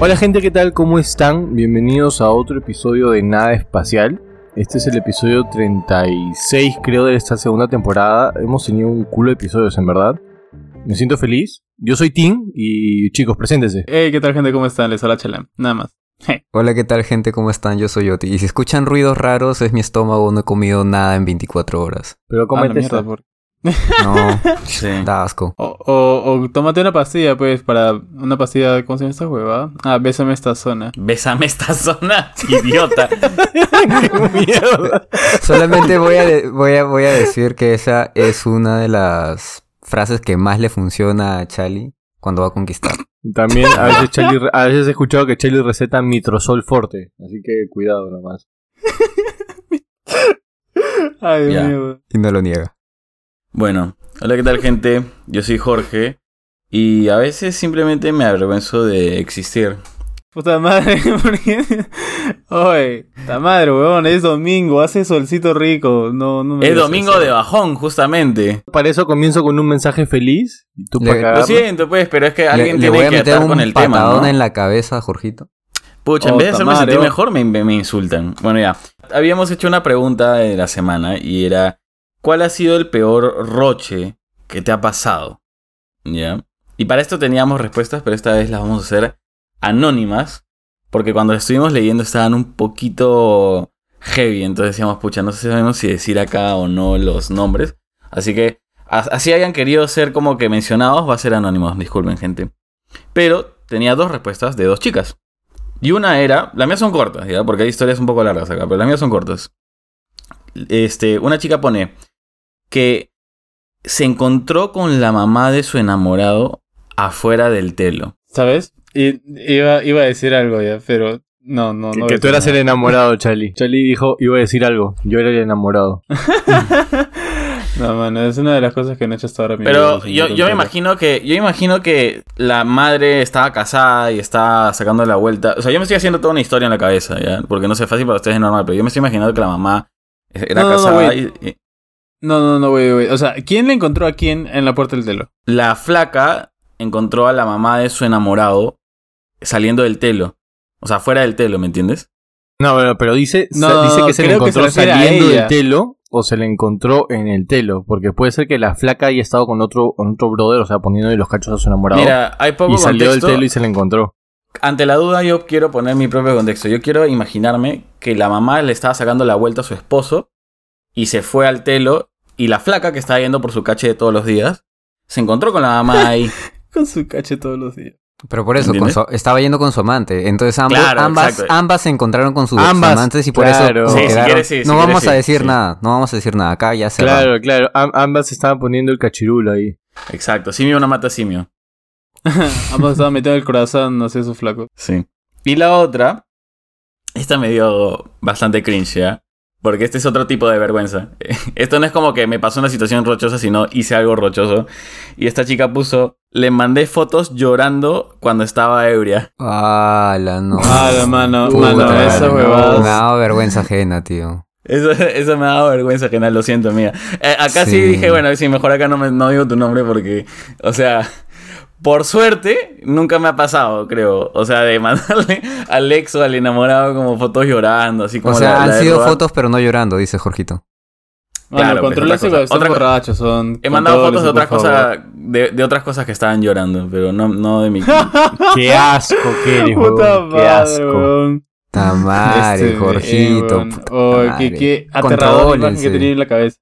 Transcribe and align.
Hola 0.00 0.16
gente, 0.16 0.40
¿qué 0.40 0.50
tal? 0.50 0.72
¿Cómo 0.72 0.98
están? 0.98 1.54
Bienvenidos 1.54 2.20
a 2.20 2.30
otro 2.30 2.58
episodio 2.58 3.10
de 3.10 3.22
Nada 3.22 3.52
Espacial. 3.52 4.20
Este 4.56 4.78
es 4.78 4.86
el 4.86 4.96
episodio 4.96 5.44
36 5.52 6.76
creo 6.82 7.04
de 7.04 7.14
esta 7.16 7.36
segunda 7.36 7.68
temporada. 7.68 8.32
Hemos 8.40 8.64
tenido 8.66 8.88
un 8.88 9.04
culo 9.04 9.28
de 9.28 9.34
episodios 9.34 9.76
en 9.78 9.86
verdad. 9.86 10.18
Me 10.86 10.94
siento 10.94 11.16
feliz. 11.18 11.62
Yo 11.76 11.96
soy 11.96 12.10
Tim 12.10 12.50
y 12.54 13.10
chicos, 13.12 13.36
preséntense. 13.36 13.84
Hey, 13.86 14.10
¿qué 14.10 14.20
tal 14.20 14.32
gente? 14.34 14.52
¿Cómo 14.52 14.66
están? 14.66 14.90
Les 14.90 15.02
habla 15.04 15.16
Chelem. 15.18 15.46
Nada 15.56 15.74
más. 15.74 15.96
Hola, 16.52 16.74
¿qué 16.74 16.84
tal 16.84 17.02
gente? 17.04 17.32
¿Cómo 17.32 17.50
están? 17.50 17.78
Yo 17.78 17.88
soy 17.88 18.10
Oti. 18.10 18.26
Y 18.28 18.38
si 18.38 18.44
escuchan 18.46 18.84
ruidos 18.86 19.16
raros, 19.16 19.62
es 19.62 19.72
mi 19.72 19.80
estómago, 19.80 20.30
no 20.32 20.40
he 20.40 20.44
comido 20.44 20.84
nada 20.84 21.16
en 21.16 21.24
24 21.24 21.82
horas. 21.82 22.18
Pero 22.28 22.42
Ah, 22.42 22.46
cómete 22.46 22.74
mierda, 22.80 22.98
esto. 22.98 23.04
por- 23.04 23.24
No, 23.62 24.40
Sí. 24.64 24.88
da 25.04 25.22
asco. 25.24 25.54
O, 25.58 25.76
o, 25.86 26.40
o 26.44 26.50
tómate 26.50 26.80
una 26.80 26.92
pastilla, 26.92 27.36
pues, 27.36 27.62
para 27.62 27.92
una 27.92 28.38
pastilla, 28.38 28.84
¿cómo 28.86 28.96
se 28.96 29.04
llama 29.04 29.10
esta 29.10 29.28
hueva? 29.28 29.72
Ah, 29.84 29.98
bésame 29.98 30.32
esta 30.32 30.54
zona. 30.54 30.92
Bésame 30.96 31.44
esta 31.46 31.74
zona, 31.74 32.32
idiota. 32.48 33.08
Mierda. 34.32 35.06
Solamente 35.42 35.98
voy 35.98 36.16
a, 36.16 36.50
voy, 36.50 36.74
a, 36.76 36.84
voy 36.84 37.04
a 37.04 37.12
decir 37.12 37.54
que 37.54 37.74
esa 37.74 38.12
es 38.14 38.46
una 38.46 38.80
de 38.80 38.88
las 38.88 39.62
frases 39.82 40.20
que 40.20 40.36
más 40.36 40.58
le 40.60 40.68
funciona 40.70 41.38
a 41.38 41.46
Charlie 41.46 41.92
cuando 42.20 42.42
va 42.42 42.48
a 42.48 42.52
conquistar. 42.54 42.92
También 43.34 43.66
a 43.78 43.84
veces, 43.88 44.10
Charlie- 44.10 44.48
a 44.52 44.64
veces 44.66 44.86
he 44.86 44.90
escuchado 44.92 45.26
que 45.26 45.36
Charlie 45.36 45.62
receta 45.62 46.00
mitrosol 46.00 46.62
forte. 46.62 47.12
Así 47.22 47.42
que 47.44 47.66
cuidado 47.70 48.10
nomás. 48.10 48.48
Ay, 51.20 51.44
mío. 51.48 52.00
Y 52.08 52.18
no 52.18 52.30
lo 52.30 52.40
niega. 52.40 52.74
Bueno, 53.52 53.96
hola, 54.20 54.36
¿qué 54.36 54.42
tal, 54.42 54.58
gente? 54.58 55.02
Yo 55.26 55.42
soy 55.42 55.58
Jorge. 55.58 56.18
Y 56.70 57.08
a 57.08 57.16
veces 57.16 57.56
simplemente 57.56 58.12
me 58.12 58.24
avergüenzo 58.24 58.84
de 58.84 59.18
existir. 59.18 59.76
Puta 60.32 60.60
madre, 60.60 61.00
¿por 61.22 61.36
qué? 61.40 61.64
Oye, 62.48 63.06
puta 63.16 63.40
madre, 63.40 63.72
weón, 63.72 64.06
es 64.06 64.22
domingo, 64.22 64.80
hace 64.80 65.04
solcito 65.04 65.52
rico. 65.52 66.10
No, 66.14 66.44
no 66.44 66.56
me 66.58 66.68
Es 66.68 66.76
domingo 66.76 67.10
eso. 67.10 67.20
de 67.20 67.30
bajón, 67.30 67.74
justamente. 67.74 68.62
Para 68.72 68.88
eso 68.88 69.06
comienzo 69.06 69.42
con 69.42 69.58
un 69.58 69.66
mensaje 69.66 70.06
feliz. 70.06 70.68
Y 70.76 70.84
tú 70.84 71.00
Le- 71.00 71.10
para 71.16 71.38
Lo 71.40 71.44
siento, 71.44 71.88
pues, 71.88 72.08
pero 72.08 72.28
es 72.28 72.34
que 72.34 72.42
Le, 72.42 72.48
alguien 72.48 72.76
le 72.76 72.82
tiene 72.82 72.96
voy 72.96 73.06
a 73.06 73.10
que 73.10 73.16
meter 73.16 73.32
atar 73.34 73.42
un 73.42 73.48
con 73.48 73.60
el 73.60 73.74
tema, 73.74 73.96
patadón 73.96 74.22
¿no? 74.22 74.28
en 74.28 74.38
la 74.38 74.52
cabeza, 74.52 75.00
Jorgito. 75.00 75.48
Pucha, 76.04 76.28
en 76.28 76.34
Oh, 76.34 76.38
vez 76.38 76.46
de 76.46 76.52
hacerme 76.52 76.72
madre, 76.72 76.92
sentir 76.92 77.00
mejor, 77.00 77.30
me, 77.32 77.44
me- 77.44 77.64
me 77.64 77.74
insultan. 77.74 78.36
Bueno, 78.40 78.60
ya. 78.60 78.76
Habíamos 79.12 79.50
hecho 79.50 79.66
una 79.66 79.82
pregunta 79.82 80.34
de 80.34 80.56
la 80.56 80.68
semana 80.68 81.18
y 81.18 81.44
era: 81.44 81.80
¿Cuál 82.22 82.42
ha 82.42 82.50
sido 82.50 82.76
el 82.76 82.90
peor 82.90 83.48
roche 83.48 84.18
que 84.46 84.60
te 84.62 84.72
ha 84.72 84.80
pasado? 84.80 85.40
¿Ya? 86.04 86.44
Y 86.76 86.84
para 86.86 87.02
esto 87.02 87.18
teníamos 87.18 87.60
respuestas, 87.60 88.02
pero 88.02 88.14
esta 88.14 88.32
vez 88.32 88.50
las 88.50 88.60
vamos 88.60 88.82
a 88.82 88.86
hacer 88.86 89.18
anónimas. 89.60 90.46
Porque 90.90 91.12
cuando 91.12 91.32
las 91.32 91.44
estuvimos 91.44 91.72
leyendo 91.72 92.02
estaban 92.02 92.34
un 92.34 92.54
poquito 92.54 93.72
heavy. 94.00 94.42
Entonces 94.42 94.74
decíamos, 94.74 94.98
pucha, 94.98 95.22
no 95.22 95.32
sabemos 95.32 95.76
si 95.76 95.88
decir 95.88 96.18
acá 96.18 96.56
o 96.56 96.68
no 96.68 96.98
los 96.98 97.30
nombres. 97.30 97.76
Así 98.10 98.34
que, 98.34 98.60
así 98.86 99.32
hayan 99.32 99.52
querido 99.52 99.86
ser 99.88 100.12
como 100.12 100.36
que 100.36 100.48
mencionados, 100.48 101.08
va 101.08 101.14
a 101.14 101.18
ser 101.18 101.34
anónimos. 101.34 101.78
Disculpen, 101.78 102.18
gente. 102.18 102.50
Pero 103.12 103.56
tenía 103.66 103.94
dos 103.94 104.10
respuestas 104.10 104.56
de 104.56 104.64
dos 104.64 104.80
chicas. 104.80 105.16
Y 105.80 105.92
una 105.92 106.20
era, 106.20 106.50
las 106.54 106.66
mías 106.66 106.80
son 106.80 106.92
cortas, 106.92 107.26
¿ya? 107.26 107.44
Porque 107.44 107.62
hay 107.62 107.68
historias 107.70 107.98
un 107.98 108.06
poco 108.06 108.22
largas 108.22 108.50
acá, 108.50 108.64
pero 108.64 108.76
las 108.76 108.86
mías 108.86 109.00
son 109.00 109.08
cortas. 109.08 109.52
Este, 110.68 111.18
una 111.18 111.38
chica 111.38 111.60
pone 111.60 111.94
que 112.70 113.10
se 113.84 114.04
encontró 114.04 114.72
con 114.72 115.00
la 115.00 115.12
mamá 115.12 115.50
de 115.50 115.62
su 115.62 115.78
enamorado 115.78 116.62
afuera 116.96 117.50
del 117.50 117.74
telo. 117.74 118.16
¿Sabes? 118.28 118.72
Y, 118.94 119.20
iba, 119.54 119.82
iba 119.84 120.00
a 120.02 120.04
decir 120.04 120.34
algo 120.34 120.62
ya, 120.62 120.78
pero 120.86 121.20
no, 121.40 121.72
no, 121.72 121.90
Que, 121.92 121.98
no. 122.00 122.06
que 122.06 122.18
tú 122.18 122.28
eras 122.28 122.46
el 122.46 122.56
enamorado, 122.56 123.16
Charlie. 123.16 123.52
Charlie 123.56 123.82
dijo, 123.82 124.16
iba 124.20 124.36
a 124.36 124.40
decir 124.40 124.64
algo. 124.64 124.94
Yo 125.04 125.18
era 125.18 125.30
el 125.30 125.38
enamorado. 125.38 126.02
No, 127.78 127.94
mano, 127.94 128.20
es 128.22 128.36
una 128.36 128.54
de 128.54 128.60
las 128.60 128.74
cosas 128.74 128.98
que 128.98 129.06
no 129.06 129.14
he 129.14 129.16
hecho 129.16 129.26
hasta 129.26 129.42
ahora. 129.42 129.56
mi 129.56 129.64
Pero 129.64 130.00
vida, 130.00 130.28
yo, 130.28 130.34
yo 130.34 130.46
me 130.46 130.52
imagino 130.52 130.96
que 130.96 131.22
yo 131.24 131.34
imagino 131.34 131.80
que 131.80 132.24
la 132.36 132.64
madre 132.64 133.22
estaba 133.22 133.52
casada 133.52 134.12
y 134.12 134.18
está 134.18 134.74
sacando 134.74 135.06
la 135.06 135.16
vuelta. 135.16 135.54
O 135.56 135.62
sea, 135.62 135.72
yo 135.72 135.78
me 135.78 135.84
estoy 135.84 135.96
haciendo 135.96 136.20
toda 136.20 136.32
una 136.32 136.40
historia 136.40 136.66
en 136.66 136.72
la 136.72 136.78
cabeza, 136.78 137.18
¿ya? 137.20 137.42
Porque 137.48 137.68
no 137.68 137.74
sé, 137.74 137.86
fácil 137.86 138.04
para 138.06 138.16
ustedes 138.16 138.34
es 138.34 138.40
normal, 138.40 138.64
pero 138.66 138.76
yo 138.76 138.82
me 138.82 138.88
estoy 138.88 139.00
imaginando 139.00 139.32
que 139.32 139.40
la 139.40 139.46
mamá 139.46 139.88
era 140.34 140.62
No, 140.62 140.68
no, 140.68 140.76
no, 140.76 140.82
casada 140.84 141.14
y 141.14 141.32
No, 142.20 142.40
no, 142.40 142.58
no, 142.58 142.70
güey, 142.70 142.92
güey. 142.92 143.06
O 143.08 143.16
sea, 143.16 143.34
¿quién 143.46 143.66
le 143.66 143.72
encontró 143.72 144.06
a 144.06 144.12
quién 144.12 144.46
en 144.46 144.64
la 144.64 144.74
puerta 144.74 144.96
del 144.96 145.04
telo? 145.04 145.30
la 145.46 145.74
flaca 145.74 146.52
encontró 146.78 147.26
a 147.26 147.32
la 147.32 147.44
mamá 147.44 147.78
de 147.78 147.90
su 147.90 148.04
enamorado 148.04 148.78
saliendo 149.40 149.82
del 149.82 149.98
telo. 149.98 150.36
O 150.80 150.86
sea, 150.86 151.00
fuera 151.00 151.22
del 151.22 151.36
telo, 151.36 151.58
¿me 151.58 151.66
entiendes? 151.66 152.10
No, 152.58 152.76
pero, 152.76 152.98
pero 152.98 153.14
dice, 153.14 153.48
No, 153.52 153.82
dice 153.84 154.02
que 154.06 154.12
se 154.12 154.22
le 154.22 154.28
se 154.28 154.34
encontró 154.34 154.70
saliendo 154.70 155.28
del 155.28 155.46
telo 155.46 155.96
o 156.10 156.22
se 156.22 156.36
le 156.36 156.44
encontró 156.44 157.06
en 157.10 157.28
el 157.28 157.46
telo. 157.46 157.84
Porque 157.86 158.12
puede 158.12 158.32
ser 158.32 158.46
que 158.48 158.58
la 158.58 158.74
flaca 158.74 159.06
haya 159.06 159.22
estado 159.22 159.46
con 159.46 159.60
otro, 159.62 159.94
con 159.96 160.12
otro 160.12 160.30
brother, 160.30 160.60
o 160.60 160.66
sea, 160.66 160.78
poniéndole 160.78 161.16
los 161.16 161.28
cachos 161.28 161.54
a 161.54 161.58
su 161.58 161.68
enamorado. 161.68 162.00
Mira, 162.00 162.36
hay 162.38 162.52
poco 162.52 162.74
y 162.74 162.78
salió 162.78 163.06
contexto. 163.06 163.26
del 163.26 163.36
telo 163.36 163.46
y 163.46 163.48
se 163.48 163.60
le 163.60 163.66
encontró. 163.66 164.14
Ante 164.60 164.84
la 164.84 164.96
duda, 164.96 165.22
yo 165.22 165.46
quiero 165.46 165.70
poner 165.70 165.96
mi 165.96 166.08
propio 166.08 166.34
contexto. 166.34 166.68
Yo 166.68 166.80
quiero 166.80 167.06
imaginarme 167.06 167.84
que 167.98 168.14
la 168.14 168.28
mamá 168.28 168.60
le 168.62 168.72
estaba 168.72 168.94
sacando 168.94 169.24
la 169.24 169.36
vuelta 169.36 169.60
a 169.60 169.64
su 169.64 169.74
esposo 169.74 170.30
y 170.94 171.06
se 171.06 171.22
fue 171.22 171.46
al 171.46 171.64
telo. 171.64 172.10
Y 172.36 172.48
la 172.48 172.58
flaca 172.60 172.92
que 172.92 172.98
estaba 172.98 173.20
yendo 173.20 173.40
por 173.40 173.52
su 173.52 173.62
cache 173.62 173.86
de 173.88 173.94
todos 173.94 174.12
los 174.12 174.24
días 174.24 174.64
se 175.06 175.20
encontró 175.20 175.52
con 175.52 175.62
la 175.62 175.68
mamá 175.82 176.08
ahí. 176.08 176.30
Con 176.72 176.86
su 176.86 177.06
cache 177.08 177.36
todos 177.36 177.58
los 177.58 177.74
días. 177.74 177.96
Pero 178.28 178.44
por 178.44 178.56
eso, 178.56 178.68
con 178.68 178.76
¿Entiendes? 178.76 178.94
su- 178.94 179.14
estaba 179.14 179.40
yendo 179.40 179.58
con 179.58 179.72
su 179.72 179.80
amante. 179.80 180.28
Entonces 180.28 180.56
ambos, 180.58 180.78
Claro, 180.78 181.00
ambas, 181.00 181.44
ambas 181.48 181.80
se 181.80 181.88
encontraron 181.88 182.32
con 182.32 182.46
sus 182.46 182.58
Ambas, 182.60 182.92
amantes 182.92 183.26
y 183.26 183.32
por 183.32 183.44
claro. 183.44 183.86
eso 183.86 183.94
Sí, 183.96 183.98
se 183.98 184.02
si 184.02 184.08
quedaron. 184.08 184.26
quieres 184.26 184.46
sí, 184.46 184.62
si 184.62 184.68
no 184.68 184.74
quieres 184.74 184.86
vamos 184.86 185.06
a 185.08 185.12
decir 185.12 185.40
sí. 185.40 185.46
nada, 185.46 185.78
no 185.82 185.88
vamos 185.90 186.12
a 186.12 186.16
decir 186.16 186.36
nada. 186.36 186.50
Acá 186.52 186.74
ya 186.74 186.90
se 186.90 187.02
va. 187.02 187.08
Claro, 187.10 187.40
claro. 187.40 187.70
Am- 187.74 187.90
ambas 187.94 188.30
estaban 188.30 188.58
poniendo 188.60 188.92
el 188.92 188.98
cachirulo 188.98 189.50
ahí. 189.52 189.76
Exacto, 190.12 190.52
simio 190.52 190.78
no 190.78 190.86
mata 190.86 191.10
simio. 191.10 191.50
Ambos 192.72 192.92
estaban 192.92 193.12
metiendo 193.14 193.36
el 193.36 193.44
corazón, 193.44 193.98
no 193.98 194.08
sé, 194.08 194.22
su 194.22 194.34
flaco. 194.34 194.68
Sí. 194.76 195.06
Y 195.44 195.56
la 195.56 195.72
otra, 195.76 196.26
esta 197.14 197.38
me 197.38 197.48
dio 197.48 198.10
bastante 198.20 198.62
cringe, 198.62 198.94
¿ya? 199.00 199.24
Porque 199.62 199.84
este 199.84 199.98
es 199.98 200.06
otro 200.06 200.26
tipo 200.26 200.48
de 200.48 200.58
vergüenza. 200.58 201.08
Esto 201.54 201.78
no 201.78 201.86
es 201.86 201.92
como 201.92 202.14
que 202.14 202.26
me 202.26 202.38
pasó 202.38 202.60
una 202.60 202.70
situación 202.70 203.04
rochosa, 203.04 203.38
sino 203.38 203.66
hice 203.72 203.94
algo 203.94 204.16
rochoso. 204.16 204.66
Y 205.16 205.26
esta 205.26 205.44
chica 205.44 205.72
puso, 205.72 206.16
le 206.30 206.50
mandé 206.50 206.86
fotos 206.86 207.34
llorando 207.34 208.16
cuando 208.20 208.44
estaba 208.44 208.88
ebria. 208.88 209.32
Ah, 209.38 210.16
la 210.18 210.40
no. 210.40 210.58
Ah, 210.62 210.90
la 210.96 211.06
mano, 211.06 211.48
Puta, 211.48 211.74
mano, 211.74 211.92
no. 211.92 212.00
esas 212.00 212.32
Me 212.32 212.88
ha 212.88 212.92
dado 212.92 213.18
vergüenza 213.18 213.60
ajena, 213.60 214.02
tío. 214.02 214.46
Eso, 214.64 214.92
eso 214.92 215.36
me 215.36 215.46
ha 215.46 215.50
dado 215.50 215.70
vergüenza 215.70 216.06
ajena, 216.06 216.30
lo 216.30 216.42
siento, 216.42 216.72
mía. 216.72 216.92
Eh, 217.20 217.36
acá 217.38 217.64
sí. 217.64 217.72
Sí. 217.72 217.82
dije, 217.82 218.10
bueno, 218.10 218.34
sí, 218.36 218.48
mejor 218.48 218.72
acá 218.72 218.88
no, 218.88 218.96
me, 218.96 219.10
no 219.10 219.28
digo 219.28 219.46
tu 219.46 219.56
nombre 219.56 219.84
porque, 219.84 220.26
o 220.62 220.72
sea, 220.72 221.08
por 221.82 222.04
suerte, 222.04 222.78
nunca 222.82 223.18
me 223.18 223.28
ha 223.28 223.36
pasado, 223.36 223.86
creo. 223.88 224.30
O 224.34 224.44
sea, 224.44 224.60
de 224.62 224.78
mandarle 224.80 225.42
al 225.68 225.90
ex 225.92 226.14
o 226.14 226.22
al 226.22 226.34
enamorado 226.34 226.94
como 226.94 227.18
fotos 227.18 227.46
llorando, 227.46 228.04
así 228.04 228.20
como 228.20 228.34
O 228.34 228.38
sea, 228.38 228.50
la- 228.60 228.66
la 228.66 228.74
han 228.74 228.80
sido 228.82 229.00
fotos, 229.04 229.32
pero 229.32 229.48
no 229.48 229.58
llorando, 229.58 229.96
dice 229.96 230.18
Jorgito. 230.18 230.64
Mano, 231.48 231.64
Claro, 231.64 231.80
pues, 231.80 231.88
controlarse 231.88 232.26
otra 232.28 232.38
cosa. 232.38 232.48
cuando 232.48 232.54
están 232.54 232.58
Otra 232.58 232.68
borrachos, 232.86 233.16
son. 233.18 233.58
He 233.62 233.70
mandado 233.70 234.06
fotos 234.06 234.22
de 234.22 234.28
otras 234.28 234.46
cosas, 234.48 234.98
de, 235.14 235.50
de 235.50 235.64
otras 235.64 235.82
cosas 235.82 236.06
que 236.06 236.12
estaban 236.12 236.40
llorando, 236.40 236.86
pero 236.88 237.12
no, 237.12 237.26
no 237.28 237.62
de 237.62 237.70
mi. 237.70 237.80
Qué 238.54 238.72
asco 238.72 239.16
que 239.44 239.58
eres, 239.58 239.74
Puta 239.76 240.18
huevón, 240.20 240.30
Qué 240.30 240.36
madre, 240.36 240.48
asco. 240.48 240.84
weón. 240.84 241.44
Madre, 242.04 242.66
Este, 242.68 242.76
Jorgito. 242.78 243.56
weón. 243.56 243.68
puta 243.70 243.92
Oh, 243.92 244.16
madre. 244.24 244.50
qué, 244.52 244.58
qué 244.58 244.86
aterrador 244.92 245.58
la 245.58 245.68
imagen 245.70 245.82
que 245.82 245.90
tenía 245.90 246.10
en 246.12 246.18
la 246.20 246.26
cabeza. 246.26 246.58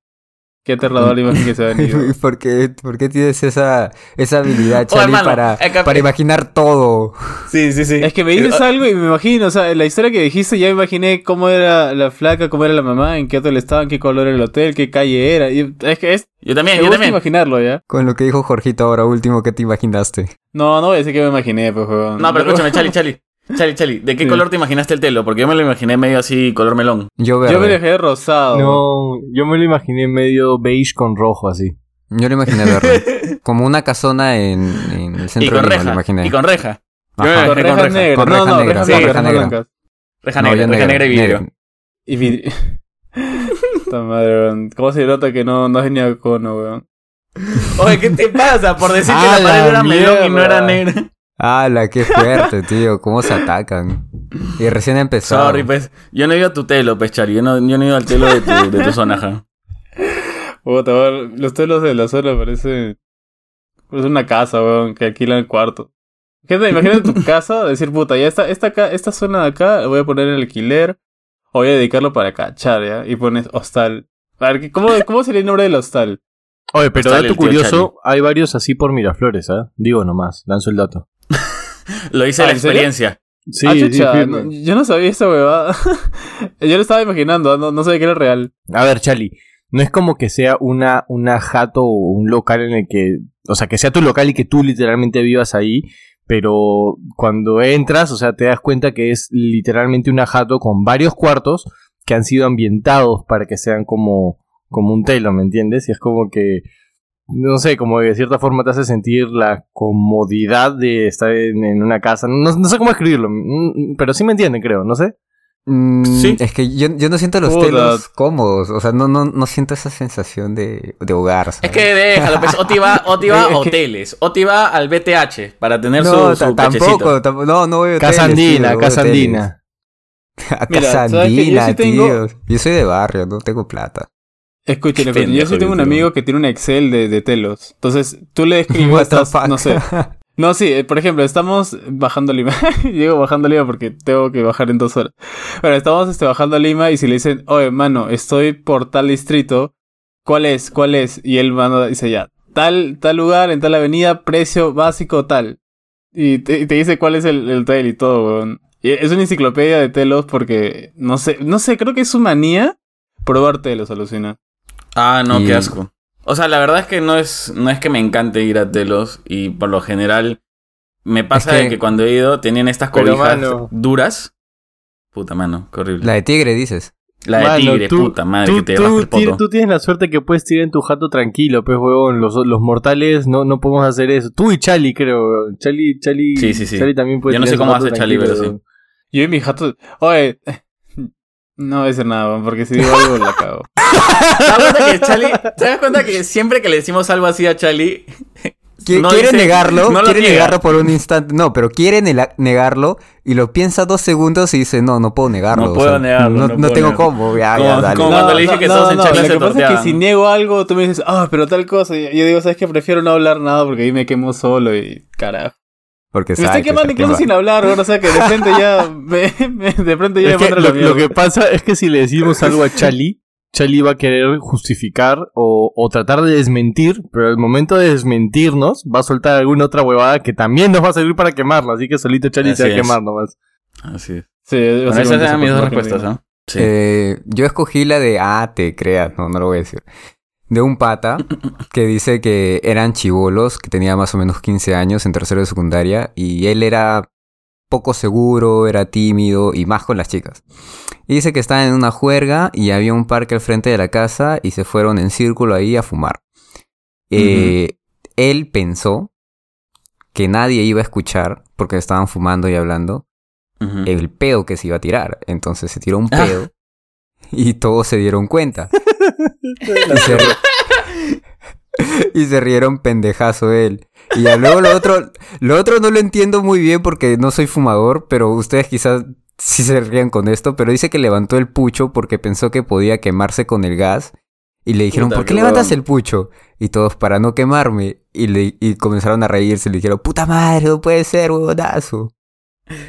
Qué 0.68 0.74
aterrador 0.74 1.14
la 1.14 1.22
imagen 1.22 1.44
que 1.46 1.54
se 1.54 1.64
ha 1.64 1.68
venido. 1.68 1.98
¿Por 2.20 2.36
qué, 2.36 2.68
por 2.82 2.98
qué 2.98 3.08
tienes 3.08 3.42
esa, 3.42 3.90
esa 4.18 4.38
habilidad, 4.40 4.82
Oh, 4.90 4.94
Charlie, 4.96 5.16
para, 5.24 5.56
que- 5.56 5.82
para 5.82 5.98
imaginar 5.98 6.52
todo? 6.52 7.14
Sí, 7.50 7.72
sí, 7.72 7.86
sí. 7.86 7.94
Es 8.02 8.12
que 8.12 8.22
me 8.22 8.32
dices 8.32 8.60
algo 8.60 8.84
y 8.84 8.94
me 8.94 9.06
imagino, 9.06 9.46
o 9.46 9.50
sea, 9.50 9.74
la 9.74 9.86
historia 9.86 10.10
que 10.10 10.20
dijiste 10.20 10.58
ya 10.58 10.66
me 10.66 10.72
imaginé 10.72 11.22
cómo 11.22 11.48
era 11.48 11.94
la 11.94 12.10
flaca, 12.10 12.50
cómo 12.50 12.66
era 12.66 12.74
la 12.74 12.82
mamá, 12.82 13.16
en 13.16 13.28
qué 13.28 13.38
hotel 13.38 13.56
estaba, 13.56 13.82
en 13.82 13.88
qué 13.88 13.98
color 13.98 14.26
era 14.26 14.36
el 14.36 14.42
hotel, 14.42 14.74
qué 14.74 14.90
calle 14.90 15.34
era. 15.36 15.48
Y 15.50 15.74
es 15.80 15.98
que 15.98 16.12
es, 16.12 16.28
Yo 16.42 16.54
también, 16.54 16.76
me 16.76 16.82
yo 16.82 16.88
gusta 16.88 16.96
también. 16.96 17.14
imaginarlo, 17.14 17.62
¿ya? 17.62 17.80
Con 17.86 18.04
lo 18.04 18.14
que 18.14 18.24
dijo 18.24 18.42
Jorgito 18.42 18.84
ahora 18.84 19.06
último, 19.06 19.42
¿qué 19.42 19.52
te 19.52 19.62
imaginaste? 19.62 20.28
No, 20.52 20.82
no 20.82 20.88
voy 20.88 20.96
a 20.96 20.98
decir 20.98 21.14
que 21.14 21.22
me 21.22 21.28
imaginé, 21.28 21.72
pues. 21.72 21.88
No, 21.88 22.32
pero 22.34 22.40
escúchame, 22.46 22.72
Chali, 22.72 22.90
Chali. 22.90 23.18
Chali, 23.56 23.74
Chali, 23.74 23.98
¿de 24.00 24.16
qué 24.16 24.24
Sí. 24.24 24.28
color 24.28 24.50
te 24.50 24.56
imaginaste 24.56 24.94
el 24.94 25.00
telo? 25.00 25.24
Porque 25.24 25.40
yo 25.40 25.48
me 25.48 25.54
lo 25.54 25.62
imaginé 25.62 25.96
medio 25.96 26.18
así, 26.18 26.52
color 26.54 26.74
melón. 26.74 27.08
Yo 27.16 27.38
verde. 27.40 27.54
Yo 27.54 27.60
me 27.60 27.68
dejé 27.68 27.96
rosado. 27.98 28.58
No, 28.58 29.20
yo 29.32 29.46
me 29.46 29.56
lo 29.58 29.64
imaginé 29.64 30.06
medio 30.08 30.58
beige 30.58 30.92
con 30.94 31.16
rojo 31.16 31.48
así. 31.48 31.76
Yo 32.10 32.28
lo 32.28 32.34
imaginé 32.34 32.64
verde. 32.64 33.40
Como 33.42 33.64
una 33.66 33.82
casona 33.82 34.36
en, 34.36 34.74
en 34.92 35.14
el 35.14 35.24
Y 35.26 35.28
centro 35.28 35.56
con 35.60 35.62
de 35.62 35.68
Lima, 35.70 35.76
lo 35.76 35.78
reja. 35.78 35.92
imaginé. 35.92 36.26
Y 36.26 36.30
con 36.30 36.44
reja. 36.44 36.80
Yo 37.16 37.24
me 37.24 37.30
Ajá. 37.30 37.40
lo 37.46 37.54
Con 37.54 37.62
con 37.62 37.64
reja. 37.78 37.88
negras. 37.88 38.16
Con 38.16 38.28
no, 38.28 38.34
reja 38.34 38.44
no, 38.50 38.56
negra, 38.58 38.72
rejas 38.74 38.86
sí, 38.86 38.92
reja 38.92 39.06
rejas 39.06 39.22
negra. 39.24 39.38
blancas. 39.48 39.66
Reja 40.22 40.42
No, 40.42 40.48
negra, 40.50 40.66
yo 40.66 40.72
reja 40.72 40.86
negra 40.86 41.04
y 41.04 41.08
vidrio. 41.08 41.26
negra. 41.40 41.52
Y 42.06 42.16
vidrio. 42.16 42.52
Madre, 43.92 44.40
weón. 44.42 44.70
¿Cómo 44.76 44.92
se 44.92 45.04
nota 45.06 45.32
que 45.32 45.44
no, 45.44 45.68
no 45.68 45.80
es 45.80 45.90
ni 45.90 46.16
cono, 46.16 46.56
weón? 46.56 46.86
Oye, 47.78 47.98
¿qué 47.98 48.10
te 48.10 48.28
pasa? 48.28 48.76
Por 48.76 48.92
decir 48.92 49.14
que 49.14 49.20
¡A 49.26 49.38
la 49.38 49.48
pared 49.48 49.66
era 49.68 49.82
melón 49.82 50.26
y 50.26 50.28
no 50.30 50.42
era 50.42 50.60
negra. 50.60 50.92
¡Hala, 51.38 51.88
qué 51.88 52.04
fuerte, 52.04 52.62
tío! 52.68 53.00
¿Cómo 53.00 53.22
se 53.22 53.32
atacan? 53.32 54.08
Y 54.58 54.68
recién 54.68 54.96
empezó. 54.96 55.36
Sorry, 55.36 55.62
pues. 55.62 55.90
Yo 56.10 56.26
no 56.26 56.34
he 56.34 56.38
ido 56.38 56.48
a 56.48 56.52
tu 56.52 56.64
telo, 56.64 56.98
pues, 56.98 57.12
Chari. 57.12 57.34
Yo 57.34 57.42
no, 57.42 57.56
yo 57.58 57.78
no 57.78 57.84
he 57.84 57.86
ido 57.86 57.96
al 57.96 58.04
telo 58.04 58.26
de 58.26 58.40
tu, 58.40 58.70
de 58.70 58.84
tu 58.84 58.92
zona, 58.92 59.14
ajá. 59.14 59.46
Puta, 60.64 60.92
los 61.10 61.54
telos 61.54 61.82
de 61.82 61.94
la 61.94 62.08
zona 62.08 62.36
parece. 62.36 62.98
Es 63.92 64.04
una 64.04 64.26
casa, 64.26 64.60
weón, 64.60 64.94
que 64.94 65.06
alquilan 65.06 65.38
el 65.38 65.46
cuarto. 65.46 65.92
Gente, 66.46 66.70
imagínate 66.70 67.12
tu 67.12 67.14
casa, 67.24 67.64
decir, 67.64 67.92
puta, 67.92 68.16
ya 68.16 68.26
esta, 68.26 68.48
esta, 68.48 68.66
acá, 68.68 68.90
esta 68.90 69.12
zona 69.12 69.42
de 69.42 69.48
acá 69.48 69.80
la 69.80 69.86
voy 69.86 70.00
a 70.00 70.04
poner 70.04 70.28
en 70.28 70.34
alquiler, 70.34 70.98
o 71.52 71.60
voy 71.60 71.68
a 71.68 71.72
dedicarlo 71.72 72.12
para 72.12 72.34
cachar, 72.34 72.84
¿ya? 72.84 73.06
Y 73.06 73.16
pones 73.16 73.48
hostal. 73.52 74.08
A 74.38 74.52
ver, 74.52 74.70
¿cómo, 74.72 74.88
cómo 75.06 75.24
sería 75.24 75.40
el 75.40 75.46
nombre 75.46 75.62
del 75.62 75.74
hostal? 75.74 76.20
Oye, 76.74 76.90
pero 76.90 77.08
Hostal, 77.08 77.22
dato 77.22 77.32
el 77.32 77.36
curioso, 77.38 77.94
hay 78.04 78.20
varios 78.20 78.54
así 78.54 78.74
por 78.74 78.92
Miraflores, 78.92 79.48
¿ah? 79.48 79.72
Digo 79.76 80.04
nomás, 80.04 80.42
lanzo 80.46 80.70
el 80.70 80.76
dato. 80.76 81.08
Lo 82.12 82.26
hice 82.26 82.42
Ah, 82.42 82.46
la 82.46 82.52
¿en 82.52 82.58
serio? 82.60 82.70
experiencia. 82.72 83.20
Sí, 83.50 83.66
ah, 83.66 83.72
sí, 83.72 83.80
chucha, 83.80 84.12
firme. 84.12 84.44
no- 84.44 84.50
yo 84.52 84.74
no 84.74 84.84
sabía 84.84 85.08
esa 85.08 85.28
huevada. 85.28 85.74
yo 86.60 86.76
lo 86.76 86.82
estaba 86.82 87.02
imaginando, 87.02 87.56
no, 87.56 87.72
no 87.72 87.84
sabía 87.84 87.98
que 87.98 88.04
era 88.04 88.14
real. 88.14 88.52
A 88.74 88.84
ver, 88.84 89.00
Charlie, 89.00 89.38
no 89.70 89.82
es 89.82 89.90
como 89.90 90.16
que 90.16 90.28
sea 90.28 90.56
una, 90.60 91.04
una 91.08 91.40
jato 91.40 91.82
o 91.84 92.10
un 92.12 92.28
local 92.30 92.60
en 92.62 92.72
el 92.72 92.86
que, 92.88 93.18
o 93.48 93.54
sea, 93.54 93.66
que 93.66 93.78
sea 93.78 93.90
tu 93.90 94.02
local 94.02 94.28
y 94.28 94.34
que 94.34 94.44
tú 94.44 94.62
literalmente 94.62 95.22
vivas 95.22 95.54
ahí, 95.54 95.82
pero 96.26 96.96
cuando 97.16 97.62
entras, 97.62 98.12
o 98.12 98.16
sea, 98.18 98.34
te 98.34 98.44
das 98.44 98.60
cuenta 98.60 98.92
que 98.92 99.10
es 99.10 99.28
literalmente 99.30 100.10
una 100.10 100.26
jato 100.26 100.58
con 100.58 100.84
varios 100.84 101.14
cuartos 101.14 101.64
que 102.04 102.14
han 102.14 102.24
sido 102.24 102.46
ambientados 102.46 103.22
para 103.26 103.46
que 103.46 103.56
sean 103.56 103.84
como, 103.86 104.38
como 104.68 104.92
un 104.92 105.04
telo, 105.04 105.32
¿me 105.32 105.42
entiendes? 105.42 105.88
Y 105.88 105.92
es 105.92 105.98
como 105.98 106.28
que, 106.30 106.60
no 107.28 107.58
sé, 107.58 107.76
como 107.76 108.00
de 108.00 108.14
cierta 108.14 108.38
forma 108.38 108.64
te 108.64 108.70
hace 108.70 108.84
sentir 108.84 109.28
la 109.28 109.64
comodidad 109.72 110.72
de 110.72 111.06
estar 111.06 111.30
en, 111.30 111.64
en 111.64 111.82
una 111.82 112.00
casa. 112.00 112.26
No, 112.28 112.56
no 112.56 112.68
sé 112.68 112.78
cómo 112.78 112.90
escribirlo, 112.90 113.28
mm, 113.30 113.96
pero 113.96 114.14
sí 114.14 114.24
me 114.24 114.32
entienden, 114.32 114.62
creo, 114.62 114.84
no 114.84 114.94
sé. 114.94 115.14
Mm, 115.66 116.04
Sí. 116.04 116.36
Es 116.40 116.54
que 116.54 116.74
yo, 116.74 116.88
yo 116.96 117.10
no 117.10 117.18
siento 117.18 117.40
los 117.40 117.52
Puta. 117.52 117.66
telos 117.66 118.08
cómodos. 118.08 118.70
O 118.70 118.80
sea, 118.80 118.92
no, 118.92 119.06
no, 119.06 119.26
no 119.26 119.44
siento 119.46 119.74
esa 119.74 119.90
sensación 119.90 120.54
de, 120.54 120.96
de 120.98 121.12
hogar. 121.12 121.48
Es 121.60 121.70
que 121.70 121.94
déjalo, 121.94 122.40
pues. 122.40 122.54
Oti 122.58 122.78
va, 122.78 123.02
Oti 123.04 123.28
va 123.28 123.42
Es 123.48 123.52
a 123.52 123.56
hoteles. 123.58 124.16
Oti 124.20 124.44
va 124.44 124.68
al 124.68 124.88
BTH 124.88 125.58
para 125.58 125.78
tener 125.78 126.04
no, 126.04 126.34
su, 126.34 126.46
su 126.46 126.54
tampoco, 126.54 127.20
tampoco. 127.20 127.44
No, 127.44 127.66
no 127.66 127.78
voy 127.78 127.90
a 127.90 127.96
hoteles, 127.96 128.16
Casa 128.16 128.26
tío, 128.26 128.30
Andina, 128.32 128.68
no 128.70 128.74
voy 128.76 128.84
a 128.84 128.88
Casa 128.88 129.00
hoteles. 129.02 129.18
Andina. 129.26 129.54
A 130.50 130.66
Mira, 130.70 130.80
Casa 130.82 131.08
¿sabes 131.08 131.26
qué? 131.28 131.34
Yo 131.34 131.40
Andina, 131.42 131.66
sí 131.66 131.74
tengo- 131.74 132.06
tío. 132.28 132.38
Yo 132.46 132.58
soy 132.58 132.72
de 132.72 132.84
barrio, 132.84 133.26
no 133.26 133.38
tengo 133.38 133.68
plata. 133.68 134.08
Escuchen, 134.68 135.04
Qué 135.04 135.10
escuchen, 135.10 135.32
yo 135.32 135.46
sí 135.46 135.58
tengo 135.58 135.72
un 135.72 135.80
amigo 135.80 136.12
que 136.12 136.22
tiene 136.22 136.38
un 136.38 136.44
Excel 136.44 136.90
de, 136.90 137.08
de 137.08 137.22
telos. 137.22 137.72
Entonces, 137.76 138.18
tú 138.34 138.44
le 138.44 138.60
escribes, 138.60 139.08
no 139.48 139.58
sé. 139.58 139.78
No, 140.36 140.54
sí, 140.54 140.72
eh, 140.72 140.84
por 140.84 140.98
ejemplo, 140.98 141.24
estamos 141.24 141.76
bajando 141.88 142.30
a 142.30 142.34
Lima. 142.36 142.52
Llego 142.84 143.18
bajando 143.18 143.46
a 143.46 143.50
Lima 143.50 143.66
porque 143.66 143.90
tengo 143.90 144.30
que 144.30 144.44
bajar 144.44 144.70
en 144.70 144.78
dos 144.78 144.96
horas. 144.96 145.12
Bueno, 145.62 145.76
estamos 145.76 146.08
este, 146.08 146.26
bajando 146.26 146.54
a 146.54 146.60
Lima 146.60 146.92
y 146.92 146.96
si 146.96 147.08
le 147.08 147.14
dicen, 147.14 147.42
oye, 147.48 147.72
mano, 147.72 148.08
estoy 148.08 148.52
por 148.52 148.88
tal 148.88 149.08
distrito, 149.08 149.74
¿cuál 150.22 150.46
es? 150.46 150.70
¿Cuál 150.70 150.94
es? 150.94 151.20
Y 151.24 151.38
él 151.38 151.52
manda, 151.52 151.88
dice 151.88 152.08
ya, 152.08 152.28
tal, 152.54 152.98
tal 153.00 153.16
lugar, 153.16 153.50
en 153.50 153.58
tal 153.58 153.74
avenida, 153.74 154.22
precio 154.22 154.72
básico 154.74 155.26
tal. 155.26 155.58
Y 156.12 156.38
te, 156.38 156.60
y 156.60 156.66
te 156.66 156.76
dice 156.76 157.00
cuál 157.00 157.16
es 157.16 157.24
el, 157.24 157.50
el 157.50 157.62
hotel 157.62 157.88
y 157.88 157.94
todo, 157.94 158.24
weón. 158.24 158.60
Y 158.80 158.90
es 158.90 159.10
una 159.10 159.22
enciclopedia 159.22 159.78
de 159.80 159.88
telos 159.88 160.26
porque, 160.26 160.92
no 160.94 161.18
sé, 161.18 161.38
no 161.40 161.58
sé, 161.58 161.76
creo 161.76 161.94
que 161.94 162.02
es 162.02 162.10
su 162.10 162.20
manía 162.20 162.78
probar 163.24 163.60
telos, 163.60 163.90
alucina. 163.90 164.36
Ah, 164.94 165.22
no, 165.26 165.40
Y- 165.40 165.46
qué 165.46 165.54
asco. 165.54 165.92
O 166.24 166.36
sea, 166.36 166.46
la 166.48 166.58
verdad 166.58 166.80
es 166.80 166.86
que 166.86 167.00
no 167.00 167.16
es, 167.16 167.52
no 167.56 167.70
es 167.70 167.78
que 167.80 167.88
me 167.88 167.98
encante 167.98 168.42
ir 168.42 168.58
a 168.58 168.70
telos 168.70 169.20
y 169.24 169.48
por 169.50 169.70
lo 169.70 169.80
general 169.80 170.42
me 171.04 171.24
pasa 171.24 171.52
Es 171.52 171.56
que- 171.56 171.62
de 171.64 171.68
que 171.70 171.78
cuando 171.78 172.04
he 172.04 172.12
ido 172.12 172.40
tenían 172.40 172.68
estas 172.68 172.90
cobijas 172.90 173.18
mano. 173.18 173.68
duras. 173.70 174.34
Puta 175.10 175.34
mano, 175.34 175.68
qué 175.72 175.80
horrible. 175.80 176.04
La 176.04 176.12
La, 176.12 176.14
de 176.16 176.22
tigre, 176.22 176.54
dices. 176.54 176.92
de 177.24 177.32
Mano, 177.32 177.56
tigre, 177.56 177.88
tú- 177.88 177.96
puta 178.04 178.24
madre, 178.26 178.46
tú, 178.46 178.56
que 178.58 178.62
te 178.62 178.74
tú 178.76 178.98
el 178.98 179.08
poto. 179.08 179.36
tú 179.38 179.48
tienes 179.48 179.70
la 179.70 179.78
suerte 179.78 180.10
que 180.10 180.20
puedes 180.20 180.44
tirar 180.44 180.64
en 180.64 180.70
tu 180.70 180.80
jato 180.82 181.08
tranquilo, 181.08 181.64
pues, 181.64 181.78
huevón. 181.78 182.20
Los, 182.20 182.34
los 182.46 182.60
mortales 182.60 183.26
no, 183.26 183.44
no 183.46 183.58
podemos 183.58 183.86
hacer 183.86 184.10
eso. 184.10 184.30
Tú 184.30 184.52
y 184.52 184.58
Chali, 184.58 184.92
creo. 184.94 185.22
Chali, 185.58 185.98
Chali, 185.98 186.36
Sí, 186.36 186.52
sí, 186.54 186.66
sí. 186.66 186.78
Chali 186.78 186.94
también 186.94 187.20
puede 187.22 187.34
Yo 187.34 187.40
no 187.40 187.46
sé 187.46 187.56
cómo 187.56 187.74
hace 187.74 187.90
Chali, 187.90 188.18
pero 188.18 188.36
sí. 188.36 188.52
Yo 189.12 189.22
y 189.22 189.28
mi 189.28 189.40
jato. 189.40 189.74
Oye, 190.00 190.38
no 191.58 191.76
voy 191.76 191.84
a 191.84 191.88
decir 191.88 192.06
nada, 192.06 192.40
porque 192.42 192.64
si 192.64 192.74
digo 192.76 192.94
algo 192.96 193.18
la 193.18 193.34
cago. 193.34 193.62
¿Te 194.38 194.44
das 194.46 194.58
cuenta 194.72 194.92
que 194.92 195.00
Chali, 195.00 195.26
te 195.56 195.64
das 195.64 195.78
cuenta 195.78 196.04
que 196.04 196.24
siempre 196.24 196.62
que 196.62 196.68
le 196.68 196.76
decimos 196.76 197.10
algo 197.10 197.26
así 197.26 197.46
a 197.46 197.56
Chali, 197.56 198.06
no 199.00 199.08
quiere 199.10 199.24
dice- 199.32 199.36
negarlo, 199.36 199.90
no 199.90 200.00
quiere 200.02 200.20
niega. 200.20 200.34
negarlo 200.34 200.60
por 200.60 200.74
un 200.76 200.88
instante. 200.88 201.34
No, 201.34 201.52
pero 201.52 201.68
quiere 201.68 202.00
negarlo 202.38 202.96
y 203.24 203.34
lo 203.34 203.52
piensa 203.52 203.84
dos 203.84 204.00
segundos 204.00 204.54
y 204.54 204.58
dice, 204.60 204.80
no, 204.80 204.98
no 205.00 205.12
puedo 205.14 205.28
negarlo. 205.28 205.66
No 205.66 205.70
o 205.72 205.74
puedo 205.74 205.90
sea, 205.90 205.98
negarlo, 205.98 206.30
No, 206.30 206.48
no 206.48 206.54
no 206.54 206.56
puedo 206.60 206.72
tengo 206.72 206.88
negarlo. 206.92 207.04
cómo. 207.04 207.36
Ya, 207.36 207.56
Como- 207.56 207.68
ya, 207.68 207.80
dale. 207.82 207.96
como- 207.96 208.10
cuando 208.10 208.34
le 208.34 208.42
dije 208.42 208.58
que 208.58 208.66
todos 208.66 208.90
en 208.92 208.96
Lo 208.98 209.02
se 209.04 209.10
que 209.28 209.38
pasa 209.40 209.58
es 209.60 209.76
que 209.78 209.82
si 209.82 209.92
niego 209.92 210.28
algo, 210.28 210.64
tú 210.66 210.74
me 210.74 210.86
dices, 210.88 211.04
ah, 211.06 211.28
pero 211.30 211.46
tal 211.46 211.66
cosa. 211.66 211.96
Y 211.96 212.16
yo 212.16 212.24
digo, 212.24 212.40
¿sabes 212.40 212.56
qué? 212.56 212.66
Prefiero 212.68 213.02
no 213.02 213.10
hablar 213.10 213.40
nada 213.40 213.64
porque 213.66 213.82
ahí 213.82 213.92
me 213.92 214.06
quemo 214.06 214.32
solo 214.32 214.74
y 214.74 215.06
carajo. 215.18 215.56
Porque 216.18 216.32
Me 216.32 216.36
sabe 216.36 216.46
estoy 216.48 216.62
que 216.62 216.68
quemando 216.70 216.92
incluso 216.92 217.14
sin 217.14 217.30
hablar, 217.30 217.64
O 217.64 217.84
sea 217.84 218.00
que 218.00 218.08
de 218.08 218.20
frente 218.22 218.50
ya. 218.58 218.90
Me, 218.92 219.32
me- 219.48 219.72
de 219.72 219.96
frente 219.96 220.20
ya 220.20 220.30
Es 220.30 220.40
me 220.40 220.48
que 220.48 220.80
lo, 220.80 220.96
que 220.96 221.08
pasa 221.08 221.48
es 221.48 221.62
que 221.62 221.76
si 221.76 221.88
le 221.88 222.00
decimos 222.00 222.42
algo 222.42 222.64
a 222.64 222.70
Chali, 222.74 223.22
Chali 223.52 223.80
va 223.82 223.92
a 223.92 223.96
querer 223.96 224.38
justificar 224.38 225.18
o, 225.34 225.72
o 225.76 225.88
tratar 225.88 226.22
de 226.22 226.34
desmentir, 226.34 227.02
pero 227.12 227.28
al 227.28 227.36
momento 227.38 227.76
de 227.76 227.90
desmentirnos 227.90 228.84
va 228.92 228.98
a 228.98 229.02
soltar 229.04 229.36
alguna 229.38 229.64
otra 229.66 229.82
huevada 229.82 230.18
que 230.24 230.32
también 230.32 230.72
nos 230.72 230.82
va 230.82 230.88
a 230.88 230.92
servir 230.92 231.14
para 231.14 231.30
quemarla, 231.30 231.74
así 231.74 231.88
que 231.88 231.98
solito 231.98 232.28
Chali 232.30 232.56
se 232.56 232.64
va 232.64 232.68
a 232.68 232.72
Así 232.72 232.82
quemar 232.82 233.02
nomás. 233.02 233.38
Así 233.84 234.14
es. 234.14 234.24
Sí, 234.44 234.56
Bueno, 234.56 234.90
esas 235.00 235.20
eran 235.22 235.40
mis 235.40 235.50
dos 235.50 235.60
respuestas, 235.60 236.00
digan. 236.00 236.14
¿no? 236.14 236.24
Sí. 236.48 236.58
Eh, 236.60 237.18
yo 237.26 237.44
escogí 237.46 237.84
la 237.84 237.98
de, 238.00 238.18
ah, 238.18 238.52
te 238.56 238.74
creas, 238.74 239.12
no, 239.16 239.28
no 239.28 239.38
lo 239.38 239.46
voy 239.46 239.58
a 239.58 239.60
decir. 239.60 239.82
De 240.48 240.62
un 240.62 240.76
pata 240.78 241.18
que 241.72 241.86
dice 241.86 242.20
que 242.20 242.60
eran 242.64 242.92
chivolos, 242.94 243.58
que 243.58 243.68
tenía 243.68 243.96
más 243.96 244.14
o 244.14 244.18
menos 244.18 244.40
15 244.40 244.74
años 244.74 245.04
en 245.06 245.12
tercero 245.12 245.40
de 245.40 245.46
secundaria, 245.46 246.12
y 246.14 246.46
él 246.46 246.62
era 246.62 247.10
poco 247.68 247.92
seguro, 247.92 248.66
era 248.66 248.86
tímido 248.86 249.52
y 249.52 249.66
más 249.66 249.84
con 249.84 249.98
las 249.98 250.08
chicas. 250.08 250.42
Y 251.06 251.14
dice 251.16 251.32
que 251.34 251.40
estaban 251.40 251.66
en 251.68 251.74
una 251.74 251.90
juerga 251.90 252.50
y 252.54 252.70
había 252.70 252.94
un 252.94 253.06
parque 253.06 253.34
al 253.34 253.42
frente 253.42 253.68
de 253.68 253.76
la 253.78 253.88
casa 253.88 254.38
y 254.42 254.52
se 254.52 254.64
fueron 254.64 254.98
en 254.98 255.10
círculo 255.10 255.54
ahí 255.54 255.76
a 255.76 255.82
fumar. 255.82 256.20
Eh, 257.10 257.76
Él 258.16 258.50
pensó 258.50 259.12
que 260.14 260.28
nadie 260.28 260.62
iba 260.62 260.80
a 260.80 260.82
escuchar 260.82 261.44
porque 261.56 261.76
estaban 261.76 262.08
fumando 262.08 262.48
y 262.48 262.54
hablando 262.54 263.06
el 263.86 264.08
pedo 264.10 264.46
que 264.46 264.56
se 264.56 264.68
iba 264.68 264.76
a 264.76 264.80
tirar. 264.80 265.18
Entonces 265.26 265.70
se 265.70 265.80
tiró 265.80 265.98
un 265.98 266.08
Ah. 266.12 266.24
pedo 266.24 266.48
y 267.32 267.54
todos 267.54 267.86
se 267.86 267.96
dieron 267.96 268.26
cuenta. 268.26 268.68
y, 269.42 269.96
se 269.98 270.18
ri- 270.18 271.22
y 272.14 272.24
se 272.26 272.40
rieron 272.40 272.78
pendejazo 272.78 273.52
él. 273.52 273.86
Y 274.16 274.22
ya 274.22 274.36
luego 274.36 274.60
lo 274.60 274.74
otro, 274.76 275.12
lo 275.40 275.56
otro 275.56 275.78
no 275.80 275.90
lo 275.90 275.98
entiendo 275.98 276.42
muy 276.42 276.60
bien 276.60 276.82
porque 276.82 277.16
no 277.18 277.30
soy 277.30 277.46
fumador, 277.46 278.06
pero 278.08 278.30
ustedes 278.30 278.68
quizás 278.68 279.04
sí 279.36 279.62
se 279.62 279.80
rían 279.80 280.10
con 280.10 280.28
esto, 280.28 280.56
pero 280.56 280.72
dice 280.72 280.90
que 280.90 280.98
levantó 280.98 281.36
el 281.36 281.48
pucho 281.48 281.92
porque 281.92 282.18
pensó 282.18 282.50
que 282.50 282.62
podía 282.62 282.98
quemarse 282.98 283.46
con 283.46 283.64
el 283.64 283.76
gas. 283.76 284.12
Y 284.64 284.74
le 284.74 284.84
dijeron, 284.84 285.08
Puta, 285.08 285.16
¿por 285.16 285.24
qué 285.24 285.32
levantas 285.34 285.70
el 285.72 285.82
pucho? 285.82 286.28
Y 286.58 286.68
todos, 286.68 286.94
para 286.96 287.18
no 287.18 287.34
quemarme. 287.34 288.02
Y, 288.12 288.26
le, 288.26 288.56
y 288.60 288.76
comenzaron 288.76 289.22
a 289.22 289.28
reírse. 289.28 289.70
Le 289.70 289.76
dijeron, 289.76 289.98
puta 290.02 290.26
madre, 290.26 290.66
no 290.66 290.80
puede 290.82 291.04
ser, 291.04 291.30
huevonazo. 291.30 292.12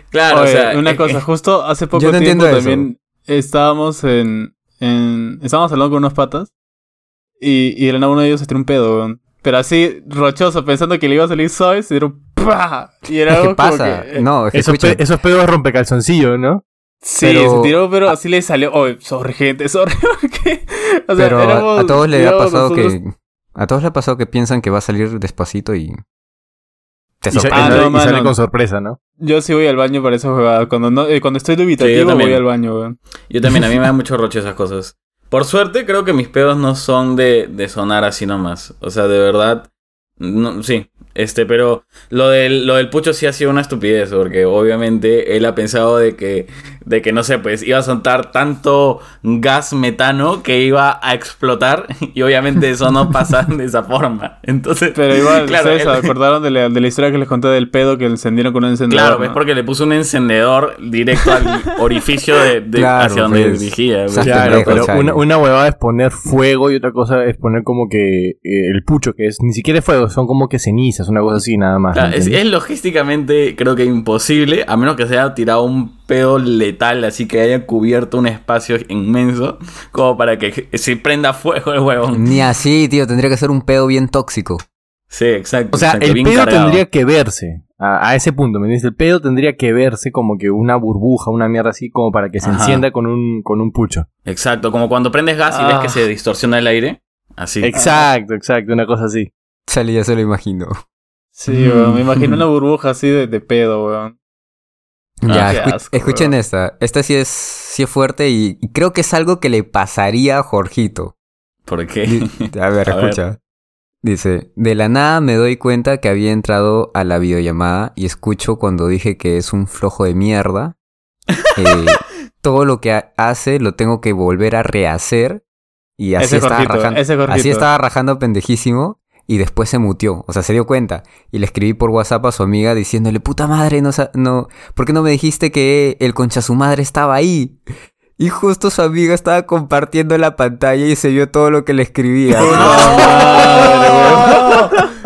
Claro, 0.09 0.41
Oye, 0.41 0.50
o 0.50 0.51
sea, 0.53 0.77
una 0.77 0.91
eh, 0.91 0.95
cosa, 0.98 1.19
eh, 1.19 1.21
justo 1.21 1.63
hace 1.63 1.88
poco 1.88 2.01
Yo 2.03 2.12
no 2.12 2.19
tiempo 2.19 2.43
entiendo 2.45 2.48
eso. 2.48 2.67
también 2.69 3.00
estábamos 3.38 4.03
en, 4.03 4.55
en. 4.79 5.39
Estábamos 5.43 5.71
hablando 5.71 5.91
con 5.91 5.98
unos 6.00 6.13
patas. 6.13 6.51
Y, 7.41 7.74
y 7.81 7.86
de 7.88 7.93
la 7.93 8.00
nada 8.00 8.12
uno 8.12 8.21
de 8.21 8.27
ellos 8.27 8.39
se 8.41 8.45
tiró 8.45 8.57
un 8.59 8.65
pedo, 8.65 8.98
weón. 8.98 9.21
Pero 9.41 9.57
así, 9.57 10.01
rochoso, 10.07 10.65
pensando 10.65 11.00
que 11.00 11.07
le 11.07 11.15
iba 11.15 11.24
a 11.24 11.29
salir 11.29 11.50
suave, 11.50 11.81
se 11.83 11.95
tiró 11.95 12.19
¡pah! 12.36 12.89
Y 13.07 13.19
era 13.19 13.31
¿Qué 13.31 13.38
algo 13.38 13.43
como 13.45 13.55
pasa? 13.55 14.01
que. 14.03 14.17
eh, 14.17 14.21
No, 14.21 14.48
es 14.48 14.51
que 14.51 14.59
Esos, 14.59 14.77
pe- 14.77 15.01
esos 15.01 15.19
pedos 15.21 15.50
rompecalzoncillo, 15.50 16.38
¿no? 16.38 16.65
Sí, 17.01 17.27
pero- 17.27 17.50
se 17.57 17.62
tiró, 17.62 17.89
pero 17.89 18.09
así 18.09 18.27
le 18.27 18.41
salió. 18.41 18.71
Oh, 18.74 18.88
sorry, 19.00 19.33
gente, 19.33 19.69
sorry, 19.69 19.93
porque. 20.21 20.65
O 21.07 21.15
sea, 21.15 21.25
pero 21.29 21.39
a- 21.39 21.43
éramos- 21.45 21.79
a, 21.79 21.86
todos 21.88 22.09
le 22.09 22.27
ha 22.27 22.38
pasado 22.38 22.69
nosotros- 22.71 22.93
que... 22.93 23.03
A 23.53 23.67
todos 23.67 23.81
le 23.81 23.88
ha 23.88 23.93
pasado 23.93 24.17
que 24.17 24.25
piensan 24.25 24.62
que 24.62 24.69
va 24.69 24.77
a 24.79 24.81
salir 24.81 25.17
despacito 25.19 25.74
y... 25.75 25.93
Te 27.31 27.38
Y, 27.38 27.39
sorprende. 27.39 27.75
Ah, 27.75 27.77
y 27.88 27.89
no, 27.91 27.98
y 27.98 28.00
sale 28.01 28.12
mano. 28.13 28.24
con 28.24 28.36
sorpresa, 28.36 28.81
¿no? 28.81 29.01
Yo 29.17 29.41
sí 29.41 29.53
voy 29.53 29.67
al 29.67 29.75
baño 29.75 30.01
para 30.03 30.15
esa 30.15 30.29
jugada. 30.29 30.67
Cuando, 30.67 30.91
no, 30.91 31.07
eh, 31.07 31.21
cuando 31.21 31.38
estoy 31.38 31.55
dubitativo, 31.55 32.09
también. 32.09 32.29
voy 32.29 32.38
al 32.38 32.43
baño, 32.43 32.74
weón. 32.79 33.00
Yo 33.29 33.41
también, 33.41 33.63
a 33.63 33.69
mí 33.69 33.75
me 33.75 33.81
da 33.86 33.93
mucho 33.93 34.17
roche 34.17 34.39
esas 34.39 34.53
cosas. 34.55 34.98
Por 35.29 35.45
suerte, 35.45 35.86
creo 35.86 36.03
que 36.05 36.13
mis 36.13 36.27
pedos 36.27 36.57
no 36.57 36.75
son 36.75 37.15
de, 37.15 37.48
de 37.48 37.69
sonar 37.69 38.03
así 38.03 38.25
nomás. 38.25 38.74
O 38.79 38.89
sea, 38.89 39.07
de 39.07 39.19
verdad, 39.19 39.69
no, 40.17 40.63
sí. 40.63 40.89
Este, 41.19 41.45
pero 41.45 41.83
lo 42.09 42.29
del, 42.29 42.65
lo 42.65 42.75
del 42.75 42.89
pucho 42.89 43.11
sí 43.13 43.25
ha 43.25 43.33
sido 43.33 43.51
una 43.51 43.59
estupidez, 43.61 44.11
porque 44.11 44.45
obviamente 44.45 45.35
él 45.35 45.43
ha 45.45 45.53
pensado 45.53 45.97
de 45.97 46.15
que, 46.15 46.47
de 46.85 47.01
que, 47.01 47.11
no 47.11 47.23
sé, 47.23 47.39
pues 47.39 47.61
iba 47.61 47.77
a 47.77 47.81
soltar 47.83 48.31
tanto 48.31 49.01
gas 49.21 49.73
metano 49.73 50.43
que 50.43 50.61
iba 50.61 50.97
a 51.03 51.13
explotar, 51.13 51.88
y 52.13 52.21
obviamente 52.21 52.69
eso 52.69 52.89
no 52.91 53.11
pasa 53.11 53.43
de 53.49 53.65
esa 53.65 53.83
forma. 53.83 54.39
Entonces, 54.43 54.93
Pero 54.95 55.13
igual, 55.17 55.45
claro, 55.45 55.65
¿ustedes 55.73 55.83
se 55.83 55.89
él- 55.89 55.95
acordaron 56.05 56.41
de 56.41 56.51
la, 56.51 56.69
de 56.69 56.79
la 56.79 56.88
historia 56.88 57.11
que 57.11 57.17
les 57.17 57.27
conté 57.27 57.49
del 57.49 57.69
pedo 57.69 57.97
que 57.97 58.05
encendieron 58.05 58.53
con 58.53 58.63
un 58.63 58.69
encendedor? 58.71 59.05
Claro, 59.07 59.23
es 59.23 59.29
¿no? 59.29 59.33
porque 59.33 59.55
le 59.55 59.63
puso 59.65 59.83
un 59.83 59.91
encendedor 59.91 60.77
directo 60.79 61.33
al 61.33 61.61
orificio 61.79 62.38
de, 62.38 62.61
de- 62.61 62.77
Claro, 62.79 63.05
hacia 63.07 63.21
donde 63.23 63.43
pues. 63.43 63.59
dirigía. 63.59 64.05
pues. 64.05 64.19
Claro, 64.19 64.61
pero 64.65 64.85
una, 64.97 65.13
una 65.13 65.38
huevada 65.38 65.67
es 65.67 65.75
poner 65.75 66.11
fuego 66.11 66.71
y 66.71 66.75
otra 66.75 66.93
cosa 66.93 67.25
es 67.25 67.35
poner 67.35 67.63
como 67.63 67.89
que 67.89 68.29
eh, 68.29 68.38
el 68.43 68.83
pucho, 68.85 69.13
que 69.15 69.27
es 69.27 69.39
ni 69.41 69.51
siquiera 69.51 69.79
es 69.79 69.85
fuego, 69.85 70.07
son 70.09 70.25
como 70.25 70.47
que 70.47 70.59
cenizas, 70.59 71.09
una 71.10 71.22
cosa 71.22 71.38
así 71.38 71.58
nada 71.58 71.80
más. 71.80 71.94
Claro, 71.94 72.16
es, 72.16 72.28
logísticamente 72.46 73.56
creo 73.56 73.75
que 73.75 73.86
imposible, 73.86 74.63
a 74.68 74.78
menos 74.78 74.96
que 74.96 75.08
se 75.08 75.18
haya 75.18 75.34
tirado 75.34 75.63
un 75.63 75.98
pedo 76.06 76.39
letal, 76.39 77.04
así 77.04 77.28
que 77.28 77.42
haya 77.42 77.66
cubierto 77.66 78.18
un 78.18 78.28
espacio 78.28 78.78
inmenso, 78.88 79.60
como 79.92 80.18
para 80.18 80.38
que 80.38 80.70
se 80.74 80.96
prenda 80.98 81.34
fuego 81.34 81.74
el 81.74 81.80
huevón. 81.82 82.24
Ni 82.24 82.42
así, 82.42 82.88
tío. 82.89 83.06
Tendría 83.08 83.30
que 83.30 83.38
ser 83.38 83.51
un 83.51 83.62
pedo 83.62 83.88
bien 83.88 84.08
tóxico. 84.10 84.58
Sí, 85.08 85.25
exacto. 85.25 85.75
O 85.75 85.80
sea, 85.80 85.94
exacto, 85.94 86.06
el 86.08 86.24
pedo 86.24 86.36
cargado. 86.46 86.63
tendría 86.66 86.86
que 86.86 87.04
verse. 87.06 87.63
A, 87.82 88.10
a 88.10 88.16
ese 88.16 88.34
punto, 88.34 88.60
¿me 88.60 88.66
entiendes? 88.68 88.84
El 88.84 88.96
pedo 88.96 89.22
tendría 89.22 89.56
que 89.56 89.72
verse 89.74 90.12
como 90.12 90.38
que 90.38 90.51
una 90.51 90.75
burbuja, 90.75 91.32
una 91.32 91.48
mierda 91.48 91.70
así, 91.70 91.89
como 91.89 92.12
para 92.12 92.30
que 92.30 92.39
se 92.42 92.50
Ajá. 92.50 92.60
encienda 92.60 92.92
con 92.92 93.08
un, 93.08 93.42
con 93.42 93.62
un 93.62 93.72
pucho. 93.72 94.06
Exacto, 94.25 94.72
como 94.72 94.89
cuando 94.89 95.12
prendes 95.12 95.38
gas 95.38 95.58
y 95.60 95.63
ves 95.63 95.75
Ah. 95.78 95.82
que 95.82 95.89
se 95.89 96.06
distorsiona 96.08 96.60
el 96.60 96.68
aire. 96.68 97.01
Así. 97.38 97.63
Exacto, 97.63 98.34
exacto, 98.34 98.74
una 98.74 98.86
cosa 98.86 99.06
así. 99.06 99.32
Ya 99.74 100.04
se 100.04 100.16
lo 100.16 100.22
imagino. 100.22 100.68
Sí, 101.41 101.67
weón, 101.69 101.96
me 101.96 102.01
imagino 102.01 102.36
una 102.36 102.46
burbuja 102.48 102.89
así 102.89 103.08
de, 103.08 103.27
de 103.27 103.39
pedo, 103.39 103.86
weón. 103.86 104.19
ya, 105.22 105.53
escu- 105.53 105.74
asco, 105.75 105.96
escuchen 105.98 106.34
esta. 106.34 106.77
Esta 106.81 107.01
sí 107.01 107.15
es, 107.15 107.27
sí 107.29 107.84
es 107.84 107.89
fuerte 107.89 108.29
y, 108.29 108.58
y 108.62 108.72
creo 108.74 108.91
que 108.91 109.01
es 109.01 109.13
algo 109.13 109.39
que 109.39 109.48
le 109.50 109.63
pasaría 109.63 110.39
a 110.39 110.43
Jorgito. 110.43 111.17
¿Por 111.65 111.88
qué? 111.88 112.27
A 112.60 112.69
ver, 112.69 112.89
A 112.91 112.96
ver. 112.96 113.05
escucha. 113.10 113.39
Dice, 114.01 114.51
de 114.55 114.75
la 114.75 114.89
nada 114.89 115.22
me 115.22 115.36
doy 115.36 115.55
cuenta 115.58 115.98
que 116.00 116.10
había 116.10 116.31
entrado 116.31 116.91
a 116.93 117.03
la 117.03 117.19
videollamada 117.19 117.93
y 117.96 118.05
escucho 118.05 118.58
cuando 118.58 118.88
dije 118.88 119.17
que 119.17 119.38
es 119.38 119.53
un 119.53 119.67
flojo 119.67 120.03
de 120.05 120.15
mierda. 120.15 120.77
Eh, 121.58 121.86
todo 122.41 122.63
lo 122.65 122.79
que 122.81 122.91
ha- 122.93 123.13
hace 123.17 123.60
lo 123.60 123.75
tengo 123.75 124.01
que 124.01 124.13
volver 124.13 124.55
a 124.55 124.63
rehacer. 124.63 125.46
Y 125.98 126.15
así 126.15 126.25
Ese 126.25 126.38
estaba 126.38 126.55
Jorgito, 126.65 126.75
rajando. 126.77 127.34
Así 127.34 127.50
estaba 127.50 127.77
rajando 127.77 128.17
pendejísimo 128.19 128.99
y 129.29 129.38
después 129.38 129.69
se 129.69 129.77
mutió. 129.77 130.25
O 130.27 130.33
sea, 130.33 130.41
se 130.41 130.53
dio 130.53 130.65
cuenta. 130.65 131.03
Y 131.31 131.38
le 131.38 131.45
escribí 131.45 131.75
por 131.75 131.91
WhatsApp 131.91 132.25
a 132.25 132.31
su 132.31 132.41
amiga 132.41 132.74
diciéndole, 132.74 133.19
puta 133.19 133.45
madre, 133.45 133.79
no, 133.79 133.91
no, 134.15 134.48
¿por 134.74 134.88
qué 134.88 134.93
no 134.93 135.03
me 135.03 135.12
dijiste 135.12 135.51
que 135.51 135.98
el 136.00 136.15
concha 136.15 136.41
su 136.41 136.55
madre 136.55 136.81
estaba 136.81 137.13
ahí? 137.13 137.59
Y 138.17 138.29
justo 138.29 138.71
su 138.71 138.81
amiga 138.81 139.13
estaba 139.13 139.43
compartiendo 139.43 140.17
la 140.17 140.36
pantalla 140.36 140.83
y 140.83 140.95
se 140.95 141.09
vio 141.09 141.29
todo 141.29 141.51
lo 141.51 141.63
que 141.63 141.74
le 141.74 141.83
escribía. 141.83 142.41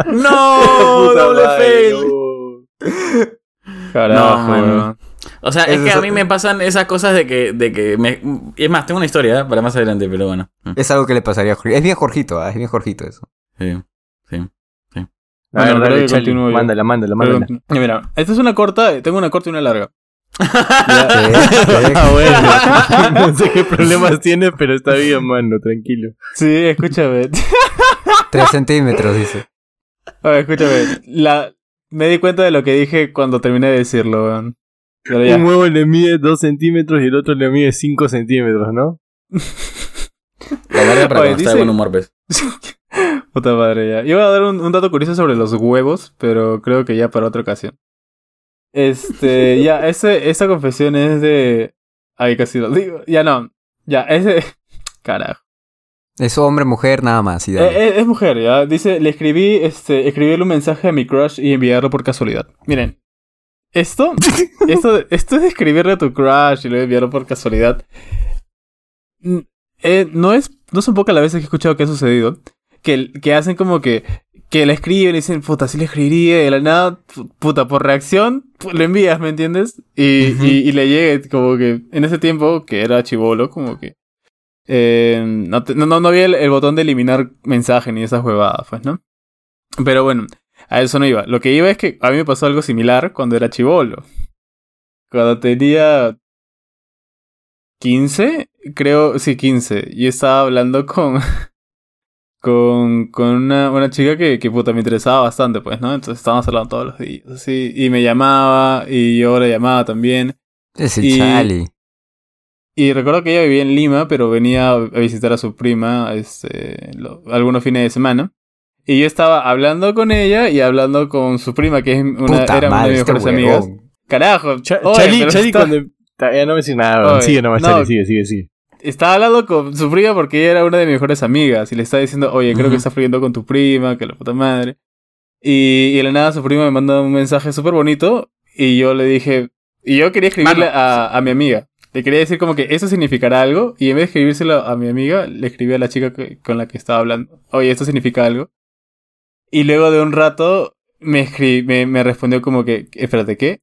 ¡No! 0.08 1.14
¡Doble 1.14 1.44
fail! 1.58 1.98
Carajo, 3.92 4.56
No. 4.56 4.98
O 5.42 5.52
sea, 5.52 5.64
es 5.64 5.82
Eso 5.82 5.84
que 5.84 5.92
a 5.92 6.00
mí 6.00 6.12
me 6.12 6.26
pasan 6.26 6.62
esas 6.62 6.86
cosas 6.86 7.14
de 7.14 7.28
que, 7.28 7.52
de 7.52 7.74
que 7.74 7.98
me... 7.98 8.22
Es 8.56 8.70
más, 8.70 8.86
tengo 8.86 9.00
una 9.00 9.06
historia 9.06 9.42
¿eh? 9.42 9.46
para 9.46 9.62
más 9.62 9.76
adelante, 9.76 10.08
pero 10.08 10.28
bueno. 10.28 10.50
Es 10.78 10.90
algo 10.92 11.06
que 11.06 11.14
le 11.14 11.22
pasaría 11.22 11.52
a 11.52 11.56
Jorgito. 11.56 11.76
Es 11.78 11.84
bien 11.84 11.96
Jorgito, 11.98 12.40
¿ah? 12.42 12.50
es 12.50 12.56
bien 12.56 12.70
Jorgito 12.70 13.06
eso. 13.06 13.28
Sí, 13.60 13.84
sí. 14.30 14.38
A 15.56 15.66
ver, 15.66 15.76
Bueno, 15.76 15.80
dale, 15.82 16.06
que 16.08 16.24
yo. 16.24 16.34
mándala, 16.34 16.84
mándala, 16.84 17.16
mándala. 17.16 17.46
Pero, 17.68 17.82
mira, 17.82 18.12
esta 18.16 18.32
es 18.32 18.40
una 18.40 18.56
corta, 18.56 19.02
tengo 19.04 19.20
una 19.20 19.30
corta 19.30 19.50
y 19.50 19.52
una 19.52 19.62
larga. 19.62 19.92
ah, 20.40 22.10
bueno. 22.12 23.28
no 23.28 23.36
sé 23.36 23.52
qué 23.52 23.64
problemas 23.64 24.20
tiene, 24.20 24.52
pero 24.52 24.74
está 24.74 24.96
bien, 24.96 25.24
mano, 25.24 25.58
tranquilo. 25.62 26.10
Sí, 26.34 26.48
escúchame. 26.48 27.30
Tres 28.32 28.50
centímetros, 28.50 29.16
dice. 29.16 29.46
A 30.24 30.30
ver, 30.30 30.40
escúchame. 30.50 31.02
La, 31.06 31.54
me 31.92 32.08
di 32.10 32.18
cuenta 32.18 32.42
de 32.44 32.50
lo 32.50 32.64
que 32.64 32.74
dije 32.74 33.14
cuando 33.14 33.40
terminé 33.42 33.68
de 33.68 33.78
decirlo, 33.78 34.26
weón. 34.26 34.56
Pero 35.04 35.24
ya. 35.24 35.36
Un 35.36 35.44
huevo 35.46 35.68
le 35.68 35.86
mide 35.86 36.18
2 36.18 36.40
centímetros 36.40 37.02
y 37.04 37.06
el 37.06 37.16
otro 37.16 37.36
le 37.36 37.50
mide 37.52 37.72
5 37.72 38.10
centímetros, 38.10 38.74
¿no? 38.74 39.00
La 40.70 40.84
larga 40.84 41.08
para 41.10 41.22
Oye, 41.22 41.30
cuando 41.30 41.38
está 41.38 41.38
de 41.38 41.38
dice- 41.38 41.56
buen 41.58 41.70
humor, 41.70 41.92
pues. 41.92 42.12
Puta 43.34 43.56
madre, 43.56 43.90
ya. 43.90 44.04
Iba 44.04 44.28
a 44.28 44.30
dar 44.30 44.44
un, 44.44 44.62
un 44.62 44.72
dato 44.72 44.92
curioso 44.92 45.16
sobre 45.16 45.36
los 45.36 45.54
huevos, 45.54 46.14
pero 46.20 46.62
creo 46.62 46.86
que 46.86 46.96
ya 46.96 47.10
para 47.10 47.28
otra 47.28 47.42
ocasión. 47.42 47.78
Este, 48.72 49.62
ya, 49.64 49.88
ese, 49.88 50.30
esa 50.30 50.48
confesión 50.48 50.96
es 50.96 51.20
de. 51.22 51.76
Ay, 52.16 52.38
casi 52.38 52.60
lo 52.60 52.70
digo. 52.70 53.02
Ya 53.08 53.24
no. 53.24 53.52
Ya, 53.86 54.02
ese. 54.02 54.44
Carajo. 55.02 55.42
Es 56.20 56.38
hombre, 56.38 56.64
mujer, 56.64 57.04
nada 57.04 57.24
más. 57.24 57.48
Y. 57.48 57.58
Eh, 57.58 57.62
eh, 57.62 57.94
es 57.98 58.06
mujer, 58.06 58.40
ya. 58.40 58.68
Dice, 58.68 59.00
le 59.00 59.10
escribí, 59.10 59.56
este, 59.56 60.08
escribirle 60.08 60.44
un 60.44 60.50
mensaje 60.50 60.88
a 60.88 60.92
mi 60.92 61.08
crush 61.08 61.40
y 61.40 61.54
enviarlo 61.54 61.90
por 61.90 62.04
casualidad. 62.04 62.48
Miren. 62.68 63.00
Esto, 63.72 64.14
esto, 64.68 65.04
esto 65.10 65.40
de 65.40 65.48
escribirle 65.48 65.94
a 65.94 65.98
tu 65.98 66.14
crush 66.14 66.66
y 66.66 66.70
luego 66.70 66.84
enviarlo 66.84 67.10
por 67.10 67.26
casualidad. 67.26 67.84
mm, 69.22 69.40
eh, 69.82 70.08
no 70.14 70.34
es, 70.34 70.52
no 70.72 70.84
son 70.84 70.94
pocas 70.94 71.16
las 71.16 71.24
veces 71.24 71.40
que 71.40 71.42
he 71.42 71.46
escuchado 71.46 71.76
que 71.76 71.84
ha 71.84 71.88
sucedido. 71.88 72.38
Que, 72.84 73.12
que 73.14 73.34
hacen 73.34 73.56
como 73.56 73.82
que, 73.82 74.04
que 74.50 74.66
le 74.66 74.74
escriben 74.74 75.16
y 75.16 75.20
dicen, 75.20 75.42
puta, 75.42 75.68
sí 75.68 75.78
le 75.78 75.86
escribiría, 75.86 76.42
y 76.42 76.46
de 76.46 76.52
la 76.52 76.60
nada, 76.60 77.00
pu- 77.08 77.32
puta, 77.40 77.68
por 77.68 77.82
reacción, 77.84 78.52
pu- 78.60 78.72
lo 78.74 78.84
envías, 78.84 79.20
¿me 79.20 79.30
entiendes? 79.30 79.82
Y, 79.96 80.04
y, 80.46 80.70
y 80.70 80.72
le 80.74 80.88
llega, 80.90 81.28
como 81.30 81.58
que, 81.58 81.82
en 81.92 82.04
ese 82.04 82.20
tiempo, 82.20 82.66
que 82.66 82.82
era 82.82 83.02
chivolo, 83.02 83.50
como 83.50 83.80
que, 83.80 83.96
eh, 84.68 85.24
no, 85.26 85.64
te- 85.64 85.76
no, 85.76 85.86
no, 85.86 86.00
no 86.00 86.08
había 86.10 86.26
el, 86.26 86.36
el 86.36 86.50
botón 86.50 86.76
de 86.76 86.82
eliminar 86.84 87.32
mensaje 87.44 87.92
ni 87.92 88.04
esas 88.04 88.24
huevadas, 88.24 88.68
pues, 88.70 88.84
¿no? 88.86 89.02
Pero 89.84 90.04
bueno, 90.04 90.28
a 90.70 90.82
eso 90.82 91.00
no 91.00 91.06
iba. 91.08 91.26
Lo 91.26 91.40
que 91.40 91.54
iba 91.54 91.70
es 91.70 91.78
que 91.78 91.98
a 92.02 92.12
mí 92.12 92.18
me 92.18 92.26
pasó 92.26 92.46
algo 92.46 92.62
similar 92.62 93.12
cuando 93.14 93.36
era 93.36 93.50
chivolo. 93.50 94.04
Cuando 95.10 95.40
tenía 95.40 96.18
15, 97.80 98.50
creo, 98.76 99.20
sí, 99.20 99.36
15. 99.36 99.88
Y 99.92 100.08
estaba 100.08 100.42
hablando 100.42 100.86
con. 100.86 101.20
con, 102.44 103.08
con 103.08 103.28
una, 103.30 103.72
una 103.72 103.90
chica 103.90 104.18
que, 104.18 104.38
que 104.38 104.52
puta 104.52 104.74
me 104.74 104.80
interesaba 104.80 105.22
bastante, 105.22 105.62
pues, 105.62 105.80
¿no? 105.80 105.94
Entonces 105.94 106.20
estábamos 106.20 106.46
hablando 106.46 106.68
todos 106.68 106.86
los 106.88 106.98
días, 106.98 107.26
así. 107.28 107.72
Y 107.74 107.90
me 107.90 108.04
llamaba, 108.04 108.84
y 108.90 109.18
yo 109.18 109.40
la 109.40 109.48
llamaba 109.48 109.86
también. 109.86 110.36
Ese 110.76 111.06
y- 111.06 111.18
Charlie. 111.18 111.68
Y 112.76 112.92
recuerdo 112.92 113.24
que 113.24 113.32
ella 113.32 113.44
vivía 113.44 113.62
en 113.62 113.76
Lima, 113.76 114.10
pero 114.10 114.30
venía 114.30 114.72
a 114.74 114.80
visitar 114.80 115.32
a 115.32 115.38
su 115.38 115.56
prima 115.56 116.14
este, 116.16 116.92
lo- 116.98 117.24
algunos 117.32 117.64
fines 117.64 117.84
de 117.84 117.90
semana. 117.92 118.34
Y 118.86 119.00
yo 119.00 119.06
estaba 119.08 119.50
hablando 119.50 119.94
con 119.94 120.12
ella 120.12 120.50
y 120.50 120.60
hablando 120.60 121.08
con 121.08 121.40
su 121.40 121.54
prima, 121.54 121.82
que 121.82 121.94
es 121.94 122.04
una, 122.04 122.26
Puta 122.26 122.58
era 122.58 122.68
una 122.68 122.84
de 122.84 122.90
mis 122.90 123.00
este 123.00 123.14
mejores 123.14 123.34
amigas. 123.34 123.62
huevón. 123.66 123.92
Carajo, 124.10 124.60
Cha- 124.60 124.82
oye, 124.84 125.28
Charlie 125.30 125.48
está- 125.50 125.60
cuando... 125.60 125.78
Ya 126.20 126.46
no 126.46 126.54
me 126.56 126.60
decís 126.62 126.76
nada. 126.76 127.14
Oye, 127.14 127.22
sigue 127.22 127.42
nomás, 127.42 127.62
no. 127.62 127.70
Charlie, 127.70 127.86
sigue, 127.86 128.06
sigue, 128.06 128.26
sigue. 128.26 128.50
Estaba 128.84 129.16
hablando 129.16 129.46
con 129.46 129.76
su 129.76 129.90
prima 129.92 130.14
porque 130.14 130.42
ella 130.42 130.52
era 130.52 130.66
una 130.66 130.78
de 130.78 130.86
mis 130.86 130.94
mejores 130.94 131.24
amigas. 131.24 131.72
Y 131.72 131.76
le 131.76 131.84
estaba 131.84 132.02
diciendo, 132.02 132.32
oye, 132.34 132.54
creo 132.54 132.66
Ujú. 132.68 132.72
que 132.72 132.78
estás 132.78 132.94
fluyendo 132.94 133.20
con 133.22 133.34
tu 133.34 133.46
prima, 133.46 133.98
que 133.98 134.06
la 134.06 134.14
puta 134.16 134.34
madre. 134.34 134.78
Y, 135.42 135.92
y 135.94 135.98
de 135.98 136.04
la 136.04 136.12
nada 136.12 136.32
su 136.32 136.44
prima 136.44 136.64
me 136.66 136.72
manda 136.72 137.02
un 137.02 137.12
mensaje 137.12 137.52
súper 137.54 137.74
bonito. 137.74 138.32
Y 138.56 138.78
yo 138.78 138.94
le 138.94 139.06
dije, 139.06 139.50
y 139.84 139.98
yo 139.98 140.12
quería 140.12 140.30
escribirle 140.30 140.68
a, 140.68 141.16
a 141.16 141.22
mi 141.22 141.32
amiga. 141.32 141.68
Le 141.94 142.04
quería 142.04 142.20
decir 142.20 142.38
como 142.38 142.56
que 142.56 142.68
eso 142.72 142.88
significará 142.88 143.42
algo. 143.42 143.76
Y 143.78 143.90
en 143.90 143.96
vez 143.98 144.02
de 144.02 144.06
escribírselo 144.06 144.64
a 144.66 144.76
mi 144.78 144.88
amiga, 144.90 145.28
le 145.28 145.48
escribí 145.48 145.74
a 145.74 145.78
la 145.80 145.90
chica 145.90 146.14
que- 146.14 146.40
con 146.40 146.58
la 146.58 146.68
que 146.68 146.78
estaba 146.78 147.00
hablando. 147.00 147.40
Oye, 147.52 147.70
esto 147.72 147.86
significa 147.86 148.26
algo. 148.26 148.50
Y 149.52 149.64
luego 149.66 149.92
de 149.92 150.02
un 150.02 150.12
rato 150.12 150.76
me, 151.00 151.28
escri- 151.28 151.64
me, 151.64 151.86
me 151.86 152.02
respondió 152.04 152.42
como 152.42 152.66
que, 152.66 152.88
espérate, 152.94 153.38
¿qué? 153.38 153.62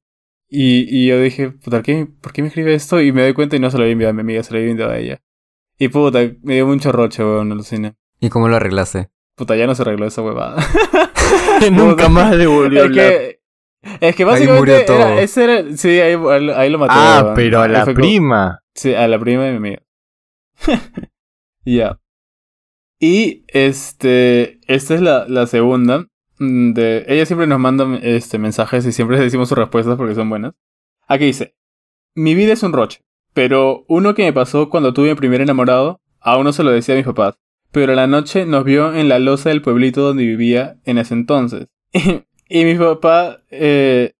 Y, 0.53 0.85
y 0.89 1.07
yo 1.07 1.21
dije, 1.21 1.49
puta, 1.51 1.81
¿qué? 1.81 2.05
¿por 2.19 2.33
qué 2.33 2.41
me 2.41 2.49
escribe 2.49 2.73
esto? 2.73 2.99
Y 3.01 3.13
me 3.13 3.21
doy 3.21 3.33
cuenta 3.33 3.55
y 3.55 3.59
no 3.59 3.71
se 3.71 3.77
lo 3.77 3.83
había 3.83 3.93
enviado 3.93 4.09
a 4.11 4.13
mi 4.13 4.19
amiga, 4.21 4.43
se 4.43 4.51
lo 4.51 4.59
había 4.59 4.71
enviado 4.71 4.91
a 4.91 4.97
ella. 4.99 5.21
Y 5.79 5.87
puta, 5.87 6.19
me 6.43 6.55
dio 6.55 6.67
mucho 6.67 6.91
roche, 6.91 7.23
weón, 7.23 7.51
alucina. 7.53 7.95
¿Y 8.19 8.27
cómo 8.29 8.49
lo 8.49 8.57
arreglaste? 8.57 9.09
Puta, 9.35 9.55
ya 9.55 9.65
no 9.65 9.73
se 9.75 9.81
arregló 9.83 10.05
esa 10.05 10.21
huevada. 10.21 10.61
Nunca 11.71 12.09
más 12.09 12.35
le 12.35 12.47
volvió 12.47 12.83
a 12.83 12.85
es 12.87 12.91
que, 12.91 13.39
es 14.01 14.15
que 14.15 14.23
Ahí 14.23 14.29
básicamente 14.29 14.59
murió 14.59 14.85
todo. 14.85 14.97
era, 14.97 15.21
ese 15.21 15.43
era, 15.45 15.77
sí, 15.77 15.89
ahí, 16.01 16.15
ahí 16.55 16.69
lo 16.69 16.77
maté. 16.79 16.93
Ah, 16.95 17.21
weón. 17.23 17.35
pero 17.35 17.59
a 17.61 17.63
Ahí 17.63 17.71
la 17.71 17.85
como- 17.85 17.95
prima. 17.95 18.59
Sí, 18.75 18.93
a 18.93 19.07
la 19.07 19.17
prima 19.19 19.43
de 19.45 19.51
mi 19.51 19.57
amiga. 19.57 19.81
Ya. 21.63 21.99
Y 22.99 23.45
este, 23.47 24.59
esta 24.67 24.95
es 24.95 25.01
la, 25.01 25.25
la 25.27 25.45
segunda. 25.47 26.07
Mm, 26.43 26.73
ella 27.07 27.25
siempre 27.25 27.47
nos 27.47 27.59
manda 27.59 27.99
este, 28.01 28.37
mensajes 28.37 28.85
y 28.85 28.91
siempre 28.91 29.19
decimos 29.21 29.49
sus 29.49 29.57
respuestas 29.57 29.97
porque 29.97 30.15
son 30.15 30.29
buenas. 30.29 30.53
Aquí 31.07 31.25
dice, 31.25 31.55
mi 32.15 32.35
vida 32.35 32.53
es 32.53 32.63
un 32.63 32.73
roche, 32.73 33.01
pero 33.33 33.85
uno 33.87 34.13
que 34.13 34.23
me 34.23 34.33
pasó 34.33 34.69
cuando 34.69 34.93
tuve 34.93 35.09
mi 35.09 35.15
primer 35.15 35.41
enamorado, 35.41 36.01
aún 36.19 36.43
no 36.43 36.53
se 36.53 36.63
lo 36.63 36.71
decía 36.71 36.95
a 36.95 36.97
mis 36.97 37.05
papás, 37.05 37.37
pero 37.71 37.93
a 37.93 37.95
la 37.95 38.07
noche 38.07 38.45
nos 38.45 38.63
vio 38.63 38.93
en 38.93 39.09
la 39.09 39.19
loza 39.19 39.49
del 39.49 39.61
pueblito 39.61 40.01
donde 40.01 40.25
vivía 40.25 40.79
en 40.83 40.97
ese 40.97 41.13
entonces. 41.13 41.67
Y 42.53 42.65
mi 42.65 42.75
papá 42.75 43.45
eh, 43.49 44.11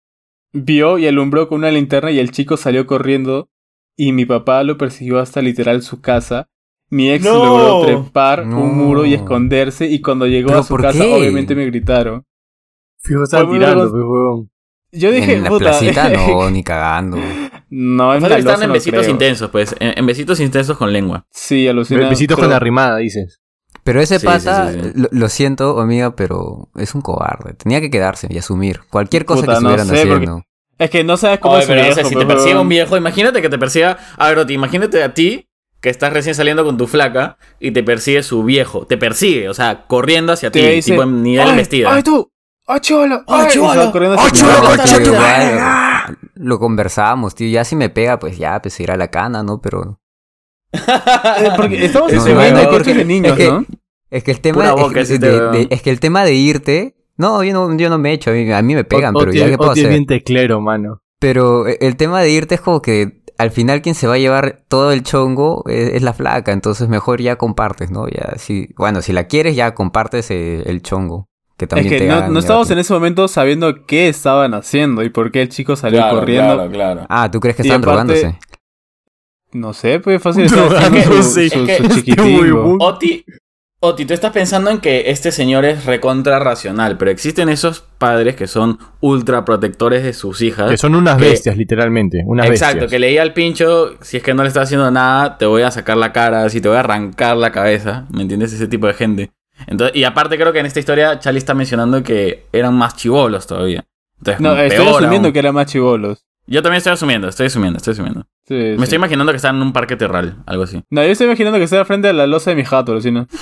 vio 0.53 0.97
y 0.97 1.05
alumbró 1.05 1.49
con 1.49 1.57
una 1.57 1.69
linterna 1.69 2.11
y 2.11 2.19
el 2.19 2.31
chico 2.31 2.55
salió 2.55 2.87
corriendo. 2.87 3.49
Y 3.97 4.13
mi 4.13 4.25
papá 4.25 4.63
lo 4.63 4.77
persiguió 4.77 5.19
hasta 5.19 5.41
literal 5.41 5.81
su 5.81 5.99
casa. 5.99 6.49
Mi 6.91 7.09
ex 7.09 7.25
No. 7.25 7.33
logró 7.45 7.85
trepar 7.85 8.45
No. 8.45 8.61
un 8.61 8.77
muro 8.77 9.05
y 9.05 9.13
esconderse. 9.15 9.87
Y 9.87 10.01
cuando 10.01 10.27
llegó 10.27 10.49
¿Pero 10.49 10.59
a 10.59 10.63
su 10.63 10.69
por 10.69 10.81
casa, 10.83 10.99
qué? 11.03 11.13
obviamente 11.13 11.55
me 11.55 11.65
gritaron. 11.65 12.23
Fijo, 12.99 13.23
estaba 13.23 13.49
tirando, 13.51 13.89
huevón. 13.91 14.51
Yo 14.91 15.09
dije, 15.11 15.35
en 15.35 15.43
la 15.43 15.49
puta. 15.49 15.65
placita 15.69 16.09
no, 16.09 16.49
ni 16.51 16.63
cagando. 16.63 17.17
no, 17.69 18.13
en 18.13 18.21
Pasa 18.21 18.33
la 18.33 18.39
están 18.39 18.63
en 18.63 18.73
besitos 18.73 18.99
creo. 19.01 19.11
intensos, 19.11 19.49
pues. 19.49 19.73
En, 19.79 19.97
en 19.97 20.05
besitos 20.05 20.39
intensos 20.41 20.77
con 20.77 20.91
lengua. 20.93 21.25
Sí, 21.31 21.67
alucina. 21.67 22.09
Besitos 22.09 22.35
pero- 22.35 22.47
con 22.47 22.51
la 22.51 22.59
rimada, 22.59 22.97
dices. 22.97 23.39
Pero 23.83 24.01
ese 24.01 24.19
Sí, 24.19 24.25
pata, 24.27 24.71
sí, 24.73 24.79
sí, 24.79 24.85
sí. 24.93 24.99
Lo, 25.01 25.07
lo 25.11 25.29
siento, 25.29 25.79
amiga, 25.79 26.13
pero 26.15 26.69
es 26.75 26.93
un 26.93 27.01
cobarde. 27.01 27.53
Tenía 27.53 27.79
que 27.79 27.89
quedarse 27.89 28.27
y 28.29 28.37
asumir 28.37 28.81
cualquier 28.91 29.23
cosa 29.25 29.41
Puta, 29.43 29.57
que 29.57 29.63
no 29.63 29.69
estuvieran 29.71 29.87
porque- 30.09 30.25
haciendo. 30.25 30.43
Es 30.77 30.89
que 30.89 31.03
no 31.03 31.15
sabes 31.15 31.39
cómo 31.39 31.53
Oye, 31.55 31.61
es 31.63 31.67
pero 31.95 32.09
si 32.09 32.15
te 32.15 32.25
persigue 32.25 32.57
un 32.57 32.67
viejo, 32.67 32.97
imagínate 32.97 33.41
que 33.41 33.49
te 33.49 33.57
persiga. 33.59 33.97
A 34.17 34.29
ver, 34.29 34.39
Oti, 34.39 34.53
imagínate 34.53 35.01
a 35.03 35.13
ti 35.13 35.47
que 35.81 35.89
estás 35.89 36.13
recién 36.13 36.35
saliendo 36.35 36.63
con 36.63 36.77
tu 36.77 36.87
flaca 36.87 37.37
y 37.59 37.71
te 37.71 37.83
persigue 37.83 38.23
su 38.23 38.43
viejo. 38.43 38.85
Te 38.85 38.97
persigue, 38.97 39.49
o 39.49 39.53
sea, 39.53 39.85
corriendo 39.87 40.31
hacia 40.33 40.51
ti, 40.51 40.61
dice, 40.61 40.91
tipo 40.91 41.03
en 41.03 41.23
nivel 41.23 41.49
¡Ay, 41.49 41.55
vestida. 41.57 41.93
¡Ay, 41.93 42.03
tú! 42.03 42.29
¡Ay, 42.67 42.79
cholo! 42.81 43.23
¡Ay, 43.27 43.45
¡Ay, 43.47 43.51
cholo! 43.53 43.73
Y 43.73 43.77
va 43.85 43.91
corriendo 43.91 44.17
¡Ay, 44.19 44.27
hacia 44.31 44.39
cholo, 44.41 44.51
tu 44.53 44.57
No, 44.57 44.63
mamá. 44.63 44.77
concha 44.77 44.95
tío, 44.97 45.03
tu 45.05 45.13
igual, 45.13 45.55
madre! 45.55 46.17
lo 46.35 46.59
conversábamos, 46.59 47.35
tío. 47.35 47.49
Ya 47.49 47.63
si 47.65 47.75
me 47.75 47.89
pega, 47.89 48.19
pues 48.19 48.37
ya, 48.37 48.61
pues 48.61 48.79
ir 48.79 48.91
a 48.91 48.97
la 48.97 49.09
cana, 49.09 49.43
¿no? 49.43 49.59
Pero 49.59 49.99
Eh, 50.73 51.49
Porque 51.57 51.83
estamos 51.85 52.11
en 52.11 52.17
No, 52.19 52.23
semana 52.23 52.51
no, 52.51 52.57
de 52.59 52.63
no, 52.63 52.69
coches 52.69 52.87
porque- 52.87 52.93
de 52.99 53.05
niños, 53.05 53.31
es 53.33 53.37
que- 53.45 53.51
¿no? 53.51 53.65
es 54.09 54.23
que 54.23 54.31
el 54.31 54.41
tema, 54.41 54.75
es, 54.95 55.09
de- 55.09 55.17
veo. 55.19 55.51
de- 55.51 55.67
es 55.69 55.81
que 55.81 55.89
el 55.89 55.99
tema 55.99 56.23
de 56.23 56.33
irte, 56.33 56.95
no, 57.17 57.43
yo 57.43 57.53
no, 57.53 57.75
yo 57.77 57.89
no 57.89 57.97
me 57.97 58.13
echo, 58.13 58.29
a 58.31 58.33
mí, 58.33 58.51
a 58.51 58.61
mí 58.61 58.75
me 58.75 58.83
pegan, 58.83 59.15
O- 59.15 59.19
pero 59.19 59.33
ya 59.33 59.49
qué 59.49 59.57
puedo 59.57 59.71
hacer. 59.71 59.89
bien 59.89 60.05
teclero, 60.05 60.61
mano. 60.61 61.01
Pero 61.19 61.67
eh, 61.67 61.77
el 61.81 61.95
tema 61.97 62.21
de 62.21 62.29
irte 62.31 62.55
es 62.55 62.61
como 62.61 62.81
que 62.81 63.20
al 63.41 63.51
final 63.51 63.81
quien 63.81 63.95
se 63.95 64.07
va 64.07 64.15
a 64.15 64.17
llevar 64.19 64.61
todo 64.67 64.91
el 64.91 65.03
chongo 65.03 65.63
es, 65.67 65.89
es 65.95 66.01
la 66.01 66.13
flaca, 66.13 66.51
entonces 66.51 66.87
mejor 66.89 67.21
ya 67.21 67.35
compartes, 67.37 67.91
¿no? 67.91 68.07
Ya 68.07 68.33
si, 68.37 68.69
bueno, 68.77 69.01
si 69.01 69.13
la 69.13 69.25
quieres 69.27 69.55
ya 69.55 69.73
compartes 69.73 70.31
eh, 70.31 70.63
el 70.65 70.81
chongo, 70.81 71.27
que 71.57 71.65
Es 71.65 71.69
también 71.69 71.89
que 71.89 71.97
te 71.99 72.07
no, 72.07 72.27
no 72.29 72.39
estábamos 72.39 72.69
en 72.71 72.79
ese 72.79 72.93
momento 72.93 73.27
sabiendo 73.27 73.85
qué 73.85 74.09
estaban 74.09 74.53
haciendo 74.53 75.03
y 75.03 75.09
por 75.09 75.31
qué 75.31 75.41
el 75.41 75.49
chico 75.49 75.75
salió 75.75 75.99
Claro, 75.99 76.19
corriendo. 76.19 76.53
claro, 76.55 76.71
claro. 76.71 77.05
Ah, 77.09 77.29
¿tú 77.29 77.39
crees 77.39 77.55
que 77.55 77.61
estaban 77.63 77.81
aparte- 77.83 78.13
drogándose? 78.13 78.39
No 79.53 79.73
sé, 79.73 79.99
pues 79.99 80.21
fácil 80.21 80.45
estar 80.45 80.59
haciendo 80.65 80.99
Drogándose. 80.99 81.49
su, 81.49 81.65
su, 81.65 81.65
Es 81.69 81.93
su 81.95 82.03
que-. 82.05 82.51
Oti, 82.79 83.25
Oti, 83.83 84.05
tú 84.05 84.13
estás 84.13 84.31
pensando 84.31 84.69
en 84.69 84.79
que 84.79 85.09
este 85.09 85.31
señor 85.31 85.65
es 85.65 85.85
recontra 85.85 86.37
racional, 86.37 86.97
pero 86.99 87.09
existen 87.09 87.49
esos 87.49 87.81
padres 87.97 88.35
que 88.35 88.45
son 88.45 88.77
ultra 88.99 89.43
protectores 89.43 90.03
de 90.03 90.13
sus 90.13 90.43
hijas. 90.43 90.69
Que 90.69 90.77
son 90.77 90.93
unas 90.93 91.17
Que- 91.17 91.29
bestias, 91.29 91.57
literalmente. 91.57 92.21
Unas 92.27 92.45
Exacto, 92.47 92.81
bestias. 92.81 92.91
que 92.91 92.99
leía 92.99 93.23
al 93.23 93.33
pincho, 93.33 93.95
si 94.01 94.17
es 94.17 94.23
que 94.23 94.35
no 94.35 94.43
le 94.43 94.49
está 94.49 94.61
haciendo 94.61 94.91
nada, 94.91 95.39
te 95.39 95.47
voy 95.47 95.63
a 95.63 95.71
sacar 95.71 95.97
la 95.97 96.13
cara, 96.13 96.47
si 96.49 96.61
te 96.61 96.67
voy 96.67 96.77
a 96.77 96.81
arrancar 96.81 97.35
la 97.37 97.51
cabeza, 97.51 98.05
¿me 98.11 98.21
entiendes? 98.21 98.53
Ese 98.53 98.67
tipo 98.67 98.85
de 98.85 98.93
gente. 98.93 99.31
Entonces, 99.65 99.95
y 99.95 100.03
aparte 100.03 100.37
creo 100.37 100.53
que 100.53 100.59
en 100.59 100.67
esta 100.67 100.79
historia 100.79 101.17
Charlie 101.17 101.39
está 101.39 101.55
mencionando 101.55 102.03
que 102.03 102.45
eran 102.53 102.75
más 102.75 102.95
chivolos 102.95 103.47
todavía. 103.47 103.83
Entonces, 104.19 104.41
No, 104.41 104.55
estoy 104.57 104.87
asumiendo 104.87 105.29
aún. 105.29 105.33
que 105.33 105.39
eran 105.39 105.55
más 105.55 105.65
chivolos. 105.65 106.23
Yo 106.45 106.61
también 106.61 106.77
estoy 106.77 106.93
asumiendo, 106.93 107.27
estoy 107.29 107.47
asumiendo, 107.47 107.77
estoy 107.77 107.93
asumiendo. 107.93 108.27
Sí, 108.47 108.53
Me 108.55 108.77
sí. 108.77 108.83
estoy 108.83 108.95
imaginando 108.97 109.31
que 109.31 109.35
están 109.37 109.55
en 109.57 109.61
un 109.61 109.71
parque 109.73 109.95
terral, 109.95 110.43
algo 110.45 110.63
así. 110.63 110.83
No, 110.89 111.03
yo 111.03 111.09
estoy 111.09 111.27
imaginando 111.27 111.57
que 111.59 111.65
está 111.65 111.85
frente 111.85 112.07
a 112.09 112.13
la 112.13 112.27
loza 112.27 112.49
de 112.51 112.55
mi 112.55 112.63
jato, 112.65 112.97
¿no? 113.11 113.27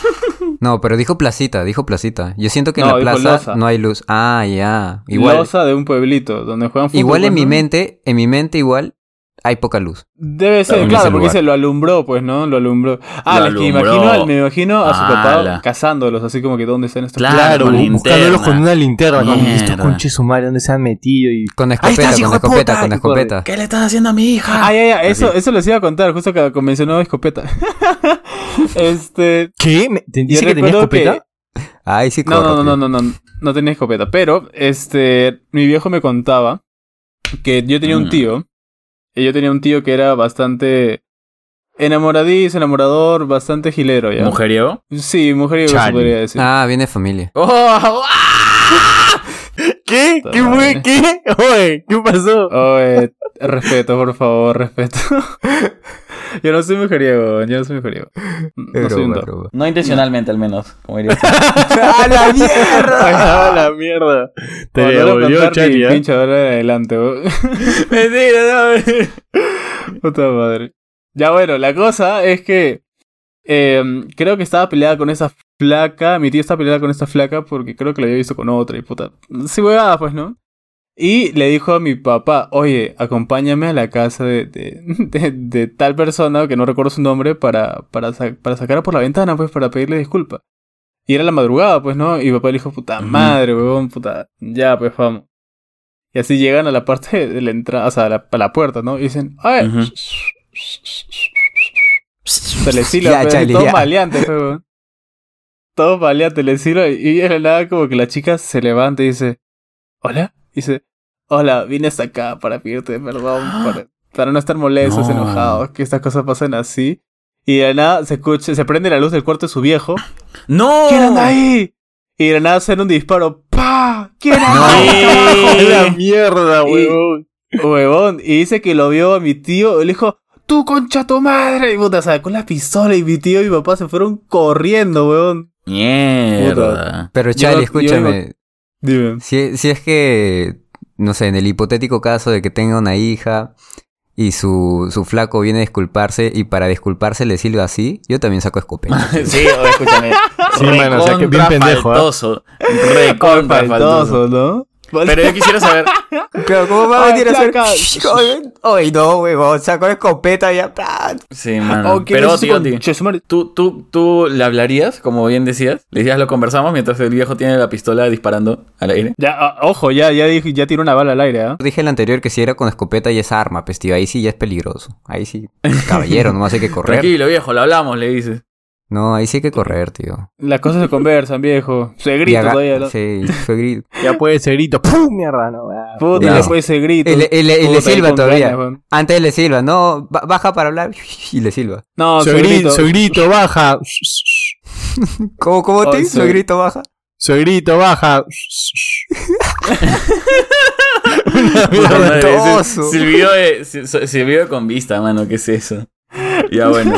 No, 0.61 0.81
pero 0.81 0.97
dijo 0.97 1.17
placita, 1.17 1.63
dijo 1.63 1.85
placita. 1.85 2.35
Yo 2.37 2.49
siento 2.49 2.73
que 2.73 2.81
en 2.81 2.87
No, 2.87 2.93
la 2.99 2.99
dijo 3.13 3.21
plaza 3.23 3.31
loza. 3.51 3.55
no 3.55 3.65
hay 3.65 3.77
luz. 3.77 4.03
Ah, 4.09 4.45
ya. 4.45 5.03
Igual, 5.07 5.37
Loza 5.37 5.63
de 5.63 5.73
un 5.73 5.85
pueblito 5.85 6.43
donde 6.43 6.67
juegan 6.67 6.89
fútbol. 6.89 6.99
igual 6.99 7.23
en 7.25 7.33
mi 7.33 7.45
mente, 7.45 8.01
en 8.03 8.15
mi 8.17 8.27
mente 8.27 8.57
igual 8.57 8.95
hay 9.43 9.55
poca 9.57 9.79
luz. 9.79 10.05
Debe 10.15 10.63
ser, 10.65 10.87
Claro, 10.87 11.05
porque 11.11 11.17
lugar. 11.27 11.31
se 11.31 11.41
lo 11.41 11.53
alumbró, 11.53 12.05
pues, 12.05 12.21
¿no? 12.23 12.45
Lo 12.47 12.57
alumbró. 12.57 12.99
Ah, 13.25 13.39
Lo 13.39 13.45
es 13.47 13.53
que 13.53 13.59
me 13.73 13.79
alumbró. 13.79 13.95
imagino, 14.03 14.25
me 14.25 14.37
imagino 14.39 14.83
a 14.85 14.93
su 14.93 14.99
papá 15.01 15.61
cazándolos, 15.63 16.23
así 16.23 16.41
como 16.41 16.57
que 16.57 16.65
¿dónde 16.65 16.87
están 16.87 17.05
estos 17.05 17.17
Claro, 17.19 17.67
Claro, 17.69 17.91
buscándolos 17.91 18.41
con 18.41 18.57
una 18.57 18.75
linterna. 18.75 19.23
Con 19.23 19.39
estos 19.45 19.75
conches 19.77 20.13
su 20.13 20.23
madre, 20.23 20.45
¿dónde 20.45 20.59
se 20.59 20.71
han 20.71 20.81
metido? 20.81 21.31
Y... 21.31 21.45
Con 21.55 21.71
Ahí 21.71 21.75
escopeta, 21.75 22.17
hijo 22.17 22.29
con 22.29 22.35
escopeta, 22.35 22.73
puta, 22.73 22.81
con 22.81 22.93
escopeta. 22.93 23.43
¿Qué 23.43 23.57
le 23.57 23.63
estás 23.63 23.85
haciendo 23.85 24.09
a 24.09 24.13
mi 24.13 24.33
hija? 24.35 24.65
Ah, 24.67 24.73
ya, 24.73 24.83
ya, 24.87 25.01
eso, 25.03 25.33
eso 25.33 25.51
les 25.51 25.65
iba 25.67 25.77
a 25.77 25.81
contar, 25.81 26.11
justo 26.13 26.33
que 26.33 26.51
mencionó 26.61 26.99
escopeta. 27.01 27.43
este. 28.75 29.51
¿Qué? 29.57 29.87
¿Me- 29.89 30.01
¿Te 30.11 30.23
dice 30.23 30.45
que 30.45 30.55
tenía 30.55 30.71
escopeta? 30.71 31.25
Ay, 31.85 32.11
sí, 32.11 32.23
No, 32.25 32.35
corro, 32.37 32.63
no, 32.63 32.75
no, 32.75 32.87
no, 32.87 33.01
no, 33.01 33.13
no 33.41 33.53
tenía 33.53 33.71
escopeta. 33.73 34.11
Pero, 34.11 34.49
este, 34.53 35.41
mi 35.51 35.65
viejo 35.65 35.89
me 35.89 36.01
contaba 36.01 36.61
que 37.43 37.63
yo 37.65 37.79
tenía 37.79 37.97
un 37.97 38.05
Mm. 38.05 38.09
tío. 38.09 38.45
Y 39.15 39.25
yo 39.25 39.33
tenía 39.33 39.51
un 39.51 39.61
tío 39.61 39.83
que 39.83 39.93
era 39.93 40.15
bastante 40.15 41.03
enamoradizo, 41.77 42.57
enamorador, 42.57 43.25
bastante 43.27 43.71
gilero, 43.71 44.11
¿ya? 44.11 44.23
¿Mujeriego? 44.23 44.83
Sí, 44.91 45.33
mujeriego 45.33 45.79
se 45.81 45.91
podría 45.91 46.17
decir. 46.17 46.41
Ah, 46.41 46.65
viene 46.67 46.83
de 46.83 46.87
familia. 46.87 47.31
¡Oh! 47.33 47.47
¡ah! 47.49 49.08
¿Qué? 49.89 50.21
¿Qué 50.31 50.43
fue? 50.43 50.81
¿Qué? 50.83 51.21
Oye, 51.37 51.85
¿qué 51.87 52.01
pasó? 52.03 52.47
Oye, 52.47 53.11
respeto, 53.39 53.97
por 53.97 54.13
favor, 54.13 54.57
respeto. 54.57 54.99
yo 56.43 56.51
no 56.51 56.61
soy 56.61 56.75
mujeriego, 56.75 57.43
yo 57.45 57.57
no 57.57 57.63
soy 57.63 57.77
mujeriego. 57.77 58.11
No 58.55 58.89
soy 58.89 59.03
un 59.03 59.13
broma. 59.13 59.49
No 59.51 59.67
intencionalmente, 59.67 60.29
al 60.29 60.37
menos, 60.37 60.77
como 60.85 60.99
diría 60.99 61.13
usted. 61.13 61.27
¡A 61.81 62.07
la 62.07 62.33
mierda! 62.33 63.49
¡A 63.49 63.55
la 63.55 63.71
mierda! 63.71 64.31
Te 64.71 64.81
devolvió 64.81 65.43
¿eh? 65.43 65.89
pinche 65.89 66.13
ahora 66.13 66.39
en 66.39 66.53
adelante, 66.53 66.97
weón. 66.97 67.23
Mentira, 67.89 68.75
no. 68.75 69.99
Puta 70.01 70.29
madre. 70.29 70.73
Ya 71.15 71.31
bueno, 71.31 71.57
la 71.57 71.73
cosa 71.73 72.23
es 72.23 72.41
que 72.41 72.83
eh, 73.43 73.83
creo 74.15 74.37
que 74.37 74.43
estaba 74.43 74.69
peleada 74.69 74.97
con 74.97 75.09
esa 75.09 75.31
flaca. 75.59 76.17
Mi 76.17 76.31
tío 76.31 76.41
estaba 76.41 76.57
peleada 76.59 76.79
con 76.79 76.89
esta 76.89 77.05
flaca 77.05 77.43
porque 77.45 77.75
creo 77.75 77.93
que 77.93 78.01
la 78.01 78.05
había 78.07 78.17
visto 78.17 78.35
con 78.35 78.49
otra 78.49 78.77
y 78.77 78.81
puta. 78.81 79.11
Sí, 79.47 79.61
huevada, 79.61 79.99
pues, 79.99 80.13
¿no? 80.13 80.37
Y 80.95 81.31
le 81.33 81.47
dijo 81.49 81.73
a 81.73 81.79
mi 81.79 81.95
papá, 81.95 82.49
oye, 82.51 82.93
acompáñame 82.97 83.67
a 83.67 83.73
la 83.73 83.89
casa 83.89 84.25
de, 84.25 84.45
de, 84.45 84.81
de- 84.99 85.31
de 85.31 85.67
tal 85.67 85.95
persona, 85.95 86.47
que 86.47 86.55
no 86.57 86.65
recuerdo 86.65 86.89
su 86.89 87.01
nombre, 87.01 87.35
para, 87.35 87.83
para, 87.91 88.11
sa- 88.13 88.35
para 88.41 88.57
sacarla 88.57 88.83
por 88.83 88.93
la 88.95 88.99
ventana, 89.01 89.37
pues, 89.37 89.51
para 89.51 89.69
pedirle 89.69 89.97
disculpas. 89.97 90.41
Y 91.07 91.15
era 91.15 91.23
la 91.23 91.31
madrugada, 91.31 91.81
pues, 91.81 91.95
¿no? 91.95 92.21
Y 92.21 92.25
mi 92.25 92.31
papá 92.33 92.49
le 92.49 92.53
dijo, 92.53 92.71
puta 92.71 92.99
madre, 93.01 93.55
huevón, 93.55 93.89
puta, 93.89 94.27
ya, 94.39 94.77
pues, 94.77 94.95
vamos. 94.97 95.23
Y 96.13 96.19
así 96.19 96.37
llegan 96.37 96.67
a 96.67 96.71
la 96.71 96.83
parte 96.85 97.27
de 97.33 97.41
la 97.41 97.51
entrada, 97.51 97.87
o 97.87 97.91
sea, 97.91 98.05
a 98.07 98.09
la, 98.09 98.27
a 98.29 98.37
la 98.37 98.51
puerta, 98.51 98.81
¿no? 98.81 98.97
Y 98.99 99.03
dicen, 99.03 99.35
¡ay! 99.39 99.67
Ujú. 99.67 99.79
Se 102.23 102.73
le 102.73 102.83
Ya, 103.01 103.21
pe, 103.23 103.29
Charlie, 103.29 103.53
todo 103.53 103.65
ya. 103.65 103.71
maleante, 103.71 104.21
pe, 104.23 104.31
weón. 104.31 104.65
Todo 105.79 105.97
maleante, 105.97 106.43
le 106.43 106.57
silo. 106.57 106.85
Y 106.85 107.19
de 107.19 107.29
la 107.29 107.39
nada 107.39 107.69
como 107.69 107.87
que 107.87 107.95
la 107.95 108.05
chica 108.05 108.37
se 108.37 108.61
levanta 108.61 109.01
y 109.01 109.05
dice, 109.07 109.39
¿Hola? 110.01 110.33
Dice, 110.53 110.83
hola, 111.29 111.63
vine 111.63 111.87
hasta 111.87 112.03
acá 112.03 112.37
para 112.37 112.59
pedirte 112.59 112.99
perdón, 112.99 113.49
para, 113.63 113.87
para 114.13 114.33
no 114.33 114.39
estar 114.39 114.57
molestos, 114.57 115.07
No. 115.07 115.13
enojados, 115.13 115.69
que 115.71 115.81
estas 115.81 116.01
cosas 116.01 116.25
pasen 116.25 116.53
así. 116.53 117.01
Y 117.45 117.59
de 117.59 117.69
la 117.69 117.73
nada 117.73 118.05
se 118.05 118.15
escucha, 118.15 118.53
se 118.53 118.65
prende 118.65 118.89
la 118.89 118.99
luz 118.99 119.13
del 119.13 119.23
cuarto 119.23 119.45
de 119.45 119.53
su 119.53 119.61
viejo. 119.61 119.95
¡No! 120.49 120.87
¿Quién 120.89 121.01
anda 121.01 121.27
ahí? 121.27 121.73
Y 122.17 122.27
de 122.27 122.33
la 122.33 122.39
nada 122.41 122.59
suena 122.59 122.81
un 122.81 122.89
disparo. 122.89 123.45
¡Pa! 123.49 124.11
¿Quién 124.19 124.35
anda 124.35 124.55
No. 124.55 124.65
ahí? 124.65 124.89
¡A 125.05 125.83
la 125.85 125.91
mierda, 125.91 126.67
Y- 126.67 126.71
huevón! 126.73 127.27
Huevón. 127.63 128.19
Y 128.21 128.39
dice 128.39 128.59
que 128.59 128.75
lo 128.75 128.89
vio 128.89 129.13
a 129.13 129.21
mi 129.21 129.33
tío. 129.33 129.81
Y 129.81 129.85
le 129.85 129.93
dijo, 129.93 130.17
¡Tu 130.45 130.65
concha 130.65 131.07
tu 131.07 131.21
madre! 131.21 131.73
Y 131.73 131.77
puta, 131.77 132.01
sacó 132.01 132.29
la 132.31 132.45
pistola 132.45 132.95
y 132.97 133.03
mi 133.03 133.17
tío 133.17 133.39
y 133.41 133.45
mi 133.45 133.55
papá 133.55 133.77
se 133.77 133.87
fueron 133.87 134.17
corriendo, 134.17 135.07
huevón. 135.07 135.53
Mierda. 135.69 137.09
Pero 137.13 137.33
Charlie, 137.33 137.59
yo 137.59 137.63
escúchame. 137.63 138.33
Dime. 138.81 139.19
Si, 139.19 139.57
si 139.57 139.69
es 139.69 139.81
que, 139.81 140.61
no 140.97 141.13
sé, 141.13 141.27
en 141.27 141.35
el 141.35 141.47
hipotético 141.47 142.01
caso 142.01 142.31
de 142.31 142.41
que 142.41 142.49
tenga 142.49 142.77
una 142.77 142.95
hija 142.95 143.55
y 144.15 144.33
su, 144.33 144.89
su 144.91 145.05
flaco 145.05 145.39
viene 145.39 145.59
a 145.59 145.61
disculparse 145.61 146.31
y 146.33 146.43
para 146.43 146.67
disculparse 146.67 147.25
le 147.25 147.37
silba 147.37 147.63
así, 147.63 148.01
yo 148.09 148.19
también 148.19 148.41
saco 148.41 148.59
escopeta. 148.59 149.09
Sí, 149.25 149.45
o 149.47 149.65
escúchame. 149.65 150.11
Sí, 150.57 150.65
mano, 150.65 151.01
o 151.01 151.05
sea, 151.05 151.17
que 151.17 151.27
bien 151.27 151.45
pendejo, 151.47 151.91
¿ah? 151.91 151.95
faltoso. 151.95 152.43
Recontra 152.59 153.63
faltoso. 153.65 154.29
Faltoso, 154.29 154.67
Pero 154.91 155.23
yo 155.23 155.33
quisiera 155.33 155.59
saber. 155.59 155.85
Pero 156.47 156.67
¿cómo 156.67 156.89
va 156.89 157.03
a 157.03 157.05
Ay, 157.07 157.11
venir 157.13 157.29
a 157.29 157.31
hacer? 157.31 157.53
Oye, 158.63 158.91
no, 158.91 159.17
huevón, 159.19 159.59
sacó 159.59 159.87
la 159.87 159.93
escopeta 159.93 160.51
ya. 160.51 160.73
¡pam! 160.73 161.17
Sí, 161.31 161.59
mano. 161.59 162.03
¿qué 162.05 162.15
Pero, 162.15 162.37
tío, 162.37 162.53
con- 162.55 162.63
tío. 162.63 162.79
¿Tú, 163.27 163.53
tú, 163.53 163.87
tú 163.91 164.27
le 164.29 164.43
hablarías, 164.43 164.99
como 164.99 165.25
bien 165.25 165.45
decías. 165.45 165.85
Le 165.91 166.01
decías, 166.01 166.17
lo 166.19 166.27
conversamos 166.27 166.73
mientras 166.73 166.99
el 166.99 167.09
viejo 167.09 167.35
tiene 167.37 167.57
la 167.57 167.69
pistola 167.69 168.09
disparando 168.09 168.65
al 168.79 168.89
aire. 168.91 169.13
Ya, 169.17 169.35
ah, 169.39 169.57
ojo, 169.61 169.91
ya, 169.91 170.11
ya 170.11 170.25
dije, 170.25 170.53
ya 170.53 170.67
tiró 170.67 170.81
una 170.81 170.93
bala 170.93 171.13
al 171.13 171.21
aire, 171.21 171.41
¿ah? 171.43 171.57
Dije 171.59 171.81
el 171.81 171.87
anterior 171.87 172.21
que 172.21 172.29
si 172.29 172.41
era 172.41 172.55
con 172.55 172.67
escopeta 172.67 173.11
y 173.11 173.19
es 173.19 173.31
arma, 173.31 173.65
pues 173.65 173.79
tío, 173.79 173.95
ahí 173.95 174.07
sí 174.07 174.21
ya 174.21 174.29
es 174.29 174.35
peligroso. 174.35 174.97
Ahí 175.05 175.25
sí, 175.25 175.47
caballero, 175.87 176.33
nomás 176.33 176.53
hay 176.53 176.59
que 176.59 176.71
correr. 176.71 176.99
Tranquilo, 176.99 177.27
viejo, 177.27 177.53
lo 177.53 177.61
hablamos, 177.61 177.97
le 177.97 178.09
dices. 178.09 178.41
No, 178.91 179.13
ahí 179.13 179.27
sí 179.27 179.37
hay 179.37 179.41
que 179.41 179.51
correr, 179.51 179.91
tío. 179.91 180.31
Las 180.39 180.59
cosas 180.61 180.81
se 180.81 180.89
conversan, 180.89 181.41
viejo. 181.43 181.93
Se 181.97 182.17
grita 182.17 182.41
todavía, 182.51 182.79
¿no? 182.79 182.89
Sí, 182.89 183.21
fue 183.45 183.55
grito. 183.55 183.87
Ya 184.03 184.13
puede 184.17 184.39
ser 184.39 184.53
grito. 184.53 184.81
¡Pum! 184.81 185.15
Mierda, 185.15 185.51
no. 185.51 185.69
ah, 185.71 185.97
Puta, 185.99 186.25
Ya. 186.25 186.33
después 186.35 186.65
se 186.65 186.79
grita. 186.79 187.11
Y 187.11 187.15
le, 187.17 187.29
y 187.31 187.43
le- 187.43 187.59
y 187.59 187.67
le 187.67 187.75
Puta, 187.77 187.89
ahí 187.89 187.95
silba 187.95 188.15
todavía. 188.15 188.55
ganas. 188.55 188.79
Antes 188.89 189.21
le 189.21 189.31
silba, 189.31 189.61
no, 189.61 190.07
ba- 190.09 190.23
baja 190.27 190.53
para 190.53 190.69
hablar 190.69 190.91
y 191.31 191.39
le 191.39 191.51
silba. 191.51 191.83
No, 191.97 192.23
Soy 192.23 192.41
grito, 192.41 192.71
soy 192.71 192.89
grito, 192.89 193.29
baja. 193.29 193.79
¿Cómo, 195.37 195.61
cómo 195.63 195.79
Oh, 195.79 195.89
te? 195.91 195.99
sí. 196.05 196.17
Soy 196.17 196.29
grito 196.29 196.57
baja. 196.57 196.81
Soy 197.17 197.41
grito, 197.41 197.77
baja. 197.77 198.25
Sirvió 202.63 203.31
de, 203.31 203.65
si- 203.65 203.85
sirvió 204.07 204.39
de 204.41 204.47
con 204.47 204.67
vista, 204.67 205.01
mano. 205.01 205.27
¿Qué 205.27 205.35
es 205.35 205.49
eso? 205.49 205.85
Ya 206.51 206.67
bueno. 206.69 206.95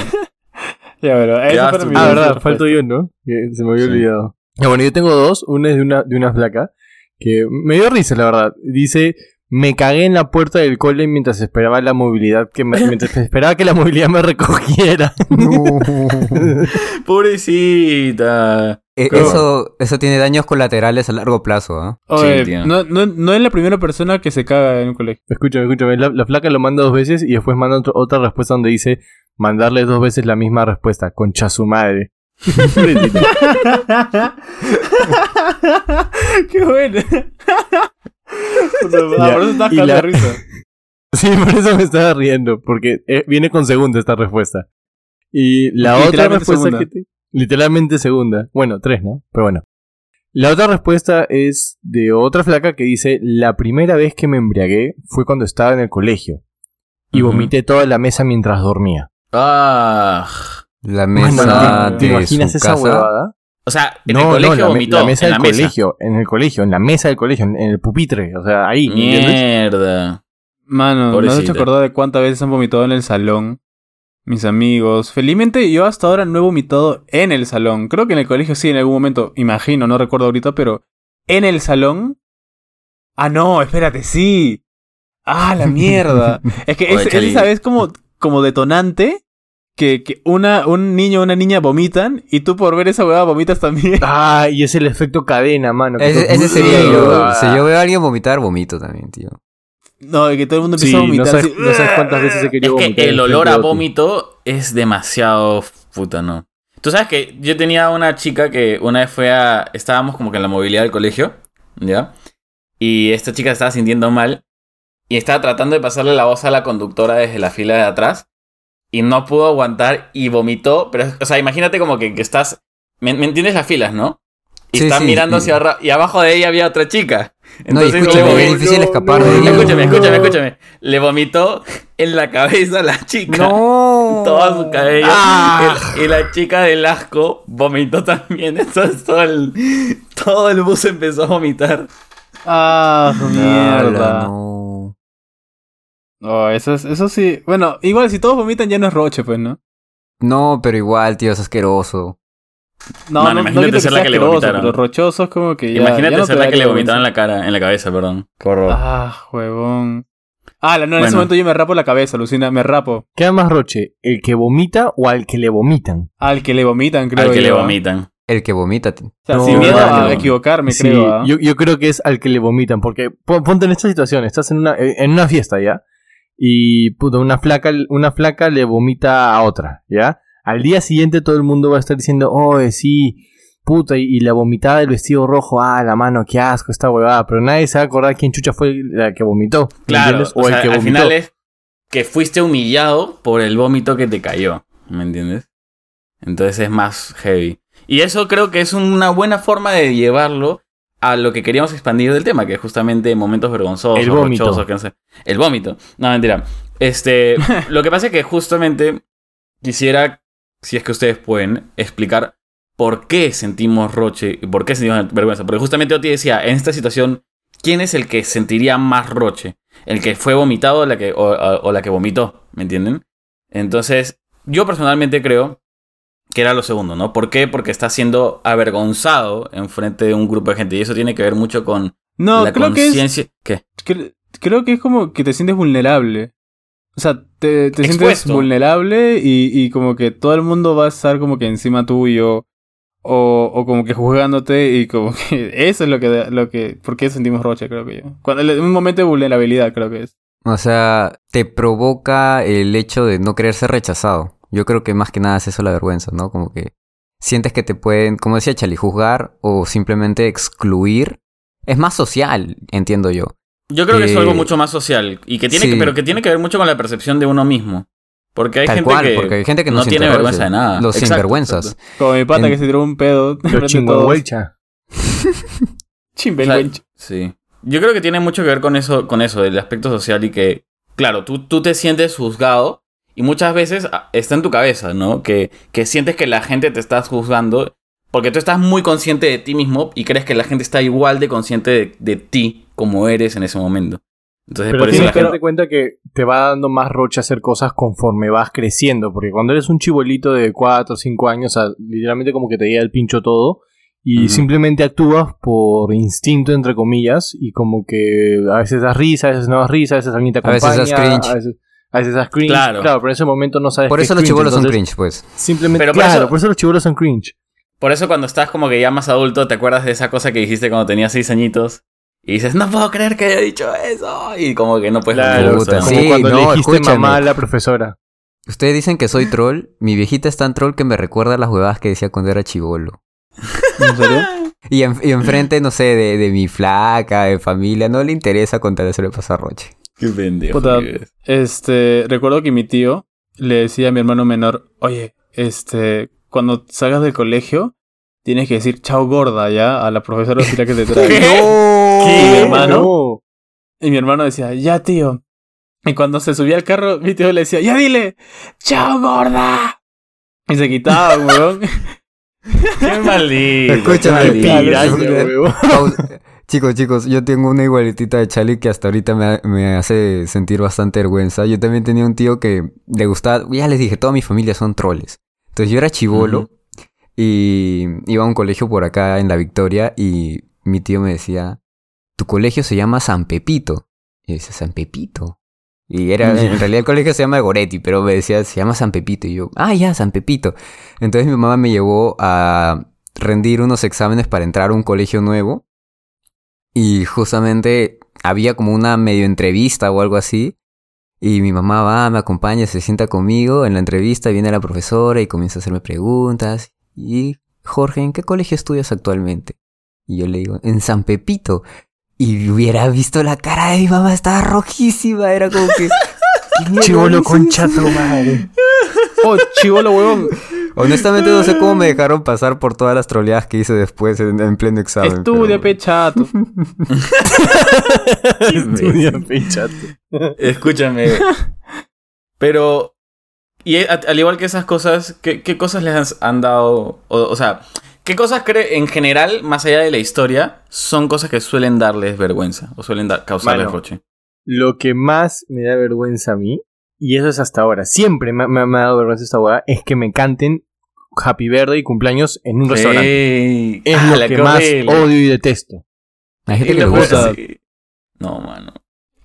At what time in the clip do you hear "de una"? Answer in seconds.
5.78-6.04, 6.04-6.34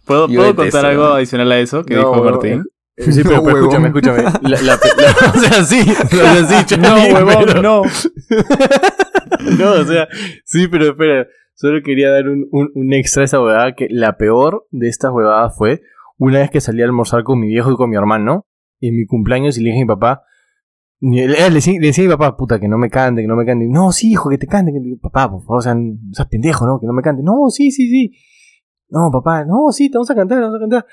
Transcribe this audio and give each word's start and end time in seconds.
¿Puedo, 0.05 0.27
¿puedo 0.29 0.42
detesto, 0.42 0.62
contar 0.62 0.87
algo 0.87 1.05
¿no? 1.05 1.12
adicional 1.14 1.53
a 1.53 1.59
eso 1.59 1.85
que 1.85 1.94
No, 1.94 2.01
dijo 2.01 2.12
huevón, 2.12 2.33
Martín? 2.33 2.64
Eh, 2.96 3.12
Sí, 3.12 3.20
pero, 3.22 3.37
No, 3.37 3.44
pero 3.44 3.59
escúchame, 3.59 3.88
huevón. 3.90 4.22
escúchame. 4.22 4.49
La- 4.49 4.61
la- 4.62 4.62
la- 4.62 5.31
o 5.35 5.38
sea, 5.38 5.64
sí, 5.64 5.81
o 5.81 6.07
sea, 6.09 6.44
sí, 6.46 6.66
Charlie, 6.66 7.14
pero- 7.14 7.62
no. 7.62 7.83
No, 9.59 9.72
o 9.72 9.85
sea, 9.85 10.09
sí, 10.44 10.68
pero 10.68 10.90
espera. 10.90 11.27
Solo 11.55 11.81
quería 11.83 12.11
dar 12.11 12.29
un, 12.29 12.49
un, 12.53 12.70
un 12.75 12.92
extra 12.92 13.22
a 13.22 13.25
esa 13.25 13.40
huevada. 13.40 13.75
Que 13.75 13.87
la 13.90 14.16
peor 14.16 14.66
de 14.70 14.88
estas 14.88 15.11
huevadas 15.12 15.55
fue 15.57 15.81
una 16.18 16.38
vez 16.40 16.51
que 16.51 16.61
salí 16.61 16.83
a 16.83 16.85
almorzar 16.85 17.22
con 17.25 17.40
mi 17.40 17.49
viejo 17.49 17.72
y 17.72 17.77
con 17.77 17.88
mi 17.90 17.96
hermano. 17.96 18.46
En 18.81 18.94
mi 18.96 19.07
cumpleaños 19.07 19.57
y 19.57 19.62
le 19.62 19.70
dije 19.70 19.83
a 19.83 19.85
mi 19.85 19.88
papá. 19.88 20.22
Eh, 21.00 21.50
Le, 21.50 21.50
decía, 21.80 22.04
a 22.04 22.09
mi 22.09 22.12
papá, 22.14 22.37
puta, 22.37 22.59
que 22.59 22.68
no 22.68 22.78
me 22.78 22.90
cante, 22.90 23.22
que 23.22 23.28
no 23.28 23.37
me 23.37 23.44
cante. 23.44 23.66
No, 23.68 23.92
sí, 23.92 24.12
hijo, 24.12 24.30
que 24.30 24.38
te 24.38 24.46
cante. 24.46 24.72
Que 24.72 24.80
Papá, 25.00 25.30
por 25.30 25.42
favor, 25.42 25.59
o 25.59 25.61
sea, 25.61 25.76
seas 26.12 26.28
pendejo, 26.28 26.66
¿no? 26.66 26.80
Que 26.80 26.87
no 26.87 26.92
me 26.92 27.02
cante. 27.02 27.22
No, 27.22 27.48
sí, 27.50 27.70
sí, 27.70 27.88
sí. 27.88 28.12
No, 28.88 29.11
papá, 29.11 29.44
no, 29.44 29.72
sí, 29.72 29.90
te 29.90 29.98
vamos 29.98 30.11
a 30.11 30.14
cantar, 30.14 30.38
te 30.38 30.42
vamos 30.42 30.56
a 30.56 30.61
cantar. 30.61 30.87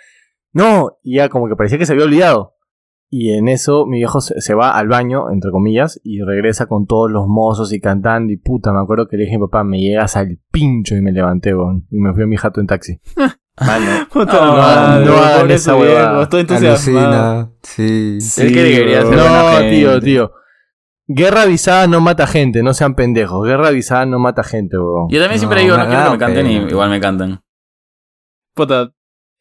No, 0.52 0.98
y 1.04 1.18
ya 1.18 1.30
como 1.30 1.48
que 1.48 1.56
parecía 1.56 1.78
que 1.78 1.86
se 1.86 1.94
había 1.94 2.06
olvidado. 2.06 2.56
Y 3.10 3.34
en 3.34 3.48
eso 3.48 3.86
mi 3.86 3.98
viejo 3.98 4.22
se, 4.22 4.54
va 4.56 4.76
al 4.76 4.88
baño, 4.88 5.30
entre 5.30 5.52
comillas, 5.52 6.02
y 6.04 6.22
regresa 6.24 6.66
con 6.66 6.88
todos 6.88 7.12
los 7.12 7.28
mozos 7.28 7.72
y 7.72 7.80
cantando. 7.80 8.34
Y 8.34 8.38
puta, 8.38 8.74
me 8.74 8.80
acuerdo 8.80 9.08
que 9.08 9.18
le 9.18 9.26
dije 9.26 9.36
a 9.36 9.40
mi 9.40 9.46
papá, 9.46 9.64
me 9.64 9.80
llegas 9.80 10.18
al 10.18 10.40
pincho 10.52 10.96
y 10.96 11.02
me 11.02 11.12
levanté. 11.12 11.52
Y 11.92 12.00
me 12.00 12.12
fui 12.14 12.24
a 12.24 12.28
mi 12.28 12.38
jato 12.38 12.60
en 12.60 12.66
taxi. 12.66 13.00
Mano. 13.60 14.08
Puta 14.12 14.34
No, 14.46 14.54
madre, 14.58 15.06
no 15.06 15.18
hagan 15.18 15.52
esa 15.52 15.76
huevada. 15.76 16.24
Estoy 16.24 16.42
entusiasmado. 16.42 17.32
Alucina. 17.32 17.52
Sí. 17.62 18.18
Él 18.42 18.54
que 18.54 18.64
debería 18.64 19.02
ser 19.02 19.16
no, 19.16 19.60
tío, 19.70 20.00
tío. 20.02 20.32
Guerra 21.08 21.44
avisada 21.44 21.86
no 21.88 22.00
mata 22.02 22.26
gente, 22.26 22.64
no 22.64 22.74
sean 22.74 22.96
pendejos. 22.96 23.46
Guerra 23.46 23.68
avisada 23.68 24.06
no 24.06 24.20
mata 24.20 24.44
gente, 24.44 24.78
weón. 24.78 25.10
Yo 25.10 25.20
también 25.20 25.38
siempre 25.40 25.60
No, 25.60 25.64
digo, 25.64 25.78
no 25.78 25.84
me 25.84 25.90
quiero 25.90 26.06
que 26.06 26.12
me 26.12 26.18
canten 26.18 26.46
pena. 26.48 26.66
y 26.66 26.70
igual 26.70 26.90
me 26.90 27.00
cantan. 27.02 27.42
Puta, 28.56 28.92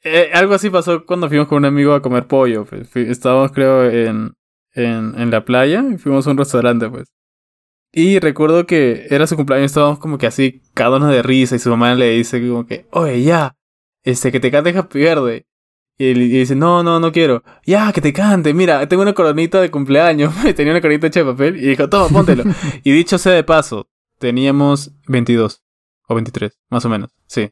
eh, 0.03 0.31
algo 0.35 0.55
así 0.55 0.71
pasó 0.71 1.07
cuando 1.07 1.29
fuimos 1.29 1.47
con 1.49 1.59
un 1.59 1.65
amigo 1.67 1.95
a 1.95 2.03
comer 2.03 2.27
pollo. 2.27 2.65
Pues. 2.65 2.95
Estábamos, 2.97 3.53
creo, 3.53 3.85
en, 3.89 4.33
en, 4.75 5.15
en 5.19 5.31
la 5.31 5.45
playa 5.45 5.85
y 5.93 5.99
fuimos 5.99 6.27
a 6.27 6.31
un 6.33 6.39
restaurante, 6.39 6.89
pues. 6.91 7.09
Y 7.93 8.19
recuerdo 8.21 8.67
que 8.67 9.07
era 9.11 9.27
su 9.27 9.37
cumpleaños, 9.37 9.67
estábamos 9.71 9.99
como 9.99 10.17
que 10.19 10.27
así, 10.27 10.63
cagados 10.75 11.09
de 11.11 11.23
risa, 11.23 11.57
y 11.57 11.59
su 11.59 11.69
mamá 11.71 11.95
le 11.95 12.09
dice 12.11 12.41
como 12.41 12.67
que, 12.67 12.87
oye, 12.91 13.23
ya, 13.23 13.55
este, 14.03 14.33
que 14.33 14.41
te 14.41 14.51
cante 14.51 14.77
Happy 14.77 14.99
Birthday. 14.99 15.45
Y 15.99 16.07
y 16.07 16.29
dice, 16.29 16.55
no, 16.57 16.83
no, 16.83 16.99
no 16.99 17.13
quiero. 17.13 17.45
Ya, 17.65 17.93
que 17.93 18.01
te 18.01 18.13
cante, 18.13 18.55
mira, 18.55 18.89
tengo 18.89 19.03
una 19.03 19.13
coronita 19.13 19.61
de 19.61 19.71
cumpleaños. 19.71 20.35
Tenía 20.57 20.73
una 20.73 20.81
coronita 20.81 21.07
hecha 21.07 21.21
de 21.21 21.27
papel 21.27 21.57
y 21.57 21.69
dijo, 21.69 21.89
toma, 21.89 22.09
póntelo. 22.09 22.45
y 22.83 22.93
dicho 22.93 23.19
sea 23.19 23.33
de 23.33 23.45
paso, 23.45 23.89
teníamos 24.19 24.93
22 25.09 25.63
o 26.09 26.15
23, 26.15 26.59
más 26.71 26.85
o 26.85 26.89
menos, 26.89 27.11
sí. 27.27 27.51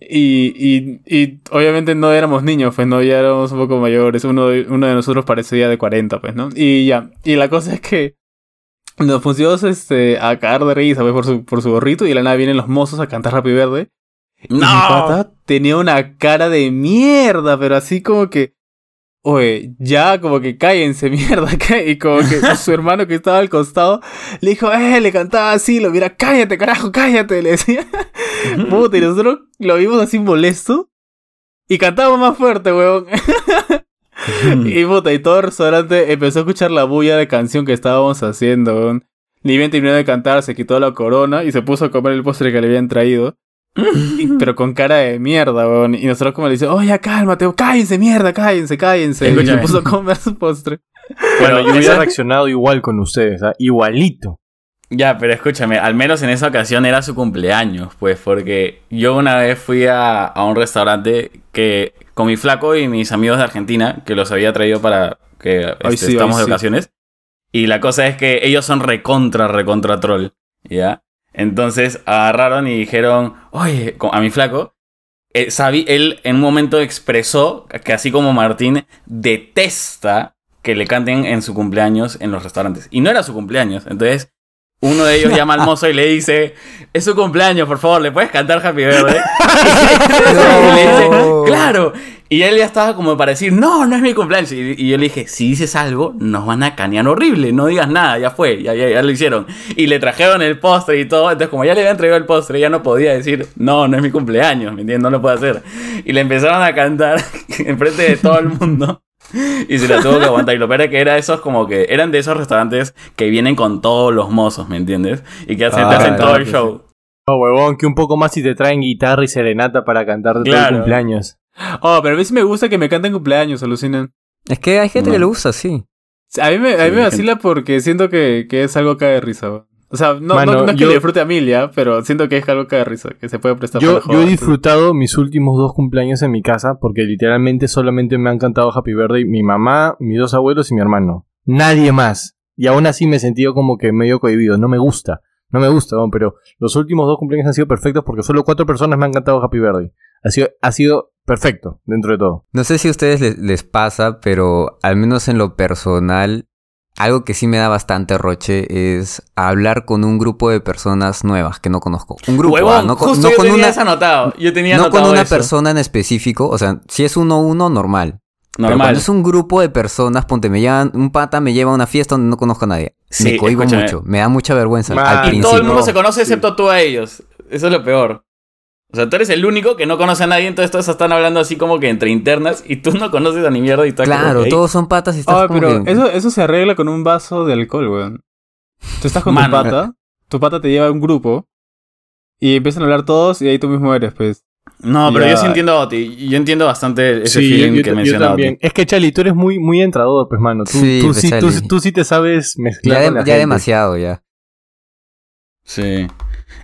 Y, 0.00 0.52
y, 0.56 1.00
y 1.04 1.40
obviamente 1.50 1.94
no 1.94 2.12
éramos 2.12 2.42
niños, 2.42 2.74
pues 2.74 2.86
no, 2.86 3.02
ya 3.02 3.18
éramos 3.18 3.50
un 3.52 3.58
poco 3.58 3.78
mayores. 3.78 4.24
Uno 4.24 4.48
de, 4.48 4.66
uno 4.68 4.86
de 4.86 4.94
nosotros 4.94 5.24
parecía 5.24 5.68
de 5.68 5.78
40, 5.78 6.20
pues, 6.20 6.34
¿no? 6.34 6.50
Y 6.54 6.86
ya, 6.86 7.10
y 7.24 7.36
la 7.36 7.48
cosa 7.48 7.74
es 7.74 7.80
que 7.80 8.16
nos 8.98 9.20
pusimos 9.22 9.62
este, 9.64 10.18
a 10.18 10.38
cagar 10.38 10.64
de 10.64 10.74
risa, 10.74 11.02
pues, 11.02 11.12
por 11.12 11.24
su, 11.24 11.44
por 11.44 11.62
su 11.62 11.70
gorrito, 11.70 12.04
y 12.04 12.10
de 12.10 12.14
la 12.14 12.22
nada 12.22 12.36
vienen 12.36 12.56
los 12.56 12.68
mozos 12.68 13.00
a 13.00 13.08
cantar 13.08 13.34
Happy 13.34 13.52
Verde. 13.52 13.88
Y 14.48 14.54
mi 14.54 14.60
¡No! 14.60 14.66
pata 14.66 15.32
tenía 15.44 15.76
una 15.76 16.16
cara 16.16 16.48
de 16.48 16.70
mierda, 16.70 17.58
pero 17.58 17.76
así 17.76 18.02
como 18.02 18.28
que 18.30 18.54
oye, 19.24 19.74
ya 19.78 20.20
como 20.20 20.40
que 20.40 20.58
cállense, 20.58 21.08
mierda. 21.10 21.56
ca-". 21.58 21.82
Y 21.82 21.98
como 21.98 22.18
que 22.20 22.40
su 22.56 22.72
hermano 22.72 23.06
que 23.06 23.14
estaba 23.14 23.38
al 23.38 23.48
costado 23.48 24.00
le 24.40 24.50
dijo, 24.50 24.72
eh, 24.72 25.00
le 25.00 25.12
cantaba 25.12 25.52
así, 25.52 25.80
lo 25.80 25.90
mira, 25.90 26.16
cállate, 26.16 26.58
carajo, 26.58 26.92
cállate, 26.92 27.42
le 27.42 27.50
decía. 27.52 27.86
Puta, 28.68 28.98
y 28.98 29.00
nosotros 29.00 29.40
lo 29.58 29.76
vimos 29.76 30.00
así 30.02 30.18
molesto. 30.18 30.90
Y 31.68 31.78
cantaba 31.78 32.16
más 32.16 32.36
fuerte, 32.36 32.72
weón. 32.72 33.06
y 34.66 34.84
puta, 34.84 35.12
y 35.12 35.18
todo 35.20 35.38
el 35.38 35.44
restaurante 35.44 36.12
empezó 36.12 36.40
a 36.40 36.42
escuchar 36.42 36.70
la 36.70 36.84
bulla 36.84 37.16
de 37.16 37.28
canción 37.28 37.64
que 37.64 37.72
estábamos 37.72 38.22
haciendo, 38.22 38.74
weón. 38.74 39.04
Ni 39.44 39.56
bien 39.56 39.70
terminó 39.70 39.94
de 39.94 40.04
cantar, 40.04 40.42
se 40.42 40.54
quitó 40.54 40.78
la 40.78 40.92
corona 40.92 41.42
y 41.44 41.50
se 41.50 41.62
puso 41.62 41.86
a 41.86 41.90
comer 41.90 42.12
el 42.12 42.22
postre 42.22 42.52
que 42.52 42.60
le 42.60 42.66
habían 42.68 42.88
traído. 42.88 43.36
Y- 43.74 44.28
pero 44.38 44.54
con 44.54 44.74
cara 44.74 44.96
de 44.96 45.18
mierda, 45.18 45.66
weón. 45.66 45.94
Y 45.94 46.04
nosotros 46.06 46.34
como 46.34 46.46
le 46.48 46.52
dice, 46.52 46.66
oye, 46.66 46.98
cálmate, 47.00 47.46
cállense, 47.56 47.98
mierda, 47.98 48.32
cállense, 48.32 48.76
cállense. 48.76 49.30
Y 49.30 49.46
se 49.46 49.56
puso 49.58 49.78
a 49.78 49.84
comer 49.84 50.16
su 50.16 50.36
postre. 50.36 50.80
Bueno, 51.40 51.60
yo 51.60 51.72
hubiera 51.72 51.96
reaccionado 51.96 52.48
igual 52.48 52.80
con 52.82 53.00
ustedes, 53.00 53.42
¿ah? 53.42 53.52
igualito. 53.58 54.38
Ya, 54.90 55.16
pero 55.16 55.32
escúchame, 55.32 55.78
al 55.78 55.94
menos 55.94 56.22
en 56.22 56.28
esa 56.28 56.48
ocasión 56.48 56.84
era 56.84 57.00
su 57.00 57.14
cumpleaños, 57.14 57.94
pues, 57.98 58.18
porque 58.22 58.82
yo 58.90 59.16
una 59.16 59.36
vez 59.36 59.58
fui 59.58 59.86
a, 59.86 60.26
a 60.26 60.44
un 60.44 60.54
restaurante 60.54 61.30
que 61.50 61.94
con 62.12 62.26
mi 62.26 62.36
flaco 62.36 62.76
y 62.76 62.88
mis 62.88 63.10
amigos 63.10 63.38
de 63.38 63.44
Argentina, 63.44 64.02
que 64.04 64.14
los 64.14 64.30
había 64.32 64.52
traído 64.52 64.82
para 64.82 65.18
que 65.40 65.74
este, 65.80 65.96
sí, 65.96 66.12
estamos 66.12 66.36
de 66.36 66.44
sí. 66.44 66.50
ocasiones. 66.50 66.90
Y 67.52 67.66
la 67.68 67.80
cosa 67.80 68.06
es 68.06 68.16
que 68.16 68.40
ellos 68.42 68.66
son 68.66 68.80
recontra, 68.80 69.48
recontra 69.48 69.98
troll, 69.98 70.28
¿ya? 70.62 71.02
Entonces 71.32 72.00
agarraron 72.06 72.66
y 72.66 72.78
dijeron, 72.78 73.34
oye, 73.50 73.96
a 74.12 74.20
mi 74.20 74.30
flaco, 74.30 74.74
eh, 75.34 75.50
sabí, 75.50 75.84
él 75.88 76.20
en 76.24 76.36
un 76.36 76.42
momento 76.42 76.80
expresó 76.80 77.66
que 77.84 77.92
así 77.92 78.10
como 78.10 78.32
Martín 78.32 78.84
detesta 79.06 80.36
que 80.62 80.74
le 80.74 80.86
canten 80.86 81.24
en 81.24 81.42
su 81.42 81.54
cumpleaños 81.54 82.18
en 82.20 82.30
los 82.30 82.42
restaurantes. 82.42 82.88
Y 82.90 83.00
no 83.00 83.10
era 83.10 83.22
su 83.22 83.32
cumpleaños. 83.32 83.84
Entonces, 83.86 84.32
uno 84.82 85.04
de 85.04 85.16
ellos 85.16 85.32
llama 85.32 85.54
al 85.54 85.60
mozo 85.60 85.88
y 85.88 85.92
le 85.92 86.06
dice, 86.06 86.54
es 86.92 87.04
su 87.04 87.14
cumpleaños, 87.14 87.68
por 87.68 87.78
favor, 87.78 88.02
¿le 88.02 88.10
puedes 88.10 88.30
cantar 88.30 88.64
Happy 88.66 88.84
Birthday? 88.84 89.16
y 90.70 90.74
le 90.74 90.82
dice, 90.82 91.10
claro. 91.46 91.92
Y 92.28 92.42
él 92.42 92.56
ya 92.56 92.64
estaba 92.64 92.96
como 92.96 93.16
para 93.16 93.30
decir, 93.30 93.52
no, 93.52 93.86
no 93.86 93.94
es 93.94 94.02
mi 94.02 94.12
cumpleaños. 94.12 94.50
Y, 94.52 94.74
y 94.76 94.88
yo 94.88 94.96
le 94.96 95.04
dije, 95.04 95.28
si 95.28 95.50
dices 95.50 95.76
algo, 95.76 96.14
nos 96.18 96.46
van 96.46 96.62
a 96.64 96.74
canear 96.74 97.06
horrible, 97.06 97.52
no 97.52 97.66
digas 97.66 97.88
nada, 97.88 98.18
ya 98.18 98.30
fue, 98.30 98.60
ya, 98.62 98.74
ya, 98.74 98.88
ya 98.88 99.02
lo 99.02 99.10
hicieron. 99.10 99.46
Y 99.76 99.86
le 99.86 100.00
trajeron 100.00 100.42
el 100.42 100.58
postre 100.58 100.98
y 100.98 101.04
todo. 101.04 101.30
Entonces, 101.30 101.50
como 101.50 101.64
ya 101.64 101.74
le 101.74 101.82
habían 101.82 101.96
traído 101.96 102.16
el 102.16 102.24
postre, 102.24 102.58
ya 102.58 102.70
no 102.70 102.82
podía 102.82 103.12
decir, 103.12 103.46
no, 103.56 103.86
no 103.86 103.98
es 103.98 104.02
mi 104.02 104.10
cumpleaños, 104.10 104.74
¿me 104.74 104.80
entiendes? 104.80 105.02
No 105.02 105.10
lo 105.10 105.22
puedo 105.22 105.36
hacer. 105.36 105.62
Y 106.04 106.12
le 106.12 106.22
empezaron 106.22 106.62
a 106.62 106.74
cantar 106.74 107.22
enfrente 107.58 108.02
de 108.02 108.16
todo 108.16 108.38
el 108.38 108.48
mundo. 108.48 109.02
Y 109.68 109.78
se 109.78 109.88
la 109.88 110.00
tuvo 110.02 110.18
que 110.18 110.24
aguantar. 110.26 110.54
Y 110.54 110.58
lo 110.58 110.68
peor 110.68 110.82
es 110.82 110.90
que 110.90 111.00
era 111.00 111.16
esos 111.18 111.40
como 111.40 111.66
que 111.66 111.86
eran 111.88 112.10
de 112.10 112.18
esos 112.18 112.36
restaurantes 112.36 112.94
que 113.16 113.30
vienen 113.30 113.56
con 113.56 113.80
todos 113.80 114.12
los 114.12 114.30
mozos, 114.30 114.68
¿me 114.68 114.76
entiendes? 114.76 115.22
Y 115.46 115.56
que 115.56 115.66
hacen, 115.66 115.88
te 115.88 115.94
Ah, 115.94 116.16
todo 116.16 116.36
el 116.36 116.46
show. 116.46 116.82
No, 117.26 117.36
huevón, 117.36 117.76
que 117.76 117.86
un 117.86 117.94
poco 117.94 118.16
más 118.16 118.32
si 118.32 118.42
te 118.42 118.54
traen 118.54 118.80
guitarra 118.80 119.22
y 119.24 119.28
serenata 119.28 119.84
para 119.84 120.04
cantar 120.04 120.38
de 120.38 120.44
todo 120.44 120.54
Claro. 120.54 120.68
el 120.70 120.82
cumpleaños. 120.82 121.36
Oh, 121.80 122.00
pero 122.02 122.14
a 122.14 122.18
mí 122.18 122.24
sí 122.24 122.32
me 122.34 122.42
gusta 122.42 122.68
que 122.68 122.78
me 122.78 122.88
canten 122.88 123.12
cumpleaños, 123.12 123.62
alucinan. 123.62 124.12
Es 124.48 124.58
que 124.58 124.80
hay 124.80 124.88
gente 124.88 125.10
No. 125.10 125.14
que 125.14 125.18
le 125.20 125.24
gusta 125.26 125.50
así. 125.50 125.84
A 126.40 126.50
mí 126.50 126.58
me, 126.58 126.74
a 126.74 126.84
mí 126.84 126.90
Sí, 126.90 126.96
me 126.96 127.02
vacila 127.02 127.36
porque 127.36 127.80
siento 127.80 128.08
que, 128.08 128.46
que 128.48 128.64
es 128.64 128.76
algo 128.76 128.96
que 128.96 129.04
de 129.04 129.20
risa. 129.20 129.66
O 129.92 129.96
sea, 129.96 130.14
no, 130.14 130.34
Mano, 130.36 130.52
no, 130.52 130.58
no 130.60 130.64
es 130.66 130.72
que 130.72 130.78
yo- 130.78 130.88
le 130.88 130.94
disfrute 130.94 131.20
a 131.20 131.24
mil 131.26 131.46
ya, 131.46 131.70
pero 131.70 132.02
siento 132.02 132.28
que 132.28 132.38
es 132.38 132.48
algo 132.48 132.66
que 132.66 132.76
de 132.76 132.84
risa, 132.84 133.10
que 133.20 133.28
se 133.28 133.38
puede 133.38 133.56
prestar 133.56 133.82
Yo, 133.82 134.00
para 134.00 134.14
yo 134.14 134.22
he 134.22 134.26
disfrutado 134.26 134.94
mis 134.94 135.18
últimos 135.18 135.58
dos 135.58 135.74
cumpleaños 135.74 136.22
en 136.22 136.30
mi 136.30 136.40
casa 136.42 136.78
porque 136.80 137.02
literalmente 137.02 137.68
solamente 137.68 138.16
me 138.16 138.30
han 138.30 138.38
cantado 138.38 138.76
Happy 138.76 138.94
Birthday 138.94 139.26
mi 139.26 139.42
mamá, 139.42 139.96
mis 140.00 140.18
dos 140.18 140.32
abuelos 140.32 140.70
y 140.70 140.74
mi 140.74 140.80
hermano. 140.80 141.26
Nadie 141.44 141.92
más. 141.92 142.38
Y 142.56 142.68
aún 142.68 142.86
así 142.86 143.06
me 143.06 143.16
he 143.16 143.20
sentido 143.20 143.52
como 143.54 143.76
que 143.76 143.92
medio 143.92 144.18
cohibido. 144.18 144.56
No 144.56 144.68
me 144.68 144.78
gusta. 144.78 145.20
No 145.50 145.60
me 145.60 145.68
gusta, 145.68 145.96
pero 146.10 146.36
los 146.58 146.74
últimos 146.76 147.06
dos 147.06 147.18
cumpleaños 147.18 147.46
han 147.48 147.54
sido 147.54 147.68
perfectos 147.68 148.04
porque 148.04 148.22
solo 148.22 148.42
cuatro 148.44 148.64
personas 148.64 148.98
me 148.98 149.04
han 149.04 149.12
cantado 149.12 149.42
Happy 149.42 149.58
Birthday. 149.58 149.92
Ha 150.24 150.30
sido, 150.30 150.48
ha 150.62 150.72
sido 150.72 151.12
perfecto 151.26 151.80
dentro 151.84 152.12
de 152.12 152.18
todo. 152.18 152.46
No 152.52 152.64
sé 152.64 152.78
si 152.78 152.88
a 152.88 152.92
ustedes 152.92 153.20
les, 153.20 153.38
les 153.38 153.62
pasa, 153.62 154.20
pero 154.20 154.78
al 154.82 154.96
menos 154.96 155.28
en 155.28 155.36
lo 155.36 155.54
personal, 155.56 156.46
algo 156.98 157.24
que 157.24 157.34
sí 157.34 157.46
me 157.46 157.56
da 157.56 157.68
bastante 157.68 158.18
roche 158.18 158.98
es 159.00 159.22
hablar 159.34 159.84
con 159.84 160.04
un 160.04 160.18
grupo 160.18 160.50
de 160.50 160.60
personas 160.60 161.24
nuevas 161.24 161.58
que 161.58 161.70
no 161.70 161.80
conozco. 161.80 162.16
Un 162.28 162.36
grupo, 162.36 162.54
Huevón, 162.54 162.74
ah, 162.76 162.82
no, 162.82 162.96
con- 162.96 163.08
justo 163.08 163.24
no 163.24 163.30
yo 163.30 163.36
con 163.36 163.46
tenía 163.46 163.58
una, 163.60 163.68
eso 163.68 163.80
anotado. 163.80 164.34
Yo 164.38 164.52
tenía 164.52 164.76
no 164.76 164.84
con 164.84 164.90
anotado 164.98 165.12
una 165.12 165.22
eso. 165.22 165.34
persona 165.34 165.70
en 165.70 165.78
específico. 165.78 166.48
O 166.48 166.58
sea, 166.58 166.80
si 166.88 167.04
es 167.04 167.16
uno 167.16 167.36
a 167.36 167.38
uno, 167.38 167.68
normal. 167.70 168.18
Pero 168.54 168.68
Normal. 168.68 168.86
cuando 168.88 169.00
es 169.00 169.08
un 169.08 169.22
grupo 169.22 169.62
de 169.62 169.70
personas, 169.70 170.26
ponte, 170.26 170.50
me 170.50 170.60
llevan, 170.60 170.90
un 170.94 171.10
pata 171.10 171.40
me 171.40 171.54
lleva 171.54 171.70
a 171.70 171.74
una 171.74 171.86
fiesta 171.86 172.16
donde 172.16 172.28
no 172.28 172.36
conozco 172.36 172.66
a 172.66 172.68
nadie. 172.68 172.94
Sí, 173.08 173.24
me 173.24 173.36
cohibo 173.38 173.62
escúchame. 173.62 173.84
mucho. 173.84 174.02
Me 174.04 174.18
da 174.18 174.28
mucha 174.28 174.52
vergüenza 174.54 174.94
Man, 174.94 175.06
al 175.06 175.16
Y 175.16 175.28
principio. 175.30 175.48
todo 175.48 175.58
el 175.60 175.66
mundo 175.66 175.82
se 175.82 175.94
conoce 175.94 176.16
sí. 176.16 176.20
excepto 176.32 176.54
tú 176.54 176.68
a 176.68 176.78
ellos. 176.80 177.22
Eso 177.48 177.66
es 177.68 177.72
lo 177.72 177.82
peor. 177.82 178.24
O 178.92 178.96
sea, 178.96 179.08
tú 179.08 179.16
eres 179.16 179.30
el 179.30 179.44
único 179.46 179.74
que 179.76 179.86
no 179.86 179.96
conoce 179.96 180.24
a 180.24 180.26
nadie, 180.26 180.46
entonces 180.46 180.70
todos 180.70 180.86
están 180.86 181.12
hablando 181.12 181.40
así 181.40 181.56
como 181.56 181.80
que 181.80 181.88
entre 181.88 182.10
internas 182.10 182.62
y 182.66 182.76
tú 182.76 182.92
no 182.92 183.10
conoces 183.10 183.44
a 183.46 183.50
ni 183.50 183.60
mierda 183.62 183.86
y 183.86 183.90
estás 183.90 184.06
Claro, 184.06 184.44
todos 184.46 184.70
son 184.70 184.86
patas 184.86 185.16
y 185.16 185.20
estás 185.20 185.34
Ah, 185.36 185.48
como 185.48 185.60
pero 185.60 185.82
que- 185.84 185.92
eso, 185.92 186.10
eso 186.10 186.30
se 186.30 186.42
arregla 186.42 186.74
con 186.74 186.88
un 186.88 187.02
vaso 187.02 187.44
de 187.46 187.54
alcohol, 187.54 187.88
weón. 187.88 188.20
Tú 189.00 189.06
estás 189.06 189.22
con 189.22 189.32
Mano. 189.34 189.48
tu 189.48 189.62
pata, 189.64 189.92
tu 190.28 190.40
pata 190.40 190.60
te 190.60 190.68
lleva 190.68 190.88
a 190.88 190.90
un 190.90 191.00
grupo 191.00 191.46
y 192.38 192.56
empiezan 192.56 192.82
a 192.82 192.86
hablar 192.86 193.04
todos 193.04 193.40
y 193.40 193.48
ahí 193.48 193.58
tú 193.58 193.68
mismo 193.68 193.94
eres, 193.94 194.12
pues. 194.12 194.44
No, 194.80 195.10
pero 195.12 195.24
Ya. 195.24 195.30
yo 195.32 195.36
sí 195.38 195.46
entiendo 195.46 195.72
a 195.72 195.80
Oti. 195.80 196.28
Yo 196.28 196.36
entiendo 196.36 196.66
bastante 196.66 197.22
ese 197.22 197.40
Sí, 197.40 197.48
feeling 197.48 197.76
yo, 197.76 197.82
que 197.84 197.90
yo 197.90 197.96
menciona 197.96 198.26
también. 198.28 198.54
Oti. 198.54 198.66
Es 198.66 198.72
que, 198.72 198.84
Chali, 198.84 199.12
tú 199.12 199.20
eres 199.22 199.34
muy, 199.34 199.58
muy 199.58 199.80
entrador, 199.80 200.28
pues, 200.28 200.40
mano. 200.40 200.64
Tú, 200.64 200.70
Sí, 200.72 200.98
tú, 201.00 201.06
pues, 201.08 201.16
sí, 201.20 201.68
tú, 201.68 201.80
sí 201.80 201.92
te 201.92 202.04
sabes 202.04 202.58
mezclar 202.58 202.98
ya, 203.00 203.04
con 203.06 203.14
de- 203.14 203.20
la 203.20 203.24
ya 203.26 203.32
gente. 203.34 203.40
demasiado, 203.40 203.96
ya. 203.96 204.22
Sí. 205.64 206.06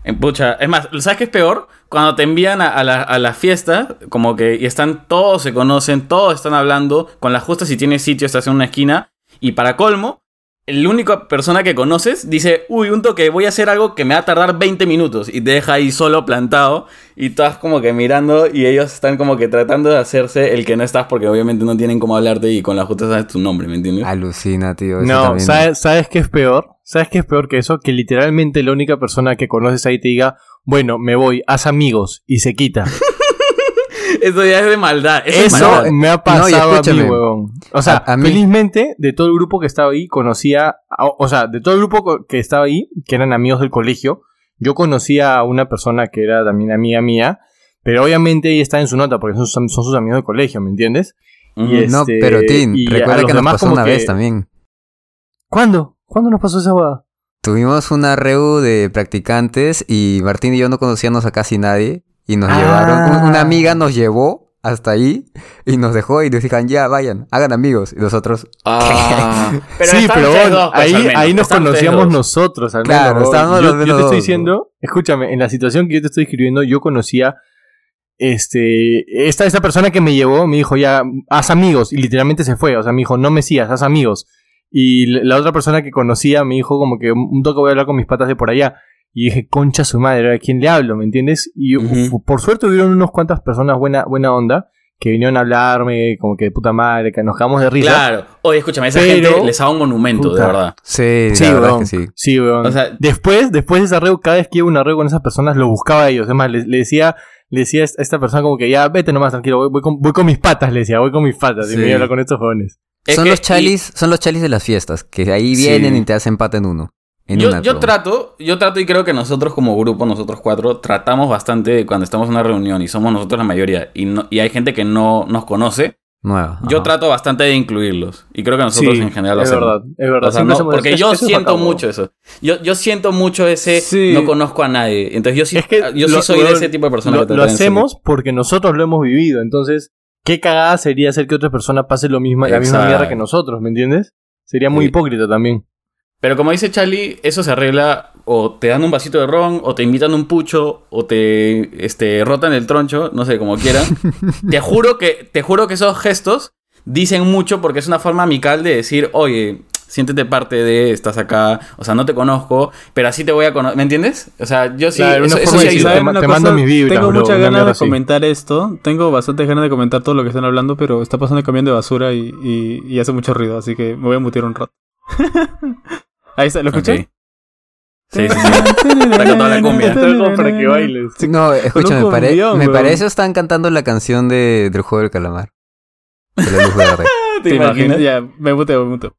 En 0.04 0.18
pucha, 0.18 0.54
es 0.54 0.68
más, 0.68 0.88
¿sabes 1.00 1.16
qué 1.18 1.24
es 1.24 1.30
peor? 1.30 1.68
Cuando 1.88 2.14
te 2.14 2.22
envían 2.22 2.60
a, 2.60 2.68
a 2.68 2.84
la, 2.84 3.02
a 3.02 3.18
la 3.18 3.32
fiesta, 3.32 3.96
como 4.08 4.36
que 4.36 4.56
y 4.56 4.66
están 4.66 5.06
todos 5.08 5.42
se 5.42 5.54
conocen, 5.54 6.08
todos 6.08 6.34
están 6.34 6.54
hablando, 6.54 7.08
con 7.20 7.32
la 7.32 7.40
justa 7.40 7.64
si 7.64 7.76
tienes 7.76 8.02
sitio 8.02 8.26
estás 8.26 8.46
en 8.46 8.54
una 8.54 8.66
esquina, 8.66 9.10
y 9.40 9.52
para 9.52 9.76
colmo, 9.76 10.22
la 10.66 10.90
única 10.90 11.28
persona 11.28 11.62
que 11.62 11.74
conoces 11.74 12.28
dice, 12.28 12.64
uy, 12.68 12.90
un 12.90 13.00
toque, 13.00 13.30
voy 13.30 13.46
a 13.46 13.48
hacer 13.48 13.70
algo 13.70 13.94
que 13.94 14.04
me 14.04 14.12
va 14.12 14.20
a 14.20 14.24
tardar 14.26 14.58
20 14.58 14.84
minutos, 14.84 15.30
y 15.32 15.40
te 15.40 15.52
deja 15.52 15.72
ahí 15.74 15.90
solo 15.90 16.26
plantado, 16.26 16.86
y 17.16 17.30
tú 17.30 17.42
estás 17.42 17.56
como 17.56 17.80
que 17.80 17.94
mirando, 17.94 18.46
y 18.52 18.66
ellos 18.66 18.92
están 18.92 19.16
como 19.16 19.38
que 19.38 19.48
tratando 19.48 19.88
de 19.88 19.96
hacerse 19.96 20.52
el 20.52 20.66
que 20.66 20.76
no 20.76 20.84
estás, 20.84 21.06
porque 21.06 21.26
obviamente 21.26 21.64
no 21.64 21.74
tienen 21.74 21.98
cómo 21.98 22.18
hablarte, 22.18 22.50
y 22.50 22.60
con 22.60 22.76
la 22.76 22.84
justa 22.84 23.08
sabes 23.08 23.28
tu 23.28 23.38
nombre, 23.38 23.66
¿me 23.66 23.76
entiendes? 23.76 24.04
Alucina, 24.04 24.74
tío. 24.74 24.98
eso 25.00 25.06
No, 25.10 25.22
también. 25.22 25.46
¿sabes, 25.46 25.78
¿sabes 25.78 26.06
qué 26.08 26.18
es 26.18 26.28
peor? 26.28 26.76
¿Sabes 26.82 27.08
qué 27.08 27.18
es 27.18 27.24
peor 27.24 27.48
que 27.48 27.58
eso? 27.58 27.78
Que 27.80 27.92
literalmente 27.92 28.62
la 28.62 28.72
única 28.72 28.98
persona 28.98 29.36
que 29.36 29.48
conoces 29.48 29.86
ahí 29.86 29.98
te 29.98 30.08
diga, 30.08 30.36
bueno, 30.70 30.98
me 30.98 31.16
voy, 31.16 31.42
haz 31.46 31.66
amigos, 31.66 32.22
y 32.26 32.40
se 32.40 32.54
quita. 32.54 32.84
Eso 34.20 34.44
ya 34.44 34.60
es 34.60 34.66
de 34.66 34.76
maldad. 34.76 35.22
Eso, 35.26 35.38
es 35.46 35.54
Eso 35.54 35.70
maldad. 35.70 35.90
me 35.92 36.08
ha 36.08 36.16
No, 36.16 36.24
pasado 36.24 36.72
a 36.74 36.82
mí, 36.82 37.00
huevón. 37.02 37.52
O 37.72 37.80
sea, 37.80 37.96
A- 38.06 38.12
a 38.12 38.16
mí- 38.18 38.24
felizmente, 38.28 38.94
de 38.98 39.12
todo 39.14 39.28
el 39.28 39.32
grupo 39.32 39.60
que 39.60 39.66
estaba 39.66 39.92
ahí, 39.92 40.08
conocía, 40.08 40.76
a- 40.90 41.06
o 41.06 41.26
sea, 41.28 41.46
de 41.46 41.62
todo 41.62 41.72
el 41.74 41.80
grupo 41.80 42.26
que 42.26 42.38
estaba 42.38 42.64
ahí, 42.66 42.90
que 43.06 43.14
eran 43.14 43.32
amigos 43.32 43.60
del 43.60 43.70
colegio, 43.70 44.22
yo 44.58 44.74
conocía 44.74 45.36
a 45.38 45.44
una 45.44 45.70
persona 45.70 46.08
que 46.08 46.22
era 46.22 46.44
también 46.44 46.70
amiga 46.72 47.00
mía, 47.00 47.38
pero 47.82 48.04
obviamente 48.04 48.50
ella 48.52 48.62
está 48.62 48.78
en 48.80 48.88
su 48.88 48.96
nota, 48.98 49.18
porque 49.18 49.36
son, 49.38 49.46
son 49.46 49.68
sus 49.84 49.94
amigos 49.94 50.16
del 50.18 50.24
colegio, 50.24 50.60
¿me 50.60 50.68
entiendes? 50.70 51.14
Y 51.56 51.78
es- 51.78 51.90
No, 51.90 52.00
este, 52.00 52.18
pero 52.20 52.40
Tim, 52.46 52.74
y 52.76 52.86
a 52.88 52.90
recuerda 52.98 53.24
que 53.24 53.32
nos 53.32 53.42
pasó 53.44 53.72
una 53.72 53.84
que- 53.84 53.90
vez 53.90 54.04
también. 54.04 54.48
¿Cuándo? 55.48 55.96
¿Cuándo 56.04 56.28
nos 56.30 56.40
pasó 56.40 56.58
esa 56.58 56.72
boda? 56.74 57.04
Tuvimos 57.48 57.90
una 57.92 58.16
reu 58.16 58.58
de 58.58 58.90
practicantes 58.92 59.84
y 59.88 60.20
Martín 60.24 60.54
y 60.54 60.58
yo 60.58 60.68
no 60.68 60.78
conocíamos 60.78 61.24
a 61.24 61.30
casi 61.30 61.56
nadie 61.56 62.02
y 62.26 62.36
nos 62.36 62.50
Ah. 62.50 62.58
llevaron. 62.58 63.16
un- 63.22 63.28
Una 63.28 63.40
amiga 63.40 63.74
nos 63.74 63.94
llevó 63.94 64.52
hasta 64.60 64.90
ahí 64.90 65.24
y 65.64 65.76
nos 65.76 65.94
dejó 65.94 66.22
y 66.24 66.30
nos 66.30 66.42
dijeron, 66.42 66.66
ya, 66.66 66.88
vayan, 66.88 67.28
hagan 67.30 67.52
amigos. 67.52 67.94
Y 67.96 68.00
nosotros, 68.00 68.48
Ah, 68.64 69.52
pero 69.78 69.92
sí, 69.92 70.08
pero 70.12 70.30
bueno, 70.30 70.56
dos, 70.56 70.70
pues, 70.74 70.94
ahí, 70.94 71.08
ahí 71.14 71.32
nos 71.34 71.48
conocíamos 71.48 72.04
dos. 72.06 72.12
nosotros, 72.12 72.74
al 72.74 72.82
Claro, 72.82 73.14
menos. 73.14 73.28
estábamos 73.32 73.62
yo, 73.62 73.74
los 73.76 73.86
yo 73.86 73.96
te 73.96 74.02
estoy 74.02 74.16
diciendo, 74.16 74.72
escúchame, 74.80 75.32
en 75.32 75.38
la 75.38 75.48
situación 75.48 75.88
que 75.88 75.94
yo 75.94 76.00
te 76.00 76.08
estoy 76.08 76.24
escribiendo, 76.24 76.64
yo 76.64 76.80
conocía 76.80 77.36
este 78.18 79.04
esta, 79.28 79.46
esta 79.46 79.60
persona 79.60 79.90
que 79.90 80.00
me 80.00 80.12
llevó, 80.14 80.48
me 80.48 80.56
dijo 80.56 80.76
ya, 80.76 81.02
haz 81.30 81.50
amigos, 81.50 81.92
y 81.92 81.96
literalmente 81.98 82.42
se 82.42 82.56
fue, 82.56 82.76
o 82.76 82.82
sea, 82.82 82.92
me 82.92 82.98
dijo, 83.02 83.16
no 83.16 83.30
me 83.30 83.42
sigas, 83.42 83.70
haz 83.70 83.82
amigos. 83.82 84.26
Y 84.70 85.06
la 85.06 85.36
otra 85.36 85.52
persona 85.52 85.82
que 85.82 85.90
conocía 85.90 86.44
me 86.44 86.54
dijo 86.56 86.78
como 86.78 86.98
que 86.98 87.10
un 87.12 87.42
toque 87.42 87.58
voy 87.60 87.68
a 87.68 87.72
hablar 87.72 87.86
con 87.86 87.96
mis 87.96 88.06
patas 88.06 88.28
de 88.28 88.36
por 88.36 88.50
allá. 88.50 88.74
Y 89.14 89.24
dije, 89.26 89.48
concha 89.48 89.84
su 89.84 89.98
madre, 89.98 90.34
¿a 90.34 90.38
quién 90.38 90.60
le 90.60 90.68
hablo? 90.68 90.94
¿Me 90.96 91.04
entiendes? 91.04 91.50
Y 91.54 91.76
por 92.26 92.40
suerte 92.40 92.66
hubieron 92.66 92.92
unas 92.92 93.10
cuantas 93.10 93.40
personas 93.40 93.78
buena, 93.78 94.04
buena 94.04 94.32
onda 94.34 94.68
que 95.00 95.10
vinieron 95.10 95.36
a 95.36 95.40
hablarme, 95.40 96.16
como 96.20 96.36
que 96.36 96.46
de 96.46 96.50
puta 96.50 96.72
madre, 96.72 97.12
que 97.12 97.22
nos 97.22 97.36
quedamos 97.36 97.60
de 97.60 97.70
risa. 97.70 97.88
Claro. 97.88 98.24
Oye, 98.42 98.58
escúchame, 98.58 98.88
esa 98.88 98.98
Pero- 98.98 99.30
gente 99.30 99.46
les 99.46 99.60
hago 99.60 99.70
un 99.72 99.78
monumento, 99.78 100.30
Puta. 100.30 100.40
de 100.40 100.46
verdad. 100.48 100.74
sí, 100.82 101.28
Sí, 101.34 101.44
la 101.44 101.52
verdad 101.54 101.70
weón. 101.70 101.82
es 101.84 101.90
que 101.90 101.96
sí. 101.98 102.06
Sí, 102.16 102.40
weón. 102.40 102.66
O 102.66 102.72
sea- 102.72 102.90
después, 102.98 103.52
después 103.52 103.80
de 103.80 103.86
ese 103.86 103.94
arreo, 103.96 104.18
cada 104.18 104.36
vez 104.38 104.48
que 104.50 104.58
iba 104.58 104.66
a 104.66 104.70
un 104.70 104.76
arreo 104.76 104.96
con 104.96 105.06
esas 105.06 105.20
personas, 105.22 105.56
los 105.56 105.68
buscaba 105.68 106.02
a 106.04 106.08
ellos. 106.10 106.28
Es 106.28 106.34
más, 106.34 106.50
les 106.50 106.66
decía, 106.68 107.14
le 107.48 107.60
decía 107.60 107.82
a 107.82 107.84
esta- 107.84 108.18
persona 108.18 108.42
como 108.42 108.56
que 108.58 108.68
ya 108.68 108.88
vete 108.88 109.12
nomás 109.12 109.30
tranquilo, 109.30 109.58
voy, 109.58 109.68
voy 109.70 109.82
con, 109.82 110.00
voy 110.00 110.10
con 110.12 110.26
mis 110.26 110.38
patas, 110.38 110.72
le 110.72 110.80
decía, 110.80 110.98
voy 110.98 111.12
con 111.12 111.22
mis 111.22 111.36
patas. 111.36 111.68
Y 111.70 111.74
Sí. 111.74 111.76
me 111.78 111.84
iba 111.84 111.92
a 111.92 111.94
hablar 111.94 112.08
con 112.08 112.18
estos 112.18 112.38
jóvenes. 112.38 112.80
Es 113.08 113.14
son 113.16 113.24
que- 113.24 113.30
los 113.30 113.40
chalis, 113.40 113.92
son 113.94 114.10
los 114.10 114.20
chalis 114.20 114.42
de 114.42 114.48
las 114.48 114.62
fiestas, 114.62 115.02
que 115.02 115.32
ahí 115.32 115.56
Sí. 115.56 115.66
vienen 115.68 115.96
y 115.96 116.04
te 116.04 116.12
hacen 116.12 116.36
pata 116.36 116.58
en 116.58 116.66
uno. 116.66 116.90
En 117.26 117.38
Yo, 117.40 117.48
una, 117.48 117.60
yo 117.60 117.78
trato, 117.78 118.36
yo 118.38 118.56
trato 118.58 118.80
y 118.80 118.86
creo 118.86 119.04
que 119.04 119.12
nosotros 119.12 119.52
como 119.52 119.76
grupo, 119.78 120.06
nosotros 120.06 120.40
cuatro, 120.40 120.78
tratamos 120.78 121.28
bastante 121.28 121.84
cuando 121.84 122.04
estamos 122.04 122.26
en 122.28 122.32
una 122.34 122.42
reunión 122.42 122.80
y 122.80 122.88
somos 122.88 123.12
nosotros 123.12 123.38
la 123.38 123.44
mayoría 123.44 123.90
y, 123.94 124.04
no, 124.06 124.26
y 124.30 124.38
hay 124.38 124.48
gente 124.48 124.72
que 124.72 124.84
no 124.84 125.26
nos 125.28 125.44
conoce, 125.44 125.98
Nueva. 126.22 126.58
yo 126.68 126.78
ajá. 126.78 126.84
trato 126.84 127.08
bastante 127.08 127.44
de 127.44 127.54
incluirlos 127.54 128.24
y 128.32 128.42
creo 128.42 128.56
que 128.56 128.64
nosotros 128.64 128.94
Sí, 128.96 129.02
en 129.02 129.12
general 129.12 129.36
lo 129.36 129.42
es 129.42 129.50
hacemos. 129.50 129.66
verdad, 129.68 129.84
es 129.98 130.10
verdad. 130.10 130.28
O 130.28 130.32
sea, 130.32 130.38
Siempre 130.40 130.48
no, 130.48 130.54
hacemos 130.54 130.74
porque 130.74 130.90
yo 130.96 131.12
Eso 131.12 131.12
es 131.12 131.18
siento 131.28 131.52
bacán, 131.52 131.64
mucho 131.64 131.88
eso. 131.90 132.12
Yo, 132.40 132.62
yo 132.62 132.74
siento 132.74 133.12
mucho 133.12 133.46
ese 133.46 133.80
Sí. 133.82 134.12
no 134.14 134.24
conozco 134.24 134.62
a 134.62 134.68
nadie. 134.68 135.14
Entonces 135.16 135.38
yo 135.38 135.44
sí, 135.44 135.58
Es 135.58 135.66
que 135.66 135.80
yo 135.94 136.08
sí 136.08 136.14
lo- 136.14 136.22
soy 136.22 136.40
de 136.42 136.52
ese 136.52 136.68
tipo 136.70 136.86
de 136.86 136.90
persona 136.90 137.18
Lo, 137.18 137.26
que 137.26 137.34
lo 137.34 137.42
hacemos 137.44 137.98
porque 138.02 138.32
nosotros 138.32 138.74
lo 138.74 138.82
hemos 138.84 139.02
vivido. 139.02 139.42
Entonces, 139.42 139.92
qué 140.28 140.40
cagada 140.40 140.76
sería 140.76 141.08
hacer 141.08 141.26
que 141.26 141.34
otra 141.34 141.48
persona 141.50 141.88
pase 141.88 142.08
lo 142.08 142.20
mismo, 142.20 142.46
la 142.46 142.60
misma 142.60 142.84
mierda 142.86 143.08
que 143.08 143.16
nosotros, 143.16 143.62
¿me 143.62 143.70
entiendes? 143.70 144.12
Sería 144.44 144.68
muy 144.68 144.84
Sí. 144.84 144.88
hipócrita 144.90 145.26
también. 145.26 145.64
Pero 146.20 146.36
como 146.36 146.50
dice 146.50 146.70
Charlie, 146.70 147.18
eso 147.22 147.42
se 147.42 147.50
arregla 147.52 148.12
o 148.24 148.58
te 148.58 148.66
dan 148.68 148.84
un 148.84 148.90
vasito 148.90 149.18
de 149.20 149.26
ron, 149.26 149.60
o 149.64 149.74
te 149.74 149.82
invitan 149.82 150.12
un 150.12 150.26
pucho, 150.26 150.82
o 150.90 151.06
te 151.06 151.84
este, 151.84 152.22
rotan 152.26 152.52
el 152.52 152.66
troncho, 152.66 153.10
no 153.14 153.24
sé, 153.24 153.38
como 153.38 153.56
quieran. 153.56 153.84
te 154.50 154.60
juro 154.60 154.98
que, 154.98 155.28
te 155.32 155.40
juro 155.40 155.66
que 155.66 155.74
esos 155.74 155.96
gestos 155.98 156.52
dicen 156.84 157.22
mucho 157.22 157.60
porque 157.62 157.78
es 157.78 157.86
una 157.86 157.98
forma 157.98 158.24
amical 158.24 158.62
de 158.62 158.76
decir, 158.76 159.08
oye, 159.12 159.62
siéntete 159.88 160.24
parte 160.24 160.54
de, 160.56 160.92
estás 160.92 161.18
acá, 161.18 161.58
o 161.76 161.84
sea, 161.84 161.94
no 161.96 162.06
te 162.06 162.14
conozco, 162.14 162.70
pero 162.94 163.08
así 163.08 163.24
te 163.24 163.32
voy 163.32 163.46
a 163.46 163.52
conocer, 163.52 163.76
¿me 163.76 163.82
entiendes? 163.82 164.30
O 164.38 164.46
sea, 164.46 164.76
yo 164.76 164.92
sí, 164.92 164.98
Claro, 164.98 165.24
eso, 165.24 165.36
eso 165.38 165.58
sí 165.58 165.66
ayuda. 165.68 165.72
te 165.72 165.80
¿Saben 165.82 166.04
ma- 166.04 166.10
una 166.12 166.20
te 166.20 166.28
mando 166.28 166.52
mis 166.52 166.66
vibras, 166.66 166.94
Tengo 166.94 167.08
bro, 167.10 167.20
muchas 167.20 167.38
ganas 167.40 167.64
de 167.64 167.70
así. 167.72 167.78
comentar 167.80 168.24
esto. 168.24 168.78
Tengo 168.82 169.10
bastantes 169.10 169.48
ganas 169.48 169.64
de 169.64 169.70
comentar 169.70 170.02
todo 170.02 170.14
lo 170.14 170.22
que 170.22 170.28
están 170.28 170.44
hablando, 170.44 170.76
pero 170.76 171.02
está 171.02 171.18
pasando 171.18 171.38
el 171.40 171.44
camión 171.44 171.64
de 171.64 171.72
basura 171.72 172.12
y, 172.12 172.32
y- 172.42 172.82
y 172.86 173.00
hace 173.00 173.10
mucho 173.12 173.34
ruido, 173.34 173.58
así 173.58 173.74
que 173.74 173.96
me 173.96 174.04
voy 174.06 174.16
a 174.16 174.20
mutear 174.20 174.44
un 174.44 174.54
rato. 174.54 174.72
Ahí 176.36 176.48
está, 176.48 176.62
¿lo 176.62 176.70
escuché? 176.70 176.92
Ok. 177.00 177.08
Sí, 178.10 178.26
sí, 178.26 178.34
sí. 178.40 179.10
Toda 179.10 179.48
la 179.48 179.60
cumbia. 179.60 179.92
Para 180.34 180.56
que 180.56 180.66
bailes. 180.66 181.12
No, 181.28 181.52
escúchame, 181.52 182.04
un 182.04 182.10
pare- 182.10 182.34
me 182.34 182.42
weón. 182.42 182.72
parece 182.72 183.04
están 183.04 183.34
cantando 183.34 183.68
la 183.70 183.82
canción 183.82 184.28
de, 184.30 184.70
del 184.72 184.80
juego 184.82 185.02
del 185.02 185.10
calamar. 185.10 185.50
De 186.36 186.50
la 186.50 186.62
luz 186.64 186.74
verde. 186.76 187.04
¿Te 187.42 187.54
imaginas? 187.54 187.98
Ya, 188.00 188.22
me 188.38 188.54
muteo, 188.54 188.84
me 188.84 188.90
muteo. 188.92 189.14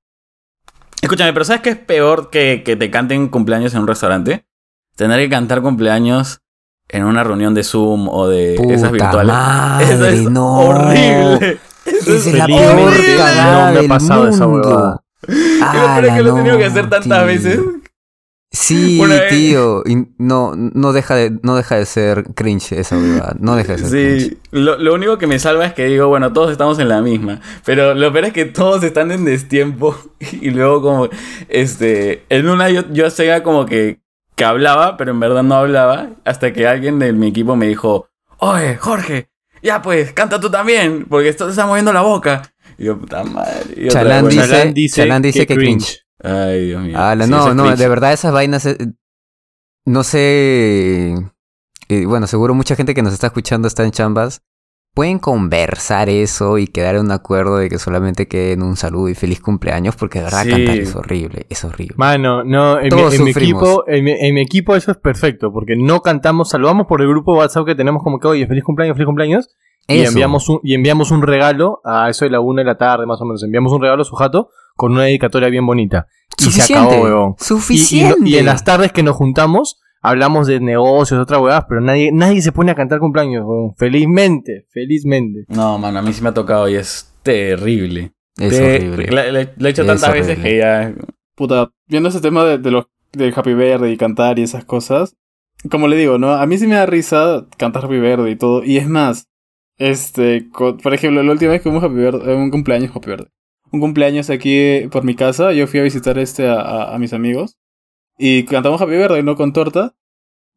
Escúchame, 1.02 1.34
pero 1.34 1.46
¿sabes 1.46 1.62
qué 1.62 1.70
es 1.72 1.78
peor 1.78 2.30
que, 2.30 2.62
que 2.66 2.76
te 2.76 2.92
canten 2.92 3.30
cumpleaños 3.30 3.74
en 3.74 3.82
un 3.82 3.88
restaurante? 3.88 4.46
Tener 4.96 5.20
que 5.20 5.30
cantar 5.30 5.62
cumpleaños 5.62 6.42
en 6.90 7.06
una 7.06 7.24
reunión 7.24 7.54
de 7.54 7.64
Zoom 7.64 8.10
o 8.10 8.28
de 8.28 8.56
esas 8.56 8.90
Puta 8.90 9.06
virtuales. 9.06 9.34
madre, 9.34 9.94
Eso 9.94 10.06
es 10.06 10.22
no. 10.30 10.60
horrible. 10.60 11.60
Eso 11.86 12.14
Esa 12.16 12.30
es 12.30 12.34
la 12.36 12.46
peor 12.46 12.94
cagada 13.18 13.66
no 13.68 13.72
me 13.74 13.78
ha 13.78 13.82
del 13.82 13.88
pasado 13.88 14.28
esa 14.28 14.46
mundo. 14.48 14.68
huevada. 14.68 15.02
Yo 15.28 15.96
creo 15.98 16.16
que 16.16 16.22
lo 16.24 16.30
he 16.30 16.36
tenido 16.38 16.58
que 16.58 16.64
no, 16.66 16.70
hacer 16.72 16.90
tantas 16.90 17.18
tío. 17.20 17.26
veces. 17.26 17.60
Sí, 18.52 19.00
Una 19.00 19.14
vez- 19.20 19.30
tío. 19.30 19.84
Y 19.86 20.08
no, 20.18 20.54
no, 20.56 20.92
deja 20.92 21.16
de, 21.16 21.38
no 21.44 21.56
deja 21.56 21.76
de 21.76 21.86
ser 21.86 22.24
cringe 22.36 22.72
esa 22.74 22.98
huevada. 22.98 23.36
No 23.40 23.56
deja 23.56 23.74
de 23.74 23.78
ser 23.80 23.90
cringe. 23.90 24.22
Sí, 24.22 24.38
lo, 24.52 24.78
lo 24.78 24.94
único 24.96 25.18
que 25.20 25.28
me 25.28 25.38
salva 25.38 25.66
es 25.68 25.74
que 25.74 25.86
digo, 25.86 26.08
bueno, 26.08 26.34
todos 26.34 26.52
estamos 26.52 26.80
en 26.80 26.90
la 26.90 27.02
misma. 27.02 27.42
Pero 27.64 27.94
lo 27.94 28.12
peor 28.12 28.26
es 28.26 28.34
que 28.34 28.46
todos 28.46 28.84
están 28.84 29.12
en 29.12 29.26
destiempo. 29.26 29.96
Y 30.42 30.50
luego 30.52 30.82
como, 30.82 31.10
este, 31.48 32.24
en 32.30 32.48
una 32.50 32.70
yo, 32.70 32.84
yo 32.92 33.06
hacía 33.08 33.44
como 33.44 33.66
que, 33.66 34.00
que 34.36 34.44
hablaba, 34.46 34.98
pero 34.98 35.12
en 35.12 35.20
verdad 35.20 35.44
no 35.44 35.56
hablaba. 35.56 36.10
Hasta 36.26 36.52
que 36.52 36.68
alguien 36.68 36.98
de 37.00 37.14
mi 37.14 37.28
equipo 37.28 37.56
me 37.56 37.68
dijo, 37.68 38.10
oye, 38.40 38.78
Jorge, 38.78 39.30
ya 39.62 39.82
pues, 39.82 40.12
canta 40.14 40.40
tú 40.40 40.50
también, 40.50 41.06
porque 41.10 41.30
esto 41.30 41.46
te 41.46 41.52
está 41.52 41.66
moviendo 41.68 41.94
la 41.94 42.02
boca. 42.02 42.42
Y 42.78 42.86
yo, 42.86 42.98
puta 42.98 43.24
madre. 43.24 43.76
Y 43.76 43.86
otra 43.88 44.02
Chalán 44.02 44.28
dice, 44.30 44.48
Chalán 44.48 44.74
dice 44.74 45.02
Chalán 45.02 45.22
dice 45.22 45.40
que 45.40 45.48
que 45.48 45.56
cringe. 45.56 46.06
Ay, 46.24 46.68
Dios 46.68 46.82
mío. 46.84 46.98
Sí, 47.24 47.30
no, 47.30 47.54
no, 47.54 47.76
de 47.76 47.88
verdad 47.90 48.14
esas 48.14 48.34
vainas... 48.34 48.66
eh, 48.66 48.78
no 49.86 50.04
sé... 50.04 51.14
eh, 51.90 52.06
bueno, 52.06 52.28
seguro 52.28 52.54
mucha 52.54 52.76
gente 52.76 52.94
que 52.94 53.02
nos 53.02 53.14
está 53.14 53.28
escuchando 53.28 53.68
está 53.68 53.84
en 53.84 53.92
chambas. 53.92 54.42
Pueden 54.96 55.20
conversar 55.20 56.10
eso 56.10 56.58
y 56.58 56.66
quedar 56.68 56.96
en 56.96 57.02
un 57.06 57.12
acuerdo 57.12 57.58
de 57.58 57.70
que 57.70 57.78
solamente 57.78 58.28
queden 58.28 58.64
un 58.64 58.76
saludo 58.76 59.08
y 59.08 59.14
feliz 59.16 59.40
cumpleaños, 59.40 59.96
porque 59.96 60.18
de 60.18 60.26
verdad 60.26 60.44
Sí. 60.44 60.50
cantar 60.50 60.78
es 60.78 60.96
horrible, 60.96 61.46
es 61.48 61.64
horrible. 61.64 61.94
Mano, 61.96 62.44
no, 62.44 62.80
en, 62.80 62.90
mi, 62.94 63.02
en 63.02 63.24
mi 63.24 63.30
equipo, 63.30 63.84
en, 63.88 64.04
mi, 64.04 64.12
en 64.12 64.34
mi 64.34 64.42
equipo 64.42 64.76
eso 64.76 64.90
es 64.92 64.98
perfecto, 64.98 65.54
porque 65.54 65.76
no 65.78 66.02
cantamos, 66.02 66.50
saludamos 66.50 66.88
por 66.88 67.02
el 67.02 67.08
grupo 67.08 67.36
WhatsApp 67.38 67.68
que 67.68 67.76
tenemos 67.76 68.02
como 68.04 68.20
que, 68.20 68.28
oye, 68.28 68.48
feliz 68.48 68.64
cumpleaños, 68.64 68.96
feliz 68.96 69.06
cumpleaños, 69.06 69.48
y 69.88 70.04
enviamos, 70.04 70.50
un, 70.50 70.60
y 70.64 70.74
enviamos 70.74 71.12
un 71.12 71.22
regalo 71.22 71.82
a 71.86 72.10
eso 72.10 72.26
de 72.26 72.32
la 72.32 72.40
una 72.42 72.62
de 72.62 72.66
la 72.66 72.78
tarde, 72.78 73.06
más 73.06 73.22
o 73.22 73.26
menos, 73.26 73.44
enviamos 73.44 73.72
un 73.72 73.82
regalo 73.82 74.02
a 74.02 74.06
su 74.06 74.16
jato 74.16 74.50
con 74.80 74.94
una 74.94 75.04
dedicatoria 75.04 75.50
bien 75.50 75.66
bonita. 75.66 76.08
Y 76.38 76.52
se 76.52 76.74
acabó, 76.74 77.02
weón. 77.04 77.30
Y- 77.32 77.42
Y, 77.42 77.46
Suficiente. 77.46 78.30
y 78.30 78.38
en 78.38 78.46
las 78.46 78.64
tardes 78.64 78.92
que 78.94 79.04
nos 79.04 79.16
juntamos, 79.18 79.78
hablamos 80.02 80.48
de 80.48 80.62
negocios, 80.62 81.20
otras 81.20 81.42
huevadas, 81.42 81.66
pero 81.68 81.82
nadie, 81.82 82.12
nadie 82.14 82.42
se 82.42 82.54
pone 82.54 82.72
a 82.72 82.76
cantar 82.76 83.00
cumpleaños, 83.00 83.44
weón. 83.46 83.76
Felizmente, 83.76 84.66
felizmente. 84.72 85.44
No, 85.50 85.78
mano, 85.78 86.00
a 86.00 86.02
mí 86.02 86.14
sí 86.14 86.22
me 86.24 86.30
ha 86.30 86.34
tocado 86.34 86.70
y 86.70 86.76
es 86.76 87.14
terrible. 87.24 88.14
Es 88.38 88.52
Te- 88.58 88.78
horrible. 88.78 89.08
Le, 89.12 89.32
le- 89.34 89.54
lo 89.58 89.68
he 89.68 89.72
hecho 89.72 89.82
Es 89.82 89.88
tantas 89.88 90.14
veces 90.14 90.40
que 90.40 90.58
ya. 90.58 90.94
Puta, 91.36 91.72
viendo 91.88 92.08
ese 92.10 92.22
tema 92.22 92.46
de, 92.46 92.58
de 92.58 92.72
los 92.72 92.86
del 93.12 93.34
Happy 93.36 93.54
Verde 93.54 93.92
y 93.92 93.98
cantar 93.98 94.40
y 94.40 94.44
esas 94.44 94.64
cosas, 94.64 95.18
como 95.70 95.88
le 95.90 95.98
digo, 95.98 96.18
¿no? 96.18 96.32
A 96.32 96.46
mí 96.46 96.58
sí 96.58 96.68
me 96.68 96.76
da 96.76 96.86
risa 96.86 97.48
cantar 97.58 97.84
Happy 97.86 98.00
Verde 98.00 98.32
y 98.32 98.36
todo. 98.38 98.64
Y 98.64 98.78
es 98.78 98.88
más, 98.88 99.28
este, 99.78 100.48
por 100.54 100.94
ejemplo, 100.94 101.22
la 101.24 101.32
última 101.32 101.52
vez 101.52 101.62
que 101.62 101.68
hubo 101.70 101.80
un 101.80 101.84
Happy 101.84 101.96
Verde, 101.96 102.32
eh, 102.32 102.36
un 102.36 102.50
cumpleaños 102.52 102.96
Happy 102.96 103.10
Verde. 103.10 103.28
Un 103.72 103.80
cumpleaños 103.80 104.30
aquí 104.30 104.56
eh, 104.56 104.90
por 104.92 105.04
mi 105.04 105.16
casa, 105.16 105.54
yo 105.54 105.68
fui 105.68 105.80
a 105.80 105.84
visitar 105.84 106.18
este 106.18 106.48
a, 106.50 106.96
mis 107.00 107.14
amigos. 107.14 107.58
Y 108.18 108.44
cantamos 108.46 108.82
Happy 108.82 108.92
Verde, 108.92 109.24
¿no? 109.24 109.36
Con 109.36 109.54
torta. 109.54 109.96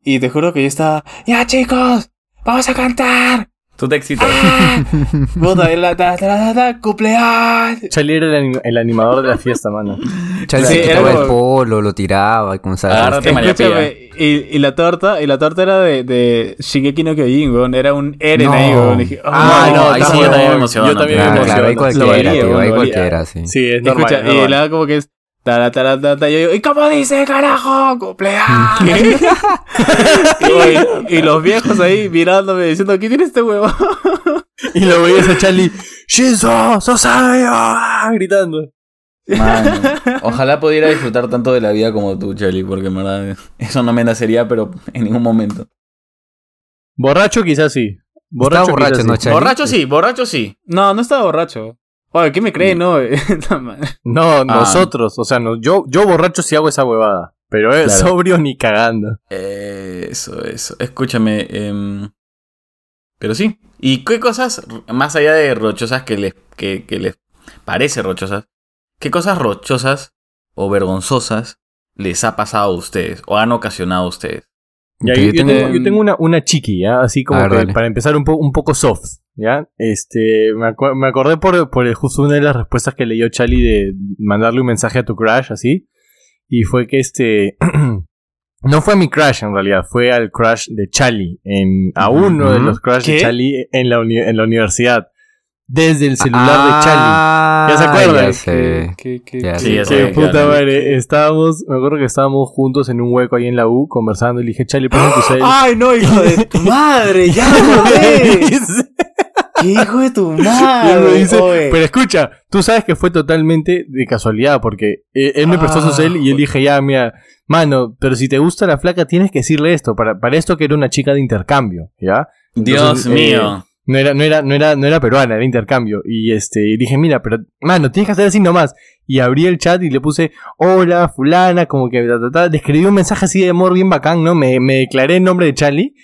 Y 0.01 0.19
te 0.19 0.31
juro 0.31 0.53
que 0.53 0.63
yo 0.63 0.69
estaba, 0.69 1.05
ya 1.27 1.47
chicos, 1.47 2.11
vamos 2.45 2.69
a 2.69 2.75
cantar. 2.75 3.52
Tú 3.77 3.89
te 3.89 3.97
excitas. 3.97 4.29
¡Ah! 4.31 4.85
Puta, 5.41 5.75
la, 5.77 5.97
ta, 5.97 6.17
ta, 6.17 6.27
ta, 6.27 6.55
ta, 6.55 6.79
cumpleaños. 6.81 7.81
Charlie 7.89 8.17
era 8.19 8.39
el, 8.39 8.61
el 8.63 8.77
animador 8.79 9.23
de 9.23 9.29
la 9.31 9.39
fiesta, 9.39 9.71
mano. 9.71 9.99
Chale, 10.47 10.67
Sí, 10.67 10.81
quitaba 10.83 11.11
el 11.11 11.17
como- 11.17 11.27
polo, 11.29 11.81
lo 11.83 11.93
tiraba 11.93 12.55
y 12.55 12.59
comenzaba 12.61 12.95
a 12.95 12.97
Agárrate, 12.99 13.19
hacer- 13.31 13.35
María 13.35 13.51
Escúchame, 13.53 13.97
y, 14.19 14.25
y 14.57 14.59
la 14.59 14.75
torta, 14.75 15.21
y 15.23 15.27
la 15.27 15.39
torta 15.39 15.63
era 15.63 15.81
de, 15.81 16.05
de 16.05 16.55
Shingeki 16.61 17.03
no 17.03 17.15
Kyojin, 17.17 17.53
weón. 17.55 17.75
Era 17.75 17.95
un 17.95 18.15
Eren 18.21 18.47
No. 18.49 18.53
ahí, 18.53 18.71
weón. 18.73 19.01
Y 19.01 19.05
dije, 19.05 19.21
Ah, 19.25 19.69
oh, 19.73 19.77
no, 19.77 19.91
ahí 19.91 20.03
sí 20.03 20.19
yo 20.21 20.31
también 20.31 20.51
me 20.51 20.57
emociono. 20.57 20.87
Yo 20.89 20.97
también 20.97 21.21
Ah, 21.21 21.25
me 21.25 21.31
claro, 21.31 21.43
emociono. 21.43 21.69
hay 21.69 21.75
cualquiera, 21.75 22.07
valía, 22.13 22.33
tío, 22.33 22.43
lo 22.45 22.49
hay 22.59 22.71
valía. 22.71 22.75
cualquiera, 22.77 23.25
sí. 23.27 23.47
Sí, 23.47 23.67
es 23.71 23.83
normal. 23.83 24.05
escucha, 24.05 24.21
es 24.21 24.25
y 24.33 24.37
normal. 24.39 24.51
la 24.51 24.71
como 24.71 24.87
que 24.87 24.97
es. 24.99 25.09
Tara, 25.43 25.71
tara, 25.71 26.01
tara, 26.01 26.17
tara, 26.17 26.31
y 26.31 26.43
yo, 26.43 26.55
¿y 26.55 26.61
cómo 26.61 26.89
dice, 26.89 27.25
carajo? 27.25 27.99
¡Cumpleaños! 27.99 29.21
y, 31.09 31.17
y 31.17 31.23
los 31.23 31.43
viejos 31.43 31.81
ahí 31.81 32.09
mirándome 32.09 32.67
diciendo, 32.67 32.99
¿qué 32.99 33.09
tiene 33.09 33.25
este 33.25 33.43
huevo? 33.43 33.67
Y 34.75 34.81
lo 34.85 35.03
veías 35.03 35.29
a 35.29 35.37
Charlie, 35.39 35.71
¡Shinzo! 36.07 36.81
¡Sos 36.81 37.01
sabio! 37.01 37.49
¡Ah! 37.51 38.11
Gritando. 38.15 38.71
Mano, 39.27 39.81
ojalá 40.23 40.59
pudiera 40.61 40.89
disfrutar 40.89 41.29
tanto 41.29 41.53
de 41.53 41.61
la 41.61 41.73
vida 41.73 41.93
como 41.93 42.19
tú, 42.19 42.35
Charlie, 42.35 42.65
porque 42.65 42.89
en 42.89 42.95
verdad 42.95 43.37
eso 43.59 43.83
no 43.83 43.93
me 43.93 44.05
nacería, 44.05 44.49
pero 44.49 44.71
en 44.93 45.05
ningún 45.05 45.23
momento. 45.23 45.69
Borracho 46.97 47.43
quizás 47.43 47.73
sí. 47.73 47.99
Estaba 48.15 48.27
Borracho, 48.31 48.71
borracho, 48.71 48.93
quizás 48.93 49.07
¿no, 49.07 49.15
sí. 49.15 49.23
Charlie? 49.23 49.35
Borracho 49.35 49.67
sí, 49.67 49.85
borracho 49.85 50.27
sí. 50.27 50.59
No, 50.65 50.95
no 50.95 51.01
estaba 51.03 51.23
borracho. 51.23 51.79
Oye, 52.13 52.31
¿qué 52.33 52.41
me 52.41 52.53
cree, 52.53 52.75
no? 52.75 52.97
No, 54.05 54.45
nosotros. 54.45 55.19
O 55.19 55.25
sea, 55.25 55.39
no, 55.39 55.61
yo, 55.61 55.85
yo 55.89 56.07
borracho 56.07 56.43
sí 56.43 56.55
hago 56.57 56.69
esa 56.69 56.85
huevada. 56.85 57.35
Pero 57.49 57.75
es 57.75 57.87
Claro. 57.97 58.09
sobrio 58.09 58.39
ni 58.39 58.57
cagando. 58.57 59.19
Eso, 59.31 60.43
eso. 60.45 60.75
Escúchame. 60.79 61.47
em, 61.51 62.11
pero 63.19 63.35
sí. 63.35 63.59
¿Y 63.79 64.05
qué 64.05 64.21
cosas, 64.21 64.63
más 64.89 65.17
allá 65.17 65.33
de 65.35 65.55
rochosas 65.55 66.03
que 66.05 66.17
les, 66.17 66.35
que, 66.57 66.85
que 66.87 66.99
les 66.99 67.19
parece 67.65 68.01
rochosas, 68.03 68.45
qué 69.01 69.11
cosas 69.11 69.39
rochosas 69.39 70.13
o 70.55 70.71
vergonzosas 70.71 71.59
les 71.95 72.23
ha 72.25 72.37
pasado 72.37 72.73
a 72.73 72.77
ustedes 72.77 73.23
o 73.27 73.37
han 73.39 73.53
ocasionado 73.53 74.05
a 74.05 74.09
ustedes? 74.09 74.49
Ya, 75.01 75.15
yo, 75.15 75.33
tengo- 75.33 75.69
yo 75.75 75.83
tengo 75.83 75.99
una, 75.99 76.15
una 76.19 76.45
chiqui, 76.45 76.81
¿ya? 76.83 77.01
Así 77.01 77.25
como 77.25 77.49
ver, 77.49 77.67
que 77.67 77.73
para 77.73 77.87
empezar 77.89 78.17
un, 78.17 78.23
po- 78.25 78.37
un 78.37 78.53
poco 78.53 78.73
soft, 78.75 79.19
¿ya? 79.35 79.69
Este, 79.79 80.53
me, 80.57 80.67
acu- 80.69 80.95
me 80.95 81.09
acordé 81.09 81.37
por, 81.37 81.71
por 81.71 81.93
justo 81.95 82.23
una 82.23 82.35
de 82.35 82.41
las 82.43 82.57
respuestas 82.57 82.95
que 82.95 83.07
leyó 83.07 83.29
Charlie 83.29 83.63
de 83.63 83.93
mandarle 84.19 84.61
un 84.61 84.67
mensaje 84.67 84.99
a 85.01 85.05
tu 85.05 85.15
crush, 85.17 85.51
así. 85.53 85.89
Y 86.49 86.63
fue 86.65 86.87
que 86.87 86.99
este... 86.99 87.57
no 88.63 88.81
fue 88.83 88.95
a 88.95 88.97
mi 88.97 89.09
crush 89.09 89.43
en 89.43 89.55
realidad, 89.55 89.85
fue 89.89 90.13
al 90.13 90.31
crush 90.31 90.69
de 90.69 90.89
Charlie, 90.91 91.41
en, 91.45 91.93
a 91.95 92.11
uno 92.11 92.53
de 92.53 92.61
los 92.61 92.81
crush 92.81 93.05
de 93.07 93.15
¿Qué? 93.17 93.21
Charlie 93.21 93.67
en 93.73 93.89
la, 93.89 94.01
uni- 94.01 94.19
en 94.21 94.37
la 94.37 94.45
universidad. 94.45 95.09
desde 95.67 96.07
el 96.07 96.17
celular 96.19 96.67
de 96.67 96.85
Charlie. 96.85 97.13
Ah, 97.15 97.67
¿Ya 97.71 97.77
se 97.79 97.85
acuerdan? 97.85 98.27
Ya 98.27 98.33
sé. 98.35 98.91
¿Qué, 98.99 99.23
qué, 99.25 99.41
Ya 99.41 99.53
qué- 99.55 99.59
sé. 99.59 99.67
Sí, 99.67 99.75
ya 99.77 99.85
sé. 99.87 99.97
Qué 99.97 100.07
Sí, 100.09 100.13
puta 100.15 100.47
madre. 100.47 100.95
Estábamos, 100.97 101.65
me 101.67 101.77
acuerdo 101.77 101.97
que 101.99 102.05
estábamos 102.05 102.51
juntos 102.51 102.89
en 102.91 103.01
un 103.01 103.13
hueco 103.15 103.37
ahí 103.37 103.47
en 103.47 103.57
la 103.57 103.67
U 103.67 103.89
conversando 103.89 104.41
y 104.41 104.45
le 104.45 104.49
dije, 104.49 104.67
Charlie, 104.67 104.91
tu 104.91 104.97
cel. 105.29 105.41
Ay, 105.43 105.75
no, 105.77 105.97
hijo 105.97 106.21
de 106.21 106.45
tu 106.47 106.59
madre, 106.59 107.31
ya 107.31 107.49
lo 107.49 107.83
ves. 107.85 108.91
¿Qué 109.63 109.69
hijo 109.69 109.99
de 110.01 110.11
tu 110.11 110.33
madre? 110.39 111.19
dice, 111.19 111.69
pero 111.71 111.85
escucha, 111.85 112.31
tú 112.51 112.63
sabes 112.63 112.85
que 112.85 112.97
fue 112.97 113.11
totalmente 113.11 113.87
de 113.89 114.07
casualidad, 114.07 114.61
porque 114.61 115.05
eh, 115.15 115.33
él 115.37 115.47
me 115.47 115.59
prestó 115.59 115.81
su 115.81 115.89
Ah, 115.89 115.93
cel 115.93 116.17
y 116.17 116.31
él 116.31 116.37
dije, 116.37 116.63
ya, 116.63 116.81
mira, 116.83 117.15
mano, 117.47 117.97
pero 118.01 118.15
si 118.17 118.29
te 118.29 118.39
gusta 118.39 118.67
la 118.67 118.79
flaca 118.79 119.07
tienes 119.07 119.31
que 119.31 119.41
decirle 119.41 119.75
esto, 119.75 119.95
para, 119.95 120.19
para 120.19 120.37
esto 120.37 120.57
que 120.57 120.65
era 120.65 120.75
una 120.75 120.91
chica 120.91 121.15
de 121.15 121.21
intercambio, 121.21 121.91
¿ya? 122.01 122.29
Dios 122.55 123.07
eh, 123.07 123.11
mío. 123.11 123.67
No 123.85 123.99
era, 123.99 124.15
no 124.15 124.23
era, 124.23 124.43
no 124.43 124.55
era, 124.55 124.77
no 124.77 124.87
era 124.87 125.01
peruana, 125.01 125.35
era 125.35 125.45
intercambio. 125.45 126.03
Y 126.05 126.33
este, 126.33 126.61
y 126.69 126.77
dije, 126.77 126.97
mira, 126.97 127.21
pero, 127.21 127.39
mano, 127.61 127.91
tienes 127.91 128.07
que 128.07 128.13
hacer 128.13 128.29
así 128.29 128.39
nomás. 128.39 128.75
Y 129.07 129.19
abrí 129.19 129.47
el 129.47 129.59
chat 129.59 129.83
y 129.83 129.91
le 129.91 130.01
puse, 130.01 130.31
hola, 130.57 131.09
fulana, 131.09 131.67
como 131.67 131.91
que, 131.91 132.01
ta, 132.03 132.21
ta, 132.21 132.31
ta. 132.31 132.49
le 132.49 132.59
escribí 132.59 132.85
un 132.85 132.95
mensaje 132.95 133.25
así 133.25 133.41
de 133.41 133.51
amor 133.51 133.75
bien 133.75 133.91
bacán, 133.91 134.23
¿no? 134.23 134.37
Me, 134.37 134.61
me 134.61 134.75
declaré 134.77 135.17
en 135.17 135.25
nombre 135.25 135.47
de 135.47 135.55
Charlie. 135.55 135.95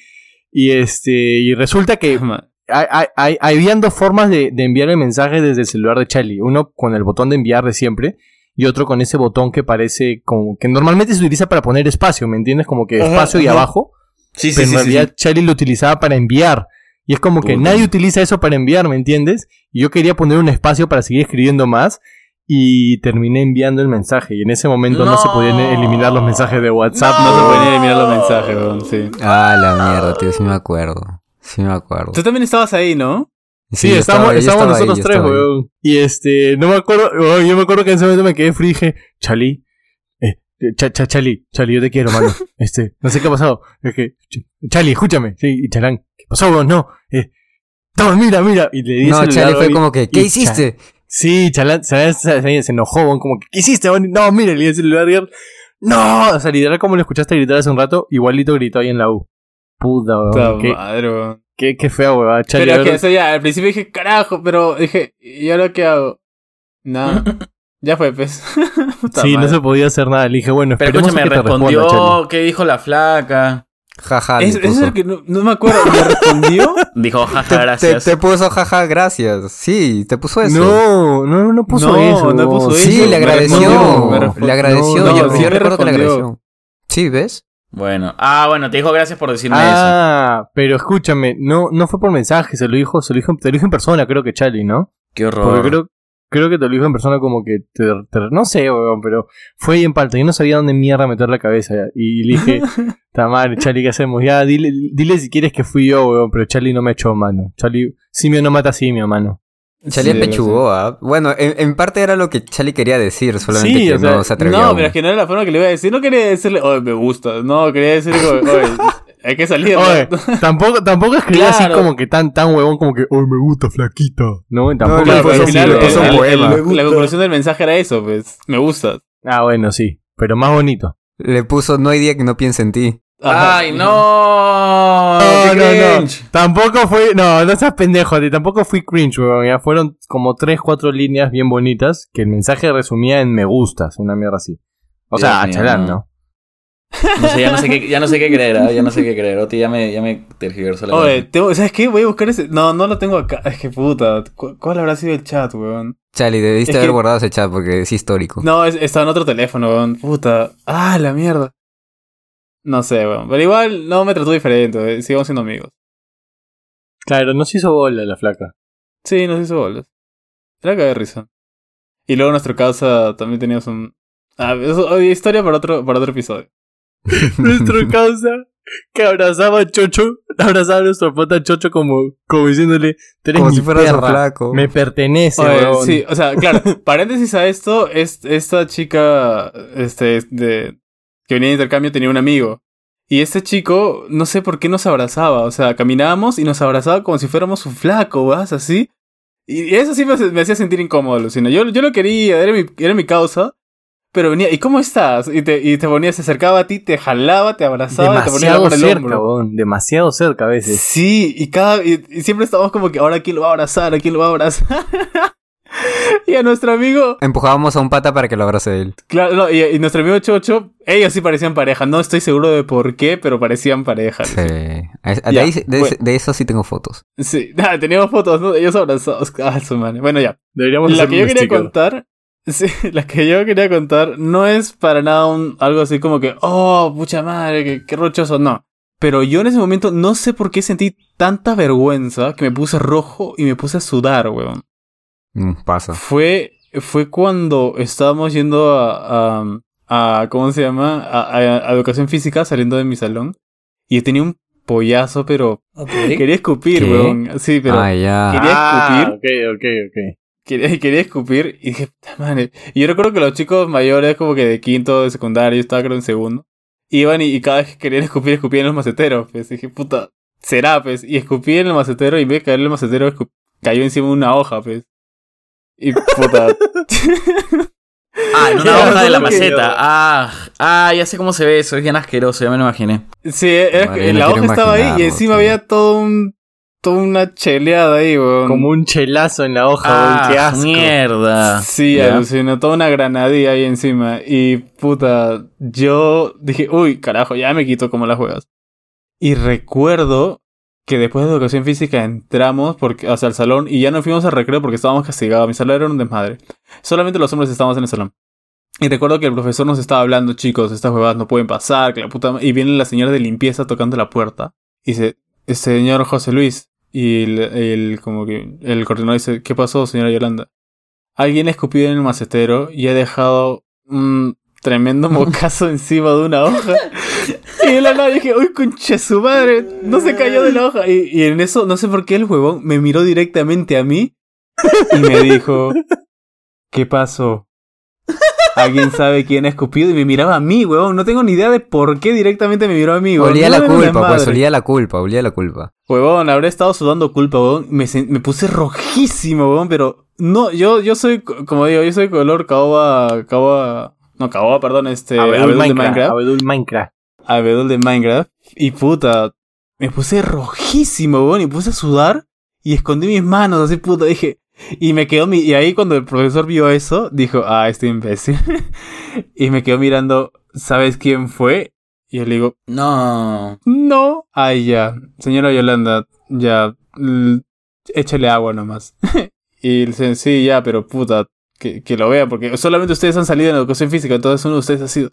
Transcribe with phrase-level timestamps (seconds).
[0.50, 2.18] Y este, y resulta que
[2.68, 6.06] hay, hay, hay- habían dos formas de, de enviar el mensaje desde el celular de
[6.06, 6.40] Charlie.
[6.40, 8.16] Uno con el botón de enviar de siempre.
[8.54, 12.26] Y otro con ese botón que parece como que normalmente se utiliza para poner espacio,
[12.26, 12.66] ¿me entiendes?
[12.66, 13.52] Como que Ajá, espacio y ajá.
[13.58, 13.92] abajo.
[14.34, 16.66] Sí, sí, pero sí, en sí, realidad Charlie lo utilizaba para enviar.
[17.06, 17.70] Y es como que Puta.
[17.70, 19.46] nadie utiliza eso para enviar, ¿me entiendes?
[19.72, 22.00] Y yo quería poner un espacio para seguir escribiendo más.
[22.50, 24.34] Y terminé enviando el mensaje.
[24.34, 25.18] Y en ese momento no, No.
[25.18, 27.14] se podían eliminar los mensajes de WhatsApp.
[27.20, 29.10] No se se pueden eliminar los mensajes, weón, sí.
[29.22, 31.00] Ah, la mierda, tío, sí me acuerdo.
[31.48, 32.12] Sí me acuerdo.
[32.12, 33.30] Tú también estabas ahí, ¿no?
[33.70, 35.70] Sí, estábamos, estaba- estábamos ahí, nosotros tres, weón.
[35.82, 38.52] Y este, no me acuerdo, weón, yo me acuerdo que en ese momento me quedé
[38.52, 39.64] frío y dije, Chali,
[40.20, 40.36] eh,
[40.76, 42.28] cha, cha, Chali, Chali, yo te quiero, mano.
[42.56, 43.60] Este, no sé qué ha pasado.
[43.82, 45.34] Es que, Ch- Chali, escúchame.
[45.36, 46.66] Sí, y Chalán, ¿qué pasó, weón?
[46.66, 47.30] No, eh,
[47.94, 48.68] toma, mira, mira.
[48.72, 50.76] Y le di No, Charlie fue y- como que, ¿qué hiciste?
[51.06, 52.10] Sí, Chalán, se,
[52.68, 54.10] enojó, weón, como que, ¿qué hiciste, weón?
[54.10, 55.06] No, mira, le di el celular
[55.80, 58.98] no, o sea, literal como lo escuchaste gritar hace un rato, igualito gritó ahí en
[58.98, 59.28] la U.
[59.78, 61.42] Puta, weón, Puta qué, madre, weón.
[61.56, 62.42] qué, qué feo, weón.
[62.44, 66.20] Charlie, Pero que eso ya, al principio dije, carajo, pero dije, ¿y ahora qué hago?
[66.84, 67.22] Nada.
[67.80, 68.42] ya fue, pues.
[69.22, 70.28] Sí, no se podía hacer nada.
[70.28, 73.64] Le dije, bueno, Pero escúchame, que responda, respondió, ¿qué dijo la flaca?
[74.00, 75.80] Jaja, le Es- Ese es el que no, no me acuerdo.
[75.92, 76.72] ¿Me respondió?
[76.94, 78.04] Dijo, jaja, gracias.
[78.04, 79.50] te puso jaja, gracias.
[79.50, 80.56] Sí, te puso eso.
[80.60, 82.32] No, no, no puso No, eso.
[82.32, 83.04] no puso Sí, eso.
[83.10, 83.58] le Me agradeció.
[83.58, 84.46] respondió, me respondió.
[84.46, 85.04] Le agradeció.
[85.04, 86.40] No, yo, no, yo recuerdo que le agradeció.
[86.88, 87.44] Sí, ¿ves?
[87.70, 89.66] Bueno, ah, bueno, te dijo gracias por decirme eso.
[89.76, 93.48] Ah, pero escúchame, no, no fue por mensaje, se lo dijo, se lo dijo, te
[93.48, 94.92] lo dijo en persona, creo que Charlie, ¿no?
[95.14, 95.44] Qué horror.
[95.44, 95.88] Porque creo,
[96.30, 99.26] creo que te lo dijo en persona como que te, te- no sé, weón, pero
[99.56, 100.16] fue ahí en palta.
[100.18, 101.74] Yo no sabía dónde mierda meter la cabeza.
[101.74, 101.82] ya.
[101.94, 102.60] Y le dije,
[103.12, 104.22] ta madre, Charlie, ¿qué hacemos?
[104.24, 107.52] Ya, dile, dile si quieres que fui yo, weón, pero Charlie no me echó mano.
[107.56, 109.42] Charlie, simio no mata simio, mano.
[109.88, 110.98] Charlie Sí, pechugó, ¿ah?
[111.00, 114.10] Bueno, en, en parte era lo que Charlie quería decir, solamente Sí, que o sea,
[114.16, 114.58] no se atrevía.
[114.58, 114.76] No, aún.
[114.76, 115.92] pero es que no era la forma que le iba a decir.
[115.92, 117.42] No quería decirle, oye, me gusta.
[117.44, 118.62] No, quería decirle, como, oye,
[119.24, 119.74] hay que salir.
[119.76, 119.82] ¿no?
[119.88, 120.08] Oye,
[120.40, 121.76] tampoco, tampoco escribí así Claro.
[121.76, 124.24] como que tan, tan huevón como que, oh, me gusta flaquita.
[124.48, 126.54] No, tampoco le le puso fue un- al así, final, puso un el- poema.
[126.54, 128.38] el- la conclusión del mensaje era eso, pues.
[128.48, 128.98] Me gusta.
[129.24, 130.00] Ah, bueno, sí.
[130.16, 130.96] Pero más bonito.
[131.18, 133.00] Le puso, no hay día que no piense en ti.
[133.20, 133.58] Ajá.
[133.58, 135.18] ¡Ay, no!
[135.18, 135.96] No, ¡Qué no, no.
[135.98, 136.24] cringe!
[136.30, 137.14] Tampoco fue.
[137.14, 139.46] No, no seas pendejo, tío, tampoco fui cringe, weón.
[139.46, 143.98] Ya fueron como tres, cuatro líneas bien bonitas que el mensaje resumía en me gustas,
[143.98, 144.58] una mierda así.
[145.08, 145.88] O Dios sea, a mío, Chalán, no.
[145.88, 146.04] ¿no?
[147.28, 148.72] Sé, ya no sé qué, ya no sé qué creer, ¿ah?
[148.72, 149.38] ya no sé qué creer.
[149.38, 151.88] Oti ya me, ya me tergiversó la Oye, tengo- ¿sabes qué?
[151.88, 152.48] Voy a buscar ese.
[152.48, 153.40] No, no lo tengo acá.
[153.44, 154.22] Es que puta.
[154.34, 155.98] ¿cu- ¿Cuál habrá sido el chat, weón?
[156.14, 158.40] Charlie, debiste Es haber que- guardado ese chat porque es histórico.
[158.44, 159.96] No, es- está en otro teléfono, weón.
[159.96, 160.52] Puta.
[160.66, 161.52] Ah, la mierda.
[162.68, 163.28] No sé, weón.
[163.30, 164.96] Pero igual no me trató diferente.
[164.96, 165.70] eh, Sigamos siendo amigos.
[167.06, 168.54] Claro, no se hizo bola la flaca.
[169.04, 169.86] Sí, nos hizo bolas.
[170.62, 171.28] Era que de risa.
[172.06, 173.94] Y luego nuestra casa también teníamos un.
[174.36, 176.48] Ah, eso, historia para otro, para otro episodio.
[177.38, 178.28] Nuestro causa
[178.92, 183.50] que abrazaba a Chocho, abrazaba a nuestro pata Chocho como, como diciéndole, tú eres Como
[183.50, 184.52] mi si fuera su perra, flaco.
[184.52, 185.86] me pertenece, Oye, weón.
[185.86, 190.78] sí, o sea, claro, paréntesis a esto, es, esta chica este, de,
[191.28, 192.62] que venía de intercambio tenía un amigo.
[193.08, 197.02] Y este chico, no sé por qué nos abrazaba, o sea, caminábamos y nos abrazaba
[197.04, 198.52] como si fuéramos su flaco, ¿vas?
[198.52, 198.90] Así.
[199.46, 201.48] Y eso sí me, me hacía sentir incómodo, Lucina.
[201.48, 203.54] Yo, yo lo quería, era mi, era mi causa,
[204.12, 205.28] pero venía, ¿y cómo estás?
[205.28, 208.30] Y te, y te ponía, se acercaba a ti, te jalaba, te abrazaba, y te
[208.30, 209.22] ponía Demasiado en el cerca, hombro.
[209.36, 209.56] weón.
[209.56, 210.78] Demasiado cerca a veces.
[210.80, 213.94] Sí, y cada y, y siempre estábamos como que ahora quién lo va a abrazar,
[213.94, 214.66] a quién lo va a abrazar.
[216.26, 218.94] y a nuestro amigo, Empujábamos a un pata para que lo abrace él.
[219.06, 221.86] claro, no, y, y nuestro amigo Chocho, ellos sí parecían pareja.
[221.86, 224.24] No estoy seguro de por qué, pero parecían pareja.
[224.24, 224.36] Sí.
[224.36, 224.88] De,
[225.24, 225.96] ahí- de- bueno.
[226.00, 227.04] de eso sí tengo fotos.
[227.18, 228.54] Sí, nada, teníamos fotos, ¿no?
[228.54, 229.32] Ellos abrazados.
[229.42, 230.00] Ah, su madre.
[230.00, 230.38] Bueno, ya.
[230.54, 232.06] Deberíamos La que yo quería contar,
[232.46, 236.34] sí, la que yo quería contar no es para nada un, algo así como que,
[236.40, 238.64] oh, pucha madre, qué, qué rochoso, no.
[239.00, 242.80] Pero yo en ese momento no sé por qué sentí tanta vergüenza que me puse
[242.80, 244.62] rojo y me puse a sudar, weón.
[245.34, 245.94] Mm, pasa.
[245.94, 249.40] Fue, fue cuando estábamos yendo a,
[249.88, 251.02] a, a- ¿cómo se llama?
[251.04, 253.34] A, a- a educación física saliendo de mi salón.
[253.88, 255.62] Y tenía un pollazo, pero
[256.16, 256.90] quería escupir, ¿Qué?
[256.90, 257.38] weón.
[257.38, 258.30] Sí, pero Ah, ya.
[258.32, 259.14] Quería Ah, escupir.
[259.14, 260.18] ok, ok, ok.
[260.44, 262.50] quería, quería escupir y dije, puta madre.
[262.74, 265.82] Y yo recuerdo que los chicos mayores, como que de quinto, de secundario, yo estaba
[265.82, 266.44] creo en segundo,
[266.90, 269.30] iban y, y cada vez que querían escupir, escupían en los maceteros.
[269.32, 270.10] Pues dije, puta,
[270.40, 271.02] será, pues.
[271.04, 273.12] Y escupí en el macetero y en vez de caer en el macetero,
[273.62, 274.84] cayó encima de una hoja, pues.
[275.78, 276.48] Y puta.
[278.34, 279.74] Ah, en una hoja de la maceta.
[279.78, 281.76] Ah, ah, ya sé cómo se ve eso.
[281.76, 283.02] Es bien asqueroso, ya me lo imaginé.
[283.24, 285.36] sí, era Madre, no la hoja estaba ahí y encima tío.
[285.36, 286.34] había todo un.
[286.82, 288.48] toda una cheleada ahí, weón.
[288.48, 290.62] Como un chelazo en la hoja, Ah, weón, qué asco.
[290.64, 291.62] mierda.
[291.62, 294.18] Sí, alucinó, toda una granadilla ahí encima.
[294.26, 298.48] Y puta, yo dije, uy, carajo, ya me quito como las juegas.
[299.20, 300.40] Y recuerdo
[300.88, 304.32] que después de educación física entramos porque, hacia el salón y ya no fuimos al
[304.32, 305.46] recreo porque estábamos castigados.
[305.46, 306.38] Mi salón era un desmadre.
[306.82, 308.12] Solamente los hombres estábamos en el salón.
[308.80, 312.00] Y recuerdo que el profesor nos estaba hablando, chicos, estas huevadas no pueden pasar, que
[312.00, 312.32] la puta...
[312.32, 312.42] ma-".
[312.42, 314.54] Y viene la señora de limpieza tocando la puerta.
[314.84, 316.70] Y dice, señor José Luis.
[316.90, 320.48] Y el, el- como que el coordinador dice, ¿qué pasó, señora Yolanda?
[321.14, 326.74] Alguien escupió en el macetero y ha dejado un tremendo mocazo encima de una hoja.
[327.66, 330.86] Y de la nada dije, uy, concha su madre, no se cayó de la hoja.
[330.88, 334.14] Y, y en eso, no sé por qué el huevón me miró directamente a mí
[334.92, 335.72] y me dijo,
[336.70, 337.46] ¿qué pasó?
[338.56, 339.90] ¿Alguien sabe quién ha escupido?
[339.90, 340.96] Y me miraba a mí, huevón.
[340.96, 343.32] No tengo ni idea de por qué directamente me miró a mí, huevón.
[343.32, 345.72] Olía No la culpa, pues, olía la culpa, olía la culpa.
[345.88, 347.66] Huevón, habré estado sudando culpa, huevón.
[347.70, 347.86] Me,
[348.20, 353.24] puse rojísimo, huevón, pero no, yo, yo soy, co- como digo, yo soy color caoba,
[353.26, 355.86] caoba, no, caoba, perdón, este, Abedul abedul de Minecraft.
[355.88, 356.92] Minecraft, Abedul Minecraft.
[357.28, 359.32] Abedul de Minecraft, y puta,
[359.78, 362.26] me puse rojísimo, huevón, y puse a sudar,
[362.62, 364.40] y escondí mis manos, así, puta, dije,
[364.80, 368.36] y me quedó, mi, y ahí cuando el profesor vio eso, dijo, ah, este imbécil,
[369.36, 371.72] y me quedó mirando, ¿sabes quién fue?
[372.10, 373.60] Y yo le digo, No.
[373.66, 374.24] no.
[374.32, 374.94] Ay, ya.
[375.18, 376.74] Señora Yolanda, ya.
[377.94, 378.96] échale agua nomás.
[379.62, 381.26] y le dicen, sí, ya, pero puta,
[381.58, 384.60] que, que lo vea, porque solamente ustedes han salido en educación física, entonces uno de
[384.60, 385.10] ustedes ha sido.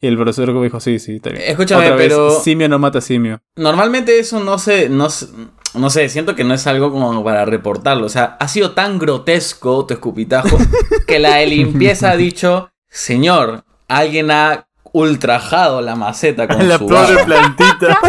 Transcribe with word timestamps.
Y 0.00 0.08
el 0.08 0.16
profesor 0.16 0.48
como 0.48 0.62
dijo, 0.62 0.78
sí, 0.78 0.98
sí, 0.98 1.16
está 1.16 1.30
bien. 1.30 1.42
Escúchame, 1.46 1.84
Otra 1.86 1.96
vez, 1.96 2.08
pero 2.08 2.30
simio 2.40 2.68
no 2.68 2.78
mata 2.78 3.00
simio. 3.00 3.40
normalmente 3.56 4.18
eso 4.18 4.40
no 4.40 4.58
se, 4.58 4.88
no 4.88 5.08
no 5.76 5.90
sé, 5.90 6.08
siento 6.08 6.34
que 6.34 6.44
no 6.44 6.54
es 6.54 6.66
algo 6.66 6.90
como 6.90 7.22
para 7.22 7.44
reportarlo. 7.44 8.06
O 8.06 8.10
sea, 8.10 8.36
ha 8.40 8.48
sido 8.48 8.72
tan 8.72 8.98
grotesco 8.98 9.86
tu 9.86 9.94
escupitajo 9.94 10.56
que 11.06 11.18
la 11.18 11.36
de 11.36 11.46
limpieza 11.46 12.10
ha 12.10 12.16
dicho, 12.16 12.70
señor, 12.88 13.64
alguien 13.88 14.30
ha 14.30 14.65
ultrajado 15.00 15.80
la 15.80 15.94
maceta 15.96 16.46
con 16.48 16.68
La 16.68 16.78
su 16.78 16.86
pobre 16.86 17.20
agua". 17.20 17.24
plantita. 17.24 17.98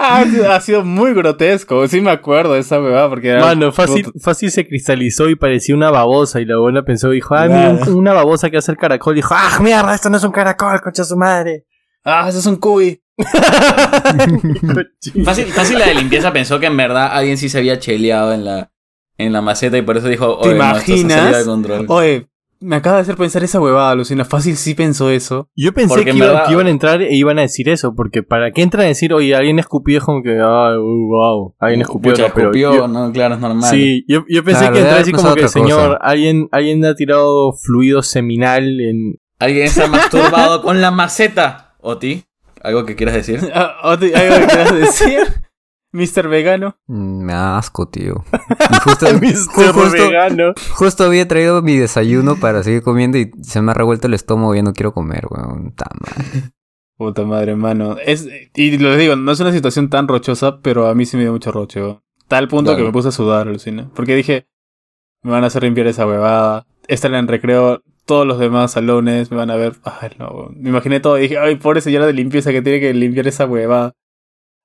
Ha 0.00 0.60
sido 0.60 0.84
muy 0.84 1.12
grotesco. 1.12 1.86
Sí 1.88 2.00
me 2.00 2.10
acuerdo 2.12 2.54
de 2.54 2.60
esa 2.60 2.80
huevada, 2.80 3.08
porque 3.08 3.28
era. 3.30 3.40
Mano, 3.40 3.72
fácil, 3.72 4.06
fácil 4.20 4.50
se 4.50 4.66
cristalizó 4.66 5.28
y 5.28 5.34
parecía 5.34 5.74
una 5.74 5.90
babosa. 5.90 6.40
Y 6.40 6.44
la 6.44 6.56
buena 6.58 6.84
pensó, 6.84 7.10
dijo, 7.10 7.34
ah, 7.34 7.46
mira, 7.46 7.70
un- 7.70 7.94
una 7.94 8.12
babosa 8.12 8.48
que 8.50 8.58
hace 8.58 8.70
el 8.70 8.76
caracol. 8.78 9.14
Dijo, 9.16 9.34
ah, 9.36 9.58
mierda, 9.60 9.94
esto 9.94 10.08
no 10.08 10.16
es 10.16 10.24
un 10.24 10.30
caracol, 10.32 10.80
concha 10.80 11.04
su 11.04 11.16
madre. 11.16 11.64
Ah, 12.04 12.26
ese 12.28 12.38
es 12.38 12.46
un 12.46 12.56
cuy. 12.56 13.02
Fácil, 15.24 15.46
fácil 15.46 15.78
la 15.78 15.86
de 15.86 15.94
limpieza 15.94 16.32
pensó 16.32 16.60
que 16.60 16.66
en 16.66 16.76
verdad 16.76 17.08
alguien 17.12 17.36
sí 17.36 17.48
se 17.48 17.58
había 17.58 17.78
cheleado 17.80 18.32
en 18.32 18.44
la, 18.44 18.70
en 19.16 19.32
la 19.32 19.40
maceta 19.42 19.76
y 19.76 19.82
por 19.82 19.96
eso 19.96 20.06
dijo, 20.08 20.38
¿Te 20.40 20.50
oye, 20.50 20.58
no, 20.58 20.64
esto 20.76 20.80
se 20.84 20.92
imaginas? 21.00 21.38
de 21.38 21.44
control. 21.44 21.86
Oye, 21.88 22.28
me 22.60 22.76
acaba 22.76 22.96
de 22.96 23.02
hacer 23.02 23.16
pensar 23.16 23.44
esa 23.44 23.60
huevada, 23.60 23.94
Lucina. 23.94 24.24
Fácil 24.24 24.56
sí 24.56 24.74
pensó 24.74 25.10
eso. 25.10 25.48
Yo 25.56 25.72
pensé 25.72 25.88
Porque 25.94 26.10
que, 26.10 26.16
iba- 26.16 26.26
verdad- 26.26 26.46
que 26.46 26.52
iban 26.52 26.66
a 26.66 26.70
entrar 26.70 27.02
e 27.02 27.14
iban 27.14 27.38
a 27.38 27.42
decir 27.42 27.68
eso, 27.68 27.94
porque 27.94 28.22
para 28.22 28.50
qué 28.52 28.62
entran 28.62 28.84
a 28.84 28.88
decir, 28.88 29.12
oye, 29.14 29.34
alguien 29.36 29.58
escupió, 29.58 29.98
es 29.98 30.04
como 30.04 30.22
que, 30.22 30.38
ah, 30.40 30.78
uh, 30.78 31.08
wow, 31.08 31.54
alguien 31.60 31.82
escupió, 31.82 32.12
Pucha, 32.12 32.28
no, 32.28 32.34
pero 32.34 32.46
escupió, 32.48 32.74
yo- 32.74 32.88
no, 32.88 33.12
claro, 33.12 33.34
es 33.36 33.40
normal. 33.40 33.70
Sí, 33.70 34.04
yo, 34.08 34.24
yo 34.28 34.42
pensé 34.44 34.60
Claro, 34.60 34.74
que 34.74 34.80
haber 34.82 34.94
así 35.02 35.12
como 35.12 35.34
que, 35.34 35.42
cosa. 35.42 35.52
señor, 35.60 35.98
alguien, 36.02 36.48
alguien 36.52 36.84
ha 36.84 36.94
tirado 36.94 37.52
fluido 37.52 38.02
seminal 38.02 38.80
en... 38.80 39.14
Alguien 39.38 39.68
se 39.68 39.84
ha 39.84 39.86
masturbado 39.88 40.62
con 40.62 40.80
la 40.80 40.90
maceta. 40.90 41.74
Oti, 41.80 42.24
¿algo 42.62 42.84
que 42.84 42.96
quieras 42.96 43.14
decir? 43.14 43.40
Ah, 43.54 43.76
¿Algo 43.82 44.00
que 44.00 44.10
quieras 44.12 44.74
decir? 44.74 45.20
Mr. 45.92 46.28
Vegano. 46.28 46.76
Mm, 46.86 47.24
Me 47.24 47.32
da 47.32 47.58
asco, 47.58 47.88
tío. 47.88 48.24
Y 48.70 48.74
justo, 48.80 49.06
Mr. 49.06 49.72
justo, 49.72 49.90
Vegano. 49.90 50.52
justo 50.74 51.04
había 51.04 51.26
traído 51.26 51.62
mi 51.62 51.76
desayuno 51.76 52.36
para 52.36 52.62
seguir 52.62 52.82
comiendo 52.82 53.18
y 53.18 53.30
se 53.42 53.62
me 53.62 53.70
ha 53.70 53.74
revuelto 53.74 54.06
el 54.06 54.14
estómago 54.14 54.54
y 54.54 54.58
ya 54.58 54.62
no 54.62 54.72
quiero 54.74 54.92
comer, 54.92 55.26
weón. 55.30 55.72
Ta 55.74 55.86
madre. 56.00 56.50
Puta 56.96 57.24
madre, 57.24 57.54
mano. 57.56 57.96
Es, 58.04 58.28
y 58.54 58.76
lo 58.78 58.96
digo, 58.96 59.14
no 59.16 59.30
es 59.32 59.40
una 59.40 59.52
situación 59.52 59.88
tan 59.88 60.08
rochosa, 60.08 60.60
pero 60.60 60.88
a 60.88 60.94
mí 60.94 61.06
sí 61.06 61.16
me 61.16 61.22
dio 61.22 61.32
mucho 61.32 61.52
roche. 61.52 61.80
weón. 61.80 62.00
Tal 62.26 62.48
punto 62.48 62.76
que 62.76 62.82
me 62.82 62.92
puse 62.92 63.08
a 63.08 63.12
sudar, 63.12 63.48
alucina. 63.48 63.88
Porque 63.94 64.14
dije, 64.14 64.48
me 65.22 65.30
van 65.30 65.44
a 65.44 65.46
hacer 65.46 65.62
limpiar 65.62 65.86
esa 65.86 66.06
huevada. 66.06 66.66
Estar 66.88 67.12
en 67.14 67.28
recreo, 67.28 67.82
todos 68.04 68.26
los 68.26 68.38
demás 68.38 68.72
salones 68.72 69.30
me 69.30 69.36
van 69.36 69.50
a 69.50 69.56
ver. 69.56 69.76
Ay, 69.84 70.10
no, 70.18 70.28
weón. 70.28 70.56
Me 70.60 70.68
imaginé 70.70 71.00
todo 71.00 71.16
y 71.18 71.22
dije, 71.22 71.38
ay, 71.38 71.56
pobre 71.56 71.80
señora 71.80 72.06
de 72.06 72.12
limpieza 72.12 72.50
que 72.50 72.60
tiene 72.62 72.80
que 72.80 72.92
limpiar 72.92 73.26
esa 73.28 73.46
huevada. 73.46 73.94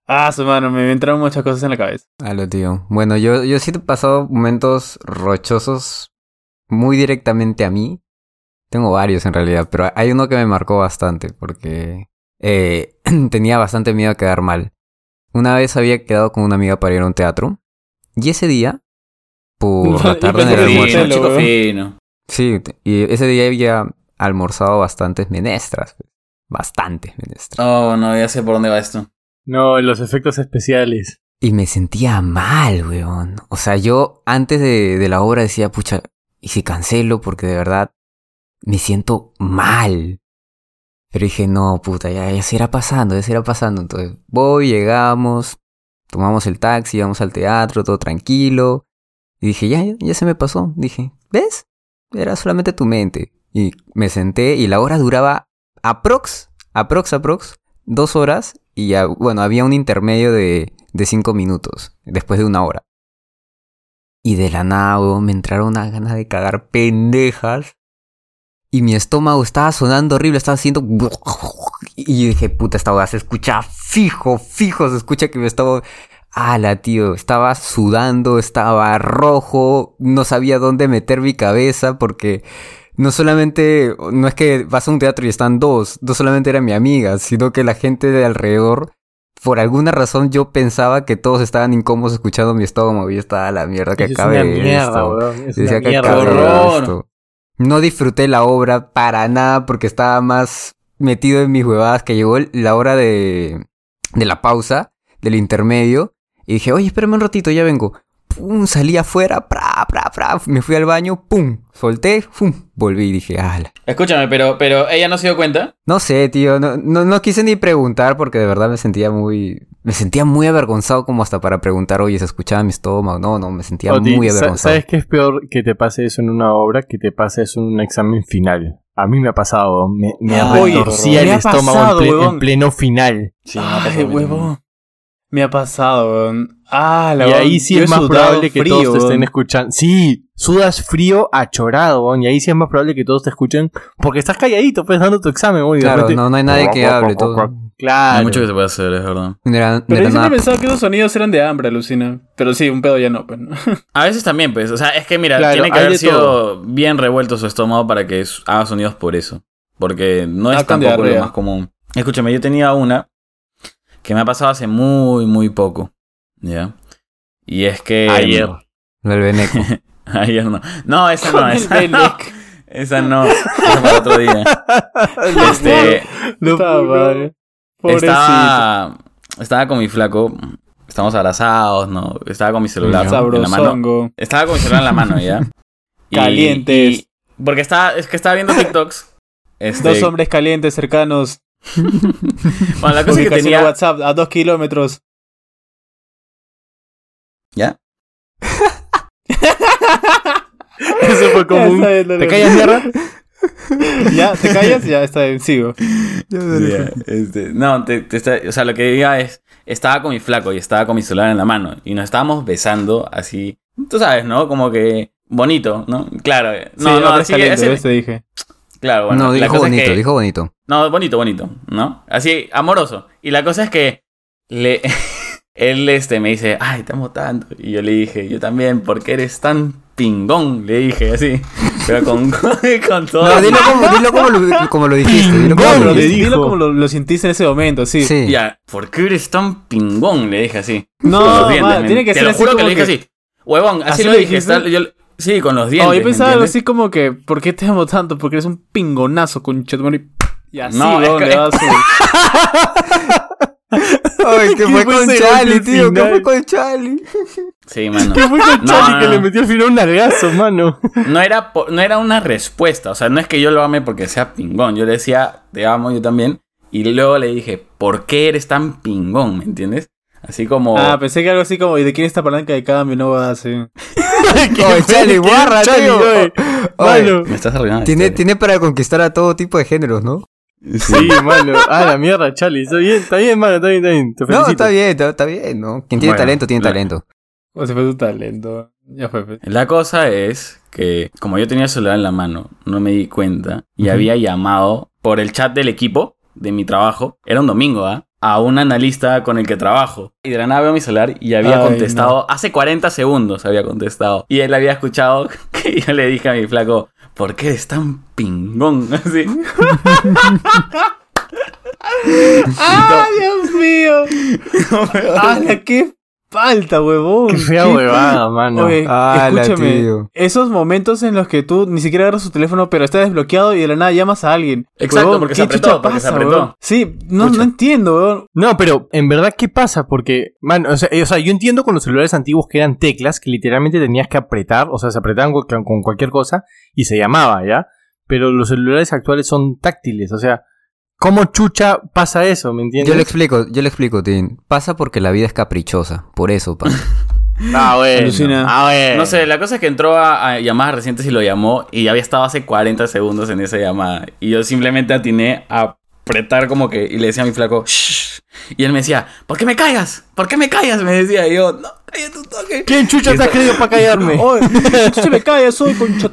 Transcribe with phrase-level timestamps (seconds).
[0.07, 2.05] Ah, su mano, me entraron muchas cosas en la cabeza.
[2.23, 2.85] Aló, tío.
[2.89, 6.11] Bueno, yo, yo sí he pasado momentos rochosos
[6.67, 8.01] muy directamente a mí.
[8.69, 12.99] Tengo varios en realidad, pero hay uno que me marcó bastante porque eh,
[13.31, 14.73] tenía bastante miedo a quedar mal.
[15.33, 17.59] Una vez había quedado con una amiga para ir a un teatro
[18.15, 18.81] y ese día,
[19.57, 21.97] por la tarde en el Fino, almuerzo, chico fino.
[22.27, 23.85] sí, y ese día había
[24.17, 25.95] almorzado bastantes menestras,
[26.49, 27.65] bastantes menestras.
[27.65, 29.07] Oh, no, ya sé por dónde va esto.
[29.45, 31.21] No, los efectos especiales.
[31.39, 33.35] Y me sentía mal, weón.
[33.49, 36.01] O sea, yo antes de, de la obra decía, pucha,
[36.39, 37.19] ¿y si cancelo?
[37.21, 37.91] Porque de verdad
[38.65, 40.21] me siento mal.
[41.11, 43.81] Pero dije, no, puta, ya, ya se irá pasando, ya se irá pasando.
[43.81, 45.59] Entonces, voy, llegamos,
[46.07, 48.87] tomamos el taxi, vamos al teatro, todo tranquilo.
[49.39, 50.73] Y dije, ya, ya, ya se me pasó.
[50.75, 51.67] Dije, ¿ves?
[52.13, 53.31] Era solamente tu mente.
[53.51, 55.49] Y me senté y la hora duraba
[55.83, 58.59] aprox, aprox, aprox, dos horas.
[58.76, 62.84] Y ya, bueno, había un intermedio de, de cinco minutos, después de una hora.
[64.24, 67.76] Y de la nada, me entraron unas ganas de cagar pendejas.
[68.71, 70.82] Y mi estómago estaba sonando horrible, estaba haciendo...
[71.95, 75.84] Y dije, puta, esta hueá se escucha fijo, fijo, se escucha que me estaba...
[76.32, 82.43] Ala, tío, estaba sudando, estaba rojo, no sabía dónde meter mi cabeza porque
[82.95, 86.61] no solamente, no es que vas a un teatro y están dos, no solamente era
[86.61, 88.91] mi amiga, sino que la gente de alrededor,
[89.43, 93.65] por alguna razón yo pensaba que todos estaban incómodos escuchando mi estómago y estaba la
[93.67, 95.31] mierda que Es acabe mierda, esto.
[95.31, 96.83] Es Decía una que mierda, acabe horror.
[96.83, 97.07] esto.
[97.57, 102.37] No disfruté la obra para nada porque estaba más metido en mis huevadas que llegó
[102.51, 103.65] la hora de,
[104.13, 104.91] de la pausa,
[105.21, 106.13] del intermedio.
[106.45, 107.93] Y dije, oye, espérame un ratito, ya vengo.
[108.38, 113.11] Pum, salí afuera, pra, pra, pra, me fui al baño, pum, solté, pum, volví y
[113.11, 113.71] dije, ala.
[113.86, 115.75] Escúchame, pero, pero ella no se dio cuenta.
[115.86, 119.67] No sé, tío, no, no, no quise ni preguntar porque de verdad me sentía muy,
[119.84, 123.19] me sentía muy avergonzado como hasta para preguntar, oye, ¿se escuchaba mi estómago?
[123.19, 124.57] No, no, me sentía Oti, muy avergonzado.
[124.73, 127.59] ¿Sabes qué es peor que te pase eso en una obra que te pase eso
[127.59, 128.79] en un examen final?
[128.95, 132.34] A mí me ha pasado, me, me retorcía me el estómago pasado, en, ple- huevón.
[132.36, 133.34] en pleno final.
[133.43, 134.59] Sí, Ay, huevón.
[135.34, 136.59] Me ha pasado, weón.
[136.69, 139.71] Ah, la y ahí sí es más probable que frío, todos te estén escuchando.
[139.71, 143.71] Sí, sudas frío achorado, weón, y ahí sí es más probable que todos te escuchen
[143.97, 146.86] porque estás calladito, pues dando tu examen, weón, Claro, repente- no, no hay nadie que
[146.86, 147.51] hable, todo.
[147.79, 148.19] Claro.
[148.19, 149.36] Hay mucho que se puede hacer, es verdad.
[149.43, 152.19] No era, no Pero yo siempre pensado que esos sonidos eran de hambre, alucina.
[152.36, 153.39] Pero sí, un pedo ya no, pues.
[153.39, 153.55] ¿no?
[153.93, 154.69] A veces también, pues.
[154.69, 156.61] O sea, es que mira, Claro, tiene que haber sido todo.
[156.61, 159.41] bien revuelto su estómago para que haga sonidos por eso.
[159.79, 161.71] Porque no es Ah, tampoco lo más común.
[161.95, 163.09] Escúchame, yo tenía una
[164.03, 165.91] que me ha pasado hace muy, muy poco.
[166.41, 166.75] ¿Ya?
[167.45, 168.09] Y es que.
[168.09, 168.49] Ayer.
[169.03, 169.59] El veneco.
[170.05, 170.61] Ayer no.
[170.85, 172.17] No, esa no, el esa no.
[172.67, 173.25] Esa no.
[173.25, 174.43] Esa para otro día.
[175.51, 176.03] Este.
[176.39, 176.57] No.
[176.57, 178.11] Pobrecito.
[178.11, 178.97] Estaba,
[179.39, 180.35] estaba con mi flaco.
[180.87, 182.19] Estamos abrazados, ¿no?
[182.25, 184.11] Estaba con mi celular en la mano.
[184.17, 185.41] Estaba con mi celular en la mano, ¿ya?
[186.09, 186.99] Y- Calientes.
[186.99, 187.07] y-
[187.43, 189.15] porque estaba, es que estaba viendo TikToks.
[189.59, 191.39] Este, Dos hombres calientes cercanos.
[192.82, 193.59] Bueno, la cosa es que tenía.
[193.59, 195.01] de WhatsApp a dos kilómetros.
[197.55, 197.78] ¿Ya?
[201.01, 202.18] Eso fue bien, dale.
[202.20, 202.84] ¿Te callas mierda?
[204.14, 204.34] ¿Ya?
[204.34, 204.84] ¿Te callas?
[204.86, 205.74] Ya, está bien, sigo.
[206.30, 209.41] Ya, este, no, te- te está- o sea, lo que diga es.
[209.66, 211.78] Estaba con mi flaco y estaba con mi celular en la mano.
[211.86, 213.57] Y nos estábamos besando así.
[213.89, 214.47] Tú sabes, ¿no?
[214.47, 215.14] Como que.
[215.30, 216.09] Bonito, ¿no?
[216.22, 216.51] Claro.
[216.53, 218.24] eh, Sí, No, no, así, te dije.
[218.82, 219.24] Claro, bueno.
[219.26, 220.53] no, la dijo es bonito, que- dijo bonito.
[220.68, 222.03] No, bonito, bonito, ¿no?
[222.07, 223.07] Así, amoroso.
[223.22, 224.03] Y la cosa es que
[224.49, 224.82] le,
[225.55, 227.47] él este, me dice, ay, te amo tanto.
[227.57, 231.41] Y yo le dije, yo también, porque eres tan pingón, le dije así.
[231.88, 232.32] Pero con,
[232.88, 233.28] con todo.
[233.28, 235.38] No, dilo como, dilo como, lo, como lo dijiste.
[235.38, 236.16] Dilo como lo dijiste.
[236.16, 236.30] dijo.
[236.30, 238.03] Dilo como lo, lo sentiste en ese momento, sí.
[238.05, 238.28] Sí.
[238.30, 240.30] Ya, ¿por qué eres tan pingón?
[240.30, 240.88] Le dije así.
[241.01, 242.86] No, Con los dientes, ma, tiene que Te ser lo así juro que le dije
[242.86, 243.05] que- así.
[243.45, 244.38] Huevón, así, ¿Así lo lo dije.
[244.38, 244.80] está- yo-
[245.18, 245.89] sí, con los dientes.
[245.89, 248.18] Oh, yo ¿me pensaba algo así como que, ¿por qué te amo tanto?
[248.18, 249.99] Porque eres un pingonazo, con Y
[250.53, 251.65] y así, No, es weón, que- le das su-
[254.25, 255.91] Ay, que ¿Qué fue fue con Charlie, tío.
[255.91, 256.09] ¿Qué final?
[256.11, 257.03] fue con Charlie?
[257.65, 258.13] Sí, mano.
[258.13, 259.11] ¿Qué fue con No, Charlie no, que no.
[259.11, 260.79] le metió al final un nalgazo, mano?
[261.07, 264.07] No era, no era una respuesta, o sea, no es que yo lo ame porque
[264.07, 266.39] sea pingón, yo le decía, te amo yo también,
[266.71, 269.39] y luego le dije, ¿por qué eres tan pingón?
[269.39, 269.89] ¿Me entiendes?
[270.21, 270.77] Así como...
[270.77, 272.95] Ah, pensé que algo así como, ¿y de quién es esta palanca de cambio?
[272.95, 273.49] No va así.
[274.33, 275.97] Oye, Charlie, guarra, tío.
[275.97, 276.33] oye.
[276.77, 277.83] Oye, me estás arruinando.
[277.85, 280.23] Tiene, tiene para conquistar a todo tipo de géneros, ¿no?
[280.80, 281.53] Sí, mano.
[281.68, 282.64] Ah, la mierda, Charlie.
[282.64, 284.16] Está bien, está bien, mano, está bien, está bien.
[284.16, 285.86] Te No, está bien, está, está bien, ¿no?
[285.88, 287.05] Quien tiene Bueno, talento, tiene la- talento.
[287.53, 288.72] O si fue tu talento.
[288.88, 289.39] Ya fue.
[289.43, 293.07] La cosa es que como yo tenía el celular en la mano, no me di
[293.07, 297.86] cuenta y había llamado por el chat del equipo de mi trabajo, era un domingo,
[297.86, 298.05] ¿ah?
[298.22, 300.14] A un analista con el que trabajo.
[300.24, 303.64] Y de la nada veo mi celular y había Ay, contestado, hace 40 segundos había
[303.64, 304.26] contestado.
[304.30, 308.03] Y él había escuchado que yo le dije a mi flaco, ¿por qué eres tan
[308.16, 308.89] pingón?
[308.93, 309.26] Así.
[312.57, 314.05] ¡Ah, Dios mío!
[315.18, 315.93] ¡Ah, qué
[316.34, 317.27] falta, huevón!
[317.29, 318.65] Qué fea ¿Qué- huevada, mano.
[318.65, 320.09] Oye, Ah, escúchame, tío.
[320.13, 323.59] esos momentos en los que tú ni siquiera agarras tu teléfono, pero está desbloqueado y
[323.61, 324.65] de la nada llamas a alguien.
[324.77, 326.29] Exacto, Huevón, porque ¿qué se apretó, porque se pasa, apretó.
[326.31, 326.53] huevón?
[326.59, 328.25] Sí, no, no entiendo, weón.
[328.34, 329.88] No, pero en verdad, ¿qué pasa?
[329.88, 332.77] Porque, man, o sea, eh, o sea, yo entiendo con los celulares antiguos que eran
[332.77, 336.86] teclas que literalmente tenías que apretar, o sea, se apretaban con, con cualquier cosa y
[336.86, 337.67] se llamaba, ¿ya?
[338.07, 340.41] Pero los celulares actuales son táctiles, o sea,
[341.03, 342.53] ¿cómo chucha pasa eso?
[342.53, 342.87] ¿Me entiendes?
[342.89, 344.37] Yo le explico, yo le explico, Tim.
[344.47, 346.05] Pasa porque la vida es caprichosa.
[346.15, 346.77] Por eso pasa.
[347.55, 348.45] Ah, bueno.
[348.47, 348.97] Ah, bueno.
[348.97, 351.87] No sé, la cosa es que entró a, a llamadas recientes y lo llamó y
[351.87, 354.05] había estado hace 40 segundos en esa llamada.
[354.19, 358.19] Y yo simplemente atiné a apretar como que y le decía a mi flaco, "Shh".
[358.55, 360.03] Y él me decía, ¿por qué me callas?
[360.13, 360.83] ¿Por qué me callas?
[360.83, 362.63] Me decía y yo, no, cállate un toque.
[362.65, 364.13] ¿Quién chucha te has creído para callarme?
[364.19, 364.47] Oye,
[364.91, 366.11] chucha me cae, soy concha.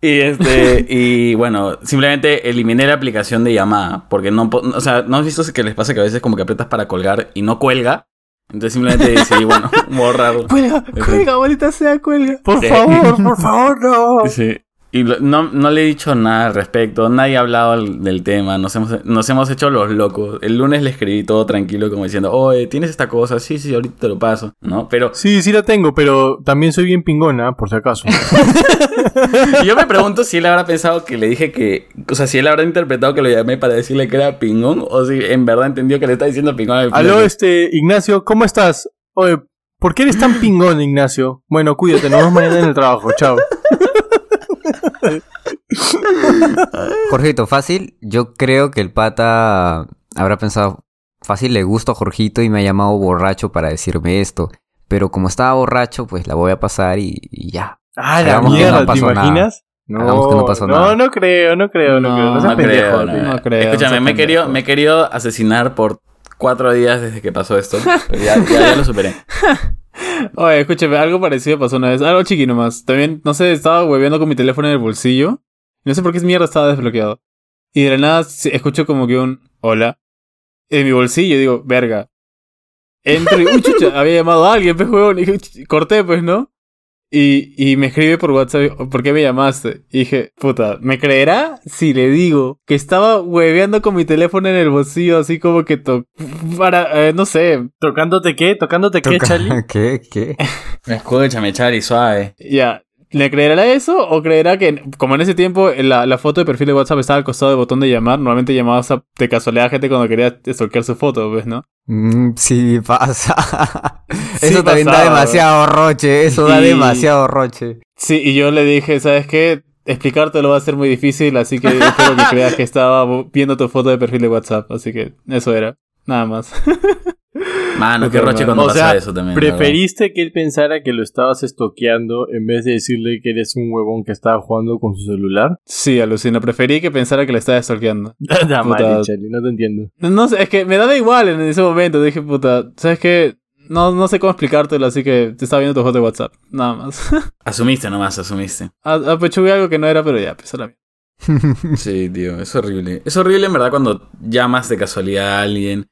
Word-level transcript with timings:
Y 0.00 0.20
este, 0.20 0.86
y 0.88 1.34
bueno, 1.34 1.78
simplemente 1.82 2.48
eliminé 2.48 2.86
la 2.86 2.94
aplicación 2.94 3.44
de 3.44 3.52
llamada. 3.54 4.08
Porque 4.08 4.30
no, 4.30 4.48
o 4.52 4.80
sea, 4.80 5.02
¿no 5.02 5.16
has 5.18 5.24
visto 5.24 5.42
que 5.52 5.62
les 5.64 5.74
pasa 5.74 5.94
que 5.94 6.00
a 6.00 6.04
veces 6.04 6.20
como 6.20 6.36
que 6.36 6.42
aprietas 6.42 6.68
para 6.68 6.86
colgar 6.88 7.30
y 7.34 7.42
no 7.42 7.58
cuelga? 7.58 8.06
Entonces 8.50 8.72
simplemente 8.72 9.10
decidí, 9.10 9.44
bueno, 9.44 9.70
borrarlo. 9.90 10.46
Cuelga, 10.48 10.82
cuelga, 11.04 11.36
bonita 11.36 11.70
sea, 11.70 11.98
cuelga. 11.98 12.38
Por 12.42 12.60
Sí. 12.60 12.68
favor, 12.68 13.22
por 13.22 13.36
favor, 13.40 13.80
no. 13.82 14.28
Sí. 14.28 14.56
Y 14.90 15.04
no, 15.04 15.42
no 15.42 15.70
le 15.70 15.82
he 15.82 15.84
dicho 15.84 16.14
nada 16.14 16.46
al 16.46 16.54
respecto, 16.54 17.10
nadie 17.10 17.36
ha 17.36 17.40
hablado 17.40 17.76
del 17.82 18.22
tema, 18.22 18.56
nos 18.56 18.74
hemos, 18.74 19.04
nos 19.04 19.28
hemos 19.28 19.50
hecho 19.50 19.68
los 19.68 19.90
locos. 19.90 20.38
El 20.40 20.56
lunes 20.56 20.82
le 20.82 20.88
escribí 20.88 21.24
todo 21.24 21.44
tranquilo 21.44 21.90
como 21.90 22.04
diciendo, 22.04 22.32
oye, 22.32 22.66
¿tienes 22.68 22.88
esta 22.88 23.06
cosa? 23.06 23.38
Sí, 23.38 23.58
sí, 23.58 23.74
ahorita 23.74 23.96
te 24.00 24.08
lo 24.08 24.18
paso, 24.18 24.54
¿no? 24.62 24.88
Pero 24.88 25.10
Sí, 25.12 25.42
sí 25.42 25.52
la 25.52 25.62
tengo, 25.62 25.92
pero 25.92 26.38
también 26.42 26.72
soy 26.72 26.86
bien 26.86 27.02
pingona, 27.02 27.52
por 27.52 27.68
si 27.68 27.76
acaso. 27.76 28.08
yo 29.64 29.76
me 29.76 29.84
pregunto 29.86 30.24
si 30.24 30.38
él 30.38 30.46
habrá 30.46 30.64
pensado 30.64 31.04
que 31.04 31.18
le 31.18 31.28
dije 31.28 31.52
que, 31.52 31.88
o 32.10 32.14
sea, 32.14 32.26
si 32.26 32.38
él 32.38 32.46
habrá 32.46 32.62
interpretado 32.62 33.12
que 33.12 33.20
lo 33.20 33.28
llamé 33.28 33.58
para 33.58 33.74
decirle 33.74 34.08
que 34.08 34.16
era 34.16 34.38
pingón 34.38 34.82
o 34.88 35.04
si 35.04 35.22
en 35.22 35.44
verdad 35.44 35.66
entendió 35.66 36.00
que 36.00 36.06
le 36.06 36.14
está 36.14 36.24
diciendo 36.24 36.56
pingón. 36.56 36.78
al 36.78 36.90
Aló, 36.94 37.20
este, 37.20 37.68
Ignacio, 37.72 38.24
¿cómo 38.24 38.46
estás? 38.46 38.88
Oye, 39.12 39.38
¿por 39.78 39.94
qué 39.94 40.04
eres 40.04 40.18
tan 40.18 40.40
pingón, 40.40 40.80
Ignacio? 40.80 41.42
Bueno, 41.46 41.76
cuídate, 41.76 42.08
nos 42.08 42.20
vemos 42.20 42.32
mañana 42.32 42.60
en 42.60 42.64
el 42.68 42.74
trabajo, 42.74 43.10
chao. 43.18 43.36
Jorgito, 47.10 47.46
fácil. 47.46 47.96
Yo 48.00 48.34
creo 48.34 48.70
que 48.70 48.80
el 48.80 48.92
pata 48.92 49.86
habrá 50.16 50.38
pensado, 50.38 50.84
fácil 51.22 51.54
le 51.54 51.62
gusto 51.62 51.92
a 51.92 51.94
Jorgito 51.94 52.42
y 52.42 52.48
me 52.50 52.60
ha 52.60 52.62
llamado 52.64 52.96
borracho 52.98 53.52
para 53.52 53.68
decirme 53.68 54.20
esto. 54.20 54.50
Pero 54.88 55.10
como 55.10 55.28
estaba 55.28 55.52
borracho, 55.54 56.06
pues 56.06 56.26
la 56.26 56.34
voy 56.34 56.50
a 56.52 56.60
pasar 56.60 56.98
y, 56.98 57.18
y 57.30 57.52
ya. 57.52 57.78
Ah, 57.96 58.22
la 58.22 58.32
Hagamos 58.38 58.52
mierda, 58.54 58.72
no 58.72 58.80
¿te 58.80 58.86
pasó 58.86 59.06
nada. 59.06 59.26
imaginas? 59.26 59.64
No, 59.86 59.98
no 60.30 60.44
pasó 60.46 60.66
no, 60.66 60.74
nada. 60.78 60.96
no 60.96 61.10
creo, 61.10 61.56
no 61.56 61.70
creo, 61.70 61.98
no, 62.00 62.10
No, 62.10 62.14
creo. 62.16 62.34
No 62.34 62.40
No 62.50 62.56
pendejo, 62.56 62.80
creo, 62.96 63.04
no, 63.06 63.12
tío. 63.12 63.22
no 63.22 63.32
no. 63.34 63.42
creo, 63.42 63.62
Escúchame, 63.72 63.96
no 63.96 64.02
me 64.02 64.10
he, 64.10 64.14
querido, 64.14 64.48
me 64.48 64.58
he 64.60 64.64
querido 64.64 65.12
asesinar 65.12 65.74
por 65.74 66.00
cuatro 66.38 66.72
días 66.72 67.00
desde 67.00 67.20
que 67.20 67.32
pasó 67.32 67.58
esto. 67.58 67.78
Pero 68.08 68.22
ya, 68.22 68.36
ya, 68.36 68.60
ya 68.60 68.76
lo 68.76 68.84
superé. 68.84 69.14
Oye, 70.36 70.60
escúchame, 70.60 70.96
algo 70.96 71.20
parecido 71.20 71.58
pasó 71.58 71.76
una 71.76 71.90
vez. 71.90 72.02
Algo 72.02 72.22
chiqui 72.22 72.46
nomás. 72.46 72.84
También, 72.84 73.20
no 73.24 73.34
sé, 73.34 73.52
estaba 73.52 73.84
hueveando 73.84 74.18
con 74.18 74.28
mi 74.28 74.36
teléfono 74.36 74.68
en 74.68 74.72
el 74.74 74.78
bolsillo. 74.78 75.42
No 75.84 75.94
sé 75.94 76.02
por 76.02 76.12
qué 76.12 76.20
mierda 76.20 76.44
estaba 76.44 76.68
desbloqueado. 76.68 77.20
Y 77.72 77.84
de 77.84 77.90
la 77.90 77.98
nada 77.98 78.26
escucho 78.44 78.86
como 78.86 79.06
que 79.06 79.18
un 79.18 79.40
hola. 79.60 79.98
En 80.70 80.84
mi 80.86 80.92
bolsillo 80.92 81.38
digo, 81.38 81.62
verga. 81.64 82.08
Entro 83.04 83.40
y, 83.40 83.60
chucha, 83.62 83.98
había 83.98 84.16
llamado 84.16 84.44
a 84.44 84.54
alguien, 84.54 84.76
pues, 84.76 84.88
huevón. 84.88 85.18
Y 85.18 85.24
dije, 85.24 85.38
"Ch- 85.38 85.66
corté, 85.66 86.04
pues, 86.04 86.22
¿no? 86.22 86.50
Y, 87.10 87.54
y 87.56 87.76
me 87.76 87.86
escribe 87.86 88.18
por 88.18 88.30
WhatsApp, 88.32 88.72
¿por 88.90 89.02
qué 89.02 89.14
me 89.14 89.22
llamaste? 89.22 89.82
Y 89.90 90.00
dije, 90.00 90.32
puta, 90.38 90.76
¿me 90.82 90.98
creerá 90.98 91.58
si 91.64 91.94
le 91.94 92.10
digo 92.10 92.60
que 92.66 92.74
estaba 92.74 93.22
hueveando 93.22 93.80
con 93.80 93.94
mi 93.94 94.04
teléfono 94.04 94.46
en 94.48 94.56
el 94.56 94.68
bolsillo, 94.68 95.18
así 95.18 95.38
como 95.38 95.64
que 95.64 95.78
to 95.78 96.04
para, 96.58 97.08
eh, 97.08 97.12
no 97.14 97.24
sé, 97.24 97.66
¿Tocándote 97.80 98.36
qué? 98.36 98.56
¿Tocándote 98.56 99.00
qué, 99.00 99.10
Toca- 99.18 99.26
Charlie? 99.26 99.50
¿Qué? 99.68 100.02
¿Qué? 100.10 100.36
Escúchame, 100.86 101.52
Chari, 101.54 101.80
suave. 101.80 102.34
Ya. 102.38 102.82
¿Le 103.10 103.30
creerá 103.30 103.66
eso 103.72 104.06
o 104.08 104.22
creerá 104.22 104.58
que, 104.58 104.82
como 104.98 105.14
en 105.14 105.22
ese 105.22 105.34
tiempo 105.34 105.70
la, 105.78 106.04
la 106.04 106.18
foto 106.18 106.40
de 106.40 106.44
perfil 106.44 106.66
de 106.66 106.74
WhatsApp 106.74 106.98
estaba 106.98 107.16
al 107.16 107.24
costado 107.24 107.50
del 107.50 107.56
botón 107.56 107.80
de 107.80 107.88
llamar? 107.88 108.18
Normalmente 108.18 108.54
llamabas 108.54 108.90
a- 108.90 109.02
de 109.18 109.28
casualidad 109.28 109.66
a 109.66 109.70
gente 109.70 109.88
cuando 109.88 110.08
quería 110.08 110.38
stalkear 110.46 110.84
su 110.84 110.94
foto, 110.94 111.30
¿ves, 111.30 111.46
no? 111.46 111.64
Mm, 111.86 112.32
sí, 112.36 112.80
pasa. 112.86 113.34
Sí 114.40 114.46
eso 114.46 114.62
también 114.62 114.86
da 114.86 115.04
demasiado 115.04 115.66
roche. 115.66 116.24
Eso 116.26 116.46
da 116.46 116.60
demasiado 116.60 117.26
roche. 117.26 117.80
Sí, 117.96 118.20
y 118.22 118.34
yo 118.34 118.50
le 118.50 118.64
dije, 118.64 119.00
¿sabes 119.00 119.26
qué? 119.26 119.62
Explicártelo 119.84 120.50
va 120.50 120.58
a 120.58 120.60
ser 120.60 120.76
muy 120.76 120.88
difícil, 120.88 121.36
así 121.38 121.58
que 121.58 121.68
espero 121.78 122.14
que 122.16 122.22
creas 122.30 122.54
que 122.54 122.62
estaba 122.62 123.04
viendo 123.32 123.56
tu 123.56 123.68
foto 123.68 123.88
de 123.88 123.98
perfil 123.98 124.20
de 124.22 124.28
WhatsApp. 124.28 124.70
Así 124.70 124.92
que 124.92 125.14
eso 125.28 125.54
era. 125.56 125.76
Nada 126.06 126.26
más. 126.26 126.52
Mano, 127.78 128.10
qué 128.10 128.20
roche 128.20 128.44
cuando 128.44 128.64
O 128.64 128.66
pasa 128.66 128.96
eso 128.96 129.14
también. 129.14 129.36
verdad. 129.36 129.56
Preferiste 129.56 130.12
que 130.12 130.20
él 130.22 130.32
pensara 130.32 130.82
que 130.82 130.92
lo 130.92 131.02
estabas 131.04 131.44
estoqueando 131.44 132.26
en 132.32 132.44
vez 132.44 132.64
de 132.64 132.72
decirle 132.72 133.20
que 133.22 133.30
eres 133.30 133.54
un 133.54 133.70
huevón 133.72 134.02
que 134.02 134.10
estaba 134.10 134.40
jugando 134.40 134.78
con 134.80 134.96
su 134.96 135.04
celular. 135.12 135.58
Sí, 135.64 136.00
alucina. 136.00 136.40
Preferí 136.40 136.80
que 136.80 136.90
pensara 136.90 137.24
que 137.24 137.32
le 137.32 137.38
estaba 137.38 137.62
stalkeando. 137.62 138.14
Da 138.18 138.38
Puta. 138.38 138.64
madre, 138.64 139.02
Charlie, 139.02 139.30
no 139.30 139.40
te 139.42 139.48
entiendo. 139.48 139.90
No 139.98 140.26
sé, 140.28 140.42
es 140.42 140.48
que 140.48 140.64
me 140.64 140.76
daba 140.76 140.96
igual 140.96 141.28
en 141.28 141.40
ese 141.42 141.62
momento. 141.62 142.02
Dije, 142.02 142.20
puta, 142.20 142.64
¿sabes 142.76 142.98
qué? 142.98 143.36
No, 143.68 143.92
no 143.92 144.08
sé 144.08 144.18
cómo 144.18 144.30
explicártelo, 144.32 144.86
así 144.86 145.04
que 145.04 145.34
te 145.38 145.44
estaba 145.44 145.60
viendo 145.60 145.78
tu 145.78 145.86
foto 145.86 145.98
de 145.98 146.04
WhatsApp. 146.04 146.32
Nada 146.50 146.74
más. 146.74 147.10
Asumiste 147.44 147.88
nomás, 147.90 148.18
asumiste. 148.18 148.70
Apechugué 148.82 149.52
algo 149.52 149.68
que 149.68 149.78
no 149.78 149.86
era, 149.86 150.02
pero 150.02 150.18
ya, 150.18 150.34
pues 150.36 150.52
a 150.54 150.56
la 150.56 150.66
mierda. 150.68 151.76
Sí, 151.76 152.08
tío, 152.10 152.40
es 152.40 152.54
horrible. 152.56 153.02
Es 153.04 153.16
horrible 153.16 153.46
en 153.46 153.52
verdad 153.52 153.70
cuando 153.70 154.08
llamas 154.22 154.68
de 154.68 154.76
casualidad 154.78 155.38
a 155.38 155.42
alguien 155.42 155.86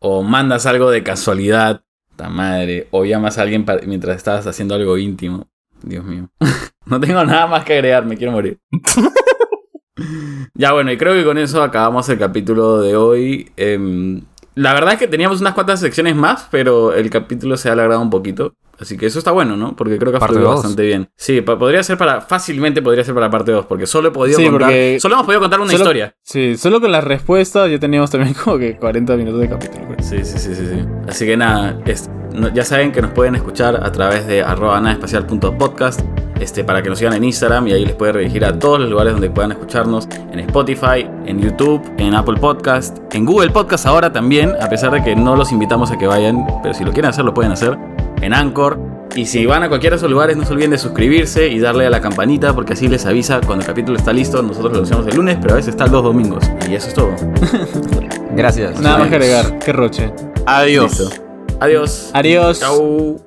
o 0.00 0.22
mandas 0.22 0.66
algo 0.66 0.90
de 0.90 1.02
casualidad, 1.02 1.82
ta 2.16 2.28
madre, 2.28 2.88
o 2.90 3.04
llamas 3.04 3.38
a 3.38 3.42
alguien 3.42 3.64
pa- 3.64 3.78
mientras 3.86 4.16
estás 4.16 4.46
haciendo 4.46 4.74
algo 4.74 4.98
íntimo. 4.98 5.46
Dios 5.82 6.04
mío. 6.04 6.28
no 6.86 6.98
tengo 7.00 7.24
nada 7.24 7.46
más 7.46 7.64
que 7.64 7.74
agregar, 7.74 8.04
me 8.04 8.16
quiero 8.16 8.32
morir. 8.32 8.58
ya 10.54 10.72
bueno, 10.72 10.90
y 10.92 10.96
creo 10.98 11.14
que 11.14 11.24
con 11.24 11.38
eso 11.38 11.62
acabamos 11.62 12.08
el 12.08 12.18
capítulo 12.18 12.80
de 12.80 12.96
hoy. 12.96 13.50
Em, 13.56 14.22
la 14.54 14.74
verdad 14.74 14.94
es 14.94 14.98
que 14.98 15.08
teníamos 15.08 15.40
unas 15.40 15.54
cuantas 15.54 15.80
secciones 15.80 16.16
más, 16.16 16.48
pero 16.50 16.92
el 16.94 17.10
capítulo 17.10 17.56
se 17.56 17.68
ha 17.68 17.72
alargado 17.72 18.00
un 18.00 18.10
poquito. 18.10 18.54
Así 18.80 18.96
que 18.96 19.06
eso 19.06 19.18
está 19.18 19.30
bueno, 19.30 19.56
¿no? 19.56 19.76
Porque 19.76 19.98
creo 19.98 20.10
que 20.10 20.18
ha 20.18 20.26
fluido 20.26 20.48
bastante 20.48 20.82
bien. 20.84 21.10
Sí, 21.16 21.42
podría 21.42 21.82
ser 21.82 21.98
para. 21.98 22.22
Fácilmente 22.22 22.80
podría 22.80 23.04
ser 23.04 23.14
para 23.14 23.30
parte 23.30 23.52
2, 23.52 23.66
porque 23.66 23.86
solo 23.86 24.08
he 24.08 24.12
podido 24.12 24.38
Sí, 24.38 24.48
contar. 24.48 24.72
Solo 24.98 25.14
hemos 25.16 25.26
podido 25.26 25.40
contar 25.40 25.60
una 25.60 25.70
Solo- 25.70 25.82
historia. 25.84 26.14
Sí, 26.22 26.56
solo 26.56 26.80
con 26.80 26.90
las 26.90 27.04
respuestas 27.04 27.70
ya 27.70 27.78
teníamos 27.78 28.10
también 28.10 28.34
como 28.44 28.58
que 28.58 28.76
40 28.76 29.16
minutos 29.16 29.40
de 29.40 29.48
capítulo. 29.50 29.86
creo. 29.88 30.02
Sí, 30.02 30.24
sí, 30.24 30.38
sí, 30.38 30.54
sí, 30.54 30.66
sí. 30.66 30.84
Así 31.06 31.26
que 31.26 31.36
nada, 31.36 31.78
es- 31.86 32.08
no- 32.34 32.48
ya 32.48 32.64
saben 32.64 32.92
que 32.92 33.02
nos 33.02 33.10
pueden 33.12 33.34
escuchar 33.34 33.76
a 33.84 33.90
través 33.92 34.26
de 34.26 34.42
arroba 34.42 34.80
nadaespacial.podcast 34.80 36.00
este, 36.40 36.64
para 36.64 36.82
que 36.82 36.88
nos 36.88 36.98
sigan 36.98 37.12
en 37.14 37.24
Instagram 37.24 37.68
y 37.68 37.72
ahí 37.72 37.84
les 37.84 37.94
puede 37.94 38.12
redirigir 38.12 38.44
a 38.46 38.58
todos 38.58 38.80
los 38.80 38.88
lugares 38.88 39.12
donde 39.12 39.28
puedan 39.28 39.52
escucharnos, 39.52 40.08
en 40.32 40.40
Spotify, 40.40 41.06
en 41.26 41.38
YouTube, 41.38 41.82
en 41.98 42.14
Apple 42.14 42.38
Podcast, 42.40 42.96
en 43.14 43.26
Google 43.26 43.50
Podcast 43.50 43.84
ahora 43.86 44.10
también, 44.10 44.54
a 44.60 44.68
pesar 44.70 44.90
de 44.90 45.02
que 45.02 45.14
no 45.14 45.36
los 45.36 45.52
invitamos 45.52 45.90
a 45.90 45.98
que 45.98 46.06
vayan, 46.06 46.46
pero 46.62 46.72
si 46.74 46.82
lo 46.84 46.92
quieren 46.92 47.10
hacer 47.10 47.24
lo 47.26 47.34
pueden 47.34 47.52
hacer, 47.52 47.76
en 48.22 48.32
Anchor. 48.32 48.78
Y 49.16 49.26
si 49.26 49.44
van 49.44 49.64
a 49.64 49.68
cualquiera 49.68 49.96
de 49.96 49.98
esos 49.98 50.10
lugares, 50.10 50.36
no 50.36 50.44
se 50.46 50.52
olviden 50.52 50.70
de 50.70 50.78
suscribirse 50.78 51.48
y 51.48 51.58
darle 51.58 51.84
a 51.84 51.90
la 51.90 52.00
campanita 52.00 52.54
porque 52.54 52.74
así 52.74 52.86
les 52.88 53.04
avisa 53.06 53.40
cuando 53.44 53.62
el 53.62 53.66
capítulo 53.66 53.98
está 53.98 54.12
listo. 54.12 54.40
Nosotros 54.40 54.72
lo 54.76 54.82
hacemos 54.84 55.04
el 55.08 55.16
lunes, 55.16 55.36
pero 55.42 55.54
a 55.54 55.56
veces 55.56 55.70
está 55.74 55.88
los 55.88 56.02
domingos. 56.04 56.48
Y 56.70 56.74
eso 56.76 56.88
es 56.88 56.94
todo. 56.94 57.10
Gracias. 58.36 58.80
Nada 58.80 58.98
más 58.98 59.08
que 59.08 59.16
agregar, 59.16 59.58
qué 59.58 59.72
roche. 59.72 60.12
Adiós. 60.46 61.00
Listo. 61.00 61.29
Adiós. 61.60 62.10
Adiós. 62.14 62.58
Chau. 62.58 63.20